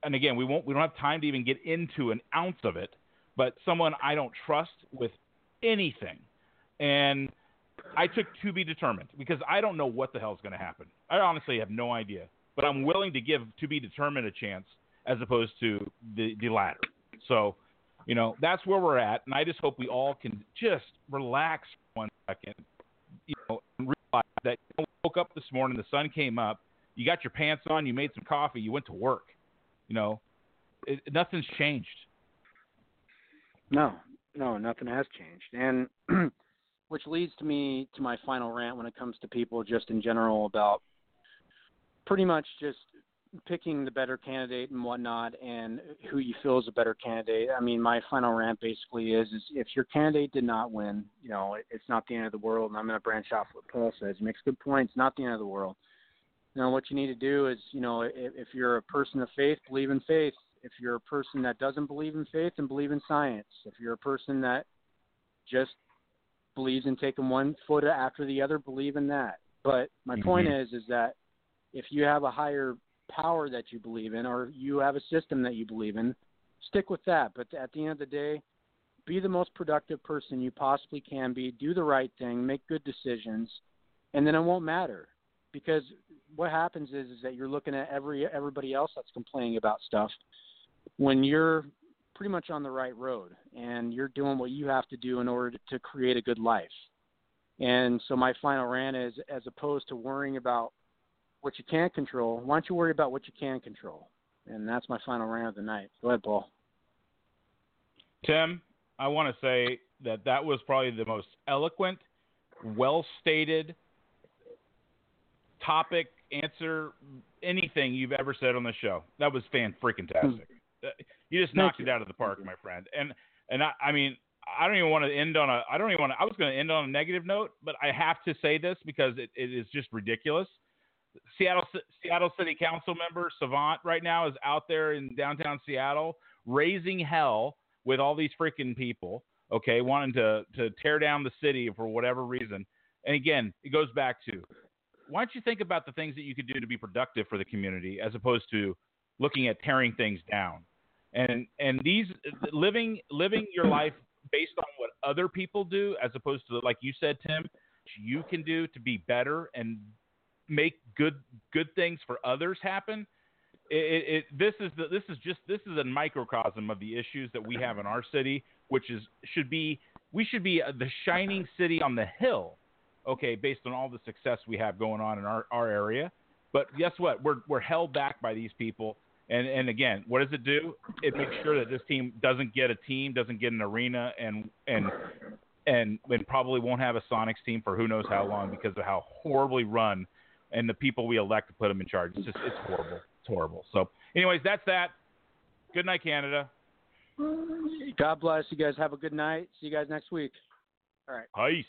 and 0.03 0.13
again, 0.13 0.35
we 0.35 0.43
won't 0.43 0.65
we 0.65 0.73
don't 0.73 0.81
have 0.81 0.97
time 0.97 1.21
to 1.21 1.27
even 1.27 1.43
get 1.43 1.57
into 1.65 2.11
an 2.11 2.19
ounce 2.35 2.57
of 2.63 2.75
it, 2.75 2.95
but 3.37 3.55
someone 3.63 3.93
I 4.03 4.13
don't 4.13 4.33
trust 4.45 4.71
with 4.91 5.11
anything, 5.63 6.19
and 6.79 7.29
I 7.95 8.07
took 8.07 8.25
to 8.41 8.51
be 8.51 8.63
determined 8.63 9.09
because 9.17 9.39
I 9.49 9.61
don't 9.61 9.77
know 9.77 9.85
what 9.85 10.13
the 10.13 10.19
hell 10.19 10.33
is 10.33 10.39
going 10.41 10.53
to 10.53 10.57
happen. 10.57 10.87
I 11.09 11.17
honestly 11.17 11.59
have 11.59 11.69
no 11.69 11.91
idea, 11.91 12.25
but 12.55 12.65
I'm 12.65 12.83
willing 12.83 13.13
to 13.13 13.21
give 13.21 13.41
to 13.59 13.67
be 13.67 13.79
determined 13.79 14.25
a 14.25 14.31
chance 14.31 14.65
as 15.05 15.17
opposed 15.21 15.51
to 15.59 15.89
the 16.15 16.35
the 16.39 16.49
latter. 16.49 16.79
So 17.27 17.55
you 18.05 18.15
know, 18.15 18.35
that's 18.41 18.65
where 18.65 18.79
we're 18.79 18.97
at, 18.97 19.21
and 19.25 19.33
I 19.33 19.43
just 19.43 19.59
hope 19.59 19.79
we 19.79 19.87
all 19.87 20.15
can 20.15 20.43
just 20.59 20.85
relax 21.09 21.67
for 21.93 22.01
one 22.01 22.09
second, 22.27 22.53
you 23.27 23.35
know, 23.49 23.61
and 23.79 23.87
realize 23.87 24.23
that 24.43 24.57
you 24.77 24.85
woke 25.03 25.17
up 25.17 25.33
this 25.35 25.45
morning, 25.53 25.77
the 25.77 25.85
sun 25.89 26.09
came 26.09 26.37
up, 26.37 26.59
you 26.95 27.05
got 27.05 27.23
your 27.23 27.31
pants 27.31 27.63
on, 27.69 27.85
you 27.85 27.93
made 27.93 28.11
some 28.13 28.25
coffee, 28.25 28.59
you 28.59 28.71
went 28.71 28.85
to 28.87 28.93
work. 28.93 29.27
You 29.87 29.95
know, 29.95 30.19
it, 30.85 30.99
nothing's 31.11 31.45
changed. 31.57 31.87
No, 33.71 33.93
no, 34.35 34.57
nothing 34.57 34.87
has 34.87 35.05
changed, 35.17 35.87
and 36.09 36.31
which 36.89 37.03
leads 37.07 37.33
to 37.37 37.45
me 37.45 37.87
to 37.95 38.01
my 38.01 38.17
final 38.25 38.51
rant 38.51 38.77
when 38.77 38.85
it 38.85 38.95
comes 38.95 39.15
to 39.21 39.27
people 39.27 39.63
just 39.63 39.89
in 39.89 40.01
general 40.01 40.45
about 40.45 40.81
pretty 42.05 42.25
much 42.25 42.45
just 42.59 42.77
picking 43.47 43.83
the 43.83 43.91
better 43.91 44.17
candidate 44.17 44.69
and 44.69 44.83
whatnot, 44.83 45.33
and 45.43 45.81
who 46.11 46.19
you 46.19 46.35
feel 46.43 46.59
is 46.59 46.67
a 46.67 46.71
better 46.71 46.95
candidate. 47.03 47.49
I 47.55 47.61
mean, 47.61 47.81
my 47.81 47.99
final 48.09 48.33
rant 48.33 48.59
basically 48.59 49.13
is: 49.13 49.27
is 49.29 49.41
if 49.51 49.67
your 49.75 49.85
candidate 49.85 50.31
did 50.31 50.43
not 50.43 50.71
win, 50.71 51.05
you 51.21 51.29
know, 51.29 51.57
it's 51.71 51.89
not 51.89 52.03
the 52.07 52.15
end 52.15 52.25
of 52.25 52.31
the 52.31 52.37
world. 52.37 52.71
And 52.71 52.77
I'm 52.77 52.85
going 52.85 52.99
to 52.99 53.03
branch 53.03 53.27
off 53.31 53.47
what 53.53 53.67
Paul 53.67 53.91
says. 53.99 54.15
He 54.19 54.25
makes 54.25 54.39
good 54.45 54.59
points. 54.59 54.93
Not 54.95 55.15
the 55.15 55.23
end 55.23 55.33
of 55.33 55.39
the 55.39 55.45
world. 55.45 55.75
Know, 56.55 56.69
what 56.69 56.91
you 56.91 56.95
need 56.95 57.07
to 57.07 57.15
do 57.15 57.47
is, 57.47 57.57
you 57.71 57.81
know, 57.81 58.03
if, 58.03 58.13
if 58.15 58.47
you're 58.53 58.77
a 58.77 58.83
person 58.83 59.19
of 59.23 59.29
faith, 59.35 59.57
believe 59.67 59.89
in 59.89 59.99
faith. 60.01 60.35
If 60.61 60.71
you're 60.79 60.95
a 60.95 60.99
person 60.99 61.41
that 61.41 61.57
doesn't 61.57 61.87
believe 61.87 62.13
in 62.13 62.25
faith, 62.31 62.53
and 62.57 62.67
believe 62.67 62.91
in 62.91 63.01
science. 63.07 63.47
If 63.65 63.73
you're 63.79 63.93
a 63.93 63.97
person 63.97 64.39
that 64.41 64.67
just 65.49 65.71
believes 66.55 66.85
in 66.85 66.95
taking 66.95 67.29
one 67.29 67.55
foot 67.67 67.83
after 67.83 68.25
the 68.25 68.41
other, 68.41 68.59
believe 68.59 68.95
in 68.95 69.07
that. 69.07 69.39
But 69.63 69.89
my 70.05 70.15
mm-hmm. 70.15 70.23
point 70.23 70.47
is, 70.47 70.69
is 70.73 70.83
that 70.89 71.15
if 71.73 71.85
you 71.89 72.03
have 72.03 72.23
a 72.23 72.31
higher 72.31 72.75
power 73.11 73.49
that 73.49 73.65
you 73.71 73.79
believe 73.79 74.13
in 74.13 74.25
or 74.25 74.51
you 74.53 74.77
have 74.79 74.95
a 74.95 75.01
system 75.09 75.41
that 75.43 75.55
you 75.55 75.65
believe 75.65 75.97
in, 75.97 76.15
stick 76.67 76.89
with 76.89 77.03
that. 77.05 77.31
But 77.35 77.47
at 77.53 77.71
the 77.73 77.81
end 77.81 77.91
of 77.91 77.99
the 77.99 78.05
day, 78.05 78.41
be 79.05 79.19
the 79.19 79.29
most 79.29 79.53
productive 79.53 80.01
person 80.03 80.41
you 80.41 80.51
possibly 80.51 81.01
can 81.01 81.33
be, 81.33 81.51
do 81.51 81.73
the 81.73 81.83
right 81.83 82.11
thing, 82.17 82.45
make 82.45 82.65
good 82.67 82.83
decisions, 82.83 83.49
and 84.13 84.25
then 84.25 84.35
it 84.35 84.41
won't 84.41 84.63
matter. 84.63 85.07
Because 85.51 85.83
what 86.35 86.49
happens 86.49 86.89
is 86.89 87.09
is 87.09 87.21
that 87.21 87.35
you're 87.35 87.49
looking 87.49 87.75
at 87.75 87.89
every 87.91 88.25
everybody 88.25 88.73
else 88.73 88.91
that's 88.95 89.11
complaining 89.13 89.57
about 89.57 89.79
stuff 89.85 90.09
when 90.97 91.23
you're 91.23 91.65
pretty 92.15 92.31
much 92.31 92.49
on 92.49 92.63
the 92.63 92.69
right 92.69 92.95
road 92.95 93.31
and 93.57 93.93
you're 93.93 94.09
doing 94.09 94.37
what 94.37 94.51
you 94.51 94.67
have 94.67 94.87
to 94.87 94.97
do 94.97 95.19
in 95.19 95.27
order 95.27 95.57
to 95.69 95.79
create 95.79 96.17
a 96.17 96.21
good 96.21 96.39
life. 96.39 96.63
And 97.59 98.01
so 98.07 98.15
my 98.15 98.33
final 98.41 98.65
rant 98.65 98.95
is 98.95 99.13
as 99.33 99.43
opposed 99.47 99.87
to 99.89 99.95
worrying 99.95 100.37
about 100.37 100.73
what 101.41 101.57
you 101.57 101.65
can't 101.69 101.93
control, 101.93 102.41
why 102.43 102.55
don't 102.55 102.69
you 102.69 102.75
worry 102.75 102.91
about 102.91 103.11
what 103.11 103.27
you 103.27 103.33
can 103.39 103.59
control? 103.59 104.09
And 104.47 104.67
that's 104.67 104.87
my 104.89 104.97
final 105.05 105.27
rant 105.27 105.49
of 105.49 105.55
the 105.55 105.61
night. 105.61 105.89
Go 106.01 106.09
ahead, 106.09 106.23
Paul. 106.23 106.49
Tim, 108.25 108.61
I 108.99 109.07
want 109.07 109.33
to 109.33 109.41
say 109.45 109.79
that 110.03 110.23
that 110.25 110.43
was 110.43 110.59
probably 110.65 110.91
the 110.91 111.05
most 111.05 111.27
eloquent, 111.47 111.99
well 112.63 113.05
stated 113.21 113.75
topic, 115.65 116.07
answer, 116.31 116.91
anything 117.41 117.93
you've 117.93 118.11
ever 118.11 118.35
said 118.39 118.55
on 118.55 118.63
the 118.63 118.73
show. 118.81 119.03
That 119.19 119.31
was 119.31 119.43
fan 119.51 119.75
freaking 119.81 120.09
tastic. 120.11 120.47
You 121.29 121.41
just 121.41 121.55
knocked 121.55 121.79
it 121.79 121.89
out 121.89 122.01
of 122.01 122.07
the 122.07 122.13
park, 122.13 122.43
my 122.45 122.55
friend. 122.61 122.87
And 122.97 123.13
and 123.49 123.63
I, 123.63 123.71
I 123.81 123.91
mean, 123.91 124.17
I 124.59 124.67
don't 124.67 124.77
even 124.77 124.89
want 124.89 125.05
to 125.05 125.13
end 125.13 125.37
on 125.37 125.49
a. 125.49 125.63
I 125.71 125.77
don't 125.77 125.91
even 125.91 126.01
want 126.01 126.13
to. 126.13 126.17
I 126.19 126.25
was 126.25 126.35
going 126.37 126.51
to 126.51 126.57
end 126.57 126.71
on 126.71 126.85
a 126.85 126.87
negative 126.87 127.25
note, 127.25 127.51
but 127.63 127.75
I 127.81 127.91
have 127.91 128.17
to 128.27 128.33
say 128.41 128.57
this 128.57 128.77
because 128.85 129.13
it, 129.17 129.29
it 129.35 129.53
is 129.53 129.65
just 129.73 129.87
ridiculous. 129.91 130.47
Seattle 131.37 131.63
Seattle 132.01 132.31
City 132.37 132.55
Council 132.59 132.95
member 132.95 133.29
Sawant 133.41 133.77
right 133.83 134.03
now 134.03 134.27
is 134.27 134.33
out 134.43 134.63
there 134.67 134.93
in 134.93 135.15
downtown 135.15 135.59
Seattle 135.65 136.17
raising 136.45 136.99
hell 136.99 137.57
with 137.85 137.99
all 137.99 138.15
these 138.15 138.31
freaking 138.39 138.75
people, 138.75 139.23
okay, 139.51 139.81
wanting 139.81 140.13
to 140.13 140.43
to 140.55 140.69
tear 140.81 140.99
down 140.99 141.23
the 141.23 141.31
city 141.41 141.69
for 141.75 141.87
whatever 141.87 142.25
reason. 142.25 142.65
And 143.05 143.15
again, 143.15 143.53
it 143.63 143.71
goes 143.71 143.91
back 143.91 144.17
to 144.29 144.43
why 145.09 145.21
don't 145.21 145.35
you 145.35 145.41
think 145.41 145.59
about 145.59 145.85
the 145.85 145.91
things 145.91 146.15
that 146.15 146.21
you 146.21 146.33
could 146.33 146.47
do 146.47 146.59
to 146.59 146.67
be 146.67 146.77
productive 146.77 147.27
for 147.27 147.37
the 147.37 147.45
community 147.45 147.99
as 148.03 148.15
opposed 148.15 148.45
to 148.51 148.75
looking 149.19 149.47
at 149.47 149.61
tearing 149.61 149.93
things 149.93 150.19
down. 150.29 150.63
And 151.13 151.47
and 151.59 151.79
these 151.83 152.07
living 152.51 152.99
living 153.11 153.45
your 153.53 153.67
life 153.67 153.93
based 154.31 154.53
on 154.57 154.65
what 154.77 154.91
other 155.07 155.27
people 155.27 155.63
do 155.63 155.95
as 156.03 156.11
opposed 156.15 156.47
to 156.47 156.59
like 156.59 156.77
you 156.81 156.93
said 156.99 157.17
Tim, 157.25 157.47
you 158.01 158.23
can 158.29 158.43
do 158.43 158.67
to 158.67 158.79
be 158.79 158.97
better 159.07 159.49
and 159.53 159.77
make 160.49 160.79
good 160.95 161.15
good 161.51 161.67
things 161.75 161.99
for 162.05 162.19
others 162.25 162.57
happen. 162.61 163.05
It, 163.69 164.25
it, 164.29 164.37
this 164.37 164.53
is 164.59 164.71
the, 164.77 164.87
this 164.87 165.03
is 165.09 165.17
just 165.23 165.39
this 165.47 165.61
is 165.71 165.77
a 165.77 165.83
microcosm 165.83 166.69
of 166.69 166.79
the 166.79 166.97
issues 166.97 167.29
that 167.33 167.45
we 167.45 167.55
have 167.55 167.77
in 167.79 167.85
our 167.85 168.03
city, 168.11 168.43
which 168.67 168.89
is 168.89 169.01
should 169.33 169.49
be 169.49 169.79
we 170.11 170.25
should 170.25 170.43
be 170.43 170.61
uh, 170.61 170.71
the 170.77 170.89
shining 171.05 171.47
city 171.57 171.81
on 171.81 171.95
the 171.95 172.05
hill, 172.19 172.57
okay, 173.07 173.35
based 173.35 173.61
on 173.65 173.73
all 173.73 173.89
the 173.89 173.99
success 174.05 174.39
we 174.47 174.57
have 174.57 174.77
going 174.77 175.01
on 175.01 175.17
in 175.17 175.25
our, 175.25 175.45
our 175.51 175.69
area. 175.69 176.11
But 176.51 176.67
guess 176.77 176.91
what? 176.97 177.23
We're 177.23 177.37
we're 177.47 177.59
held 177.59 177.93
back 177.93 178.21
by 178.21 178.33
these 178.33 178.51
people, 178.57 178.97
And 179.29 179.47
and 179.47 179.69
again, 179.69 180.03
what 180.07 180.19
does 180.19 180.33
it 180.33 180.43
do? 180.43 180.75
It 181.01 181.15
makes 181.15 181.31
sure 181.43 181.57
that 181.57 181.69
this 181.69 181.81
team 181.87 182.13
doesn't 182.21 182.53
get 182.53 182.69
a 182.69 182.75
team, 182.75 183.13
doesn't 183.13 183.39
get 183.39 183.53
an 183.53 183.61
arena, 183.61 184.11
and 184.19 184.49
and 184.67 184.91
and 185.65 185.99
and 186.09 186.27
probably 186.27 186.59
won't 186.59 186.81
have 186.81 186.95
a 186.95 187.03
Sonics 187.11 187.35
team 187.45 187.61
for 187.63 187.77
who 187.77 187.87
knows 187.87 188.05
how 188.09 188.27
long 188.27 188.49
because 188.49 188.77
of 188.77 188.83
how 188.83 189.03
horribly 189.07 189.63
run 189.63 190.05
and 190.51 190.67
the 190.67 190.73
people 190.73 191.07
we 191.07 191.17
elect 191.17 191.47
to 191.47 191.53
put 191.53 191.69
them 191.69 191.81
in 191.81 191.87
charge. 191.87 192.13
It's 192.15 192.25
just 192.25 192.37
it's 192.45 192.55
horrible. 192.67 192.97
It's 192.97 193.27
horrible. 193.27 193.65
So, 193.71 193.89
anyways, 194.15 194.41
that's 194.43 194.61
that. 194.65 194.89
Good 195.73 195.85
night, 195.85 196.03
Canada. 196.03 196.49
God 197.97 198.19
bless 198.19 198.43
you 198.49 198.57
guys. 198.57 198.73
Have 198.77 198.93
a 198.93 198.97
good 198.97 199.13
night. 199.13 199.49
See 199.59 199.67
you 199.67 199.73
guys 199.73 199.87
next 199.89 200.11
week. 200.11 200.31
All 201.07 201.15
right. 201.15 201.51
Peace. 201.51 201.65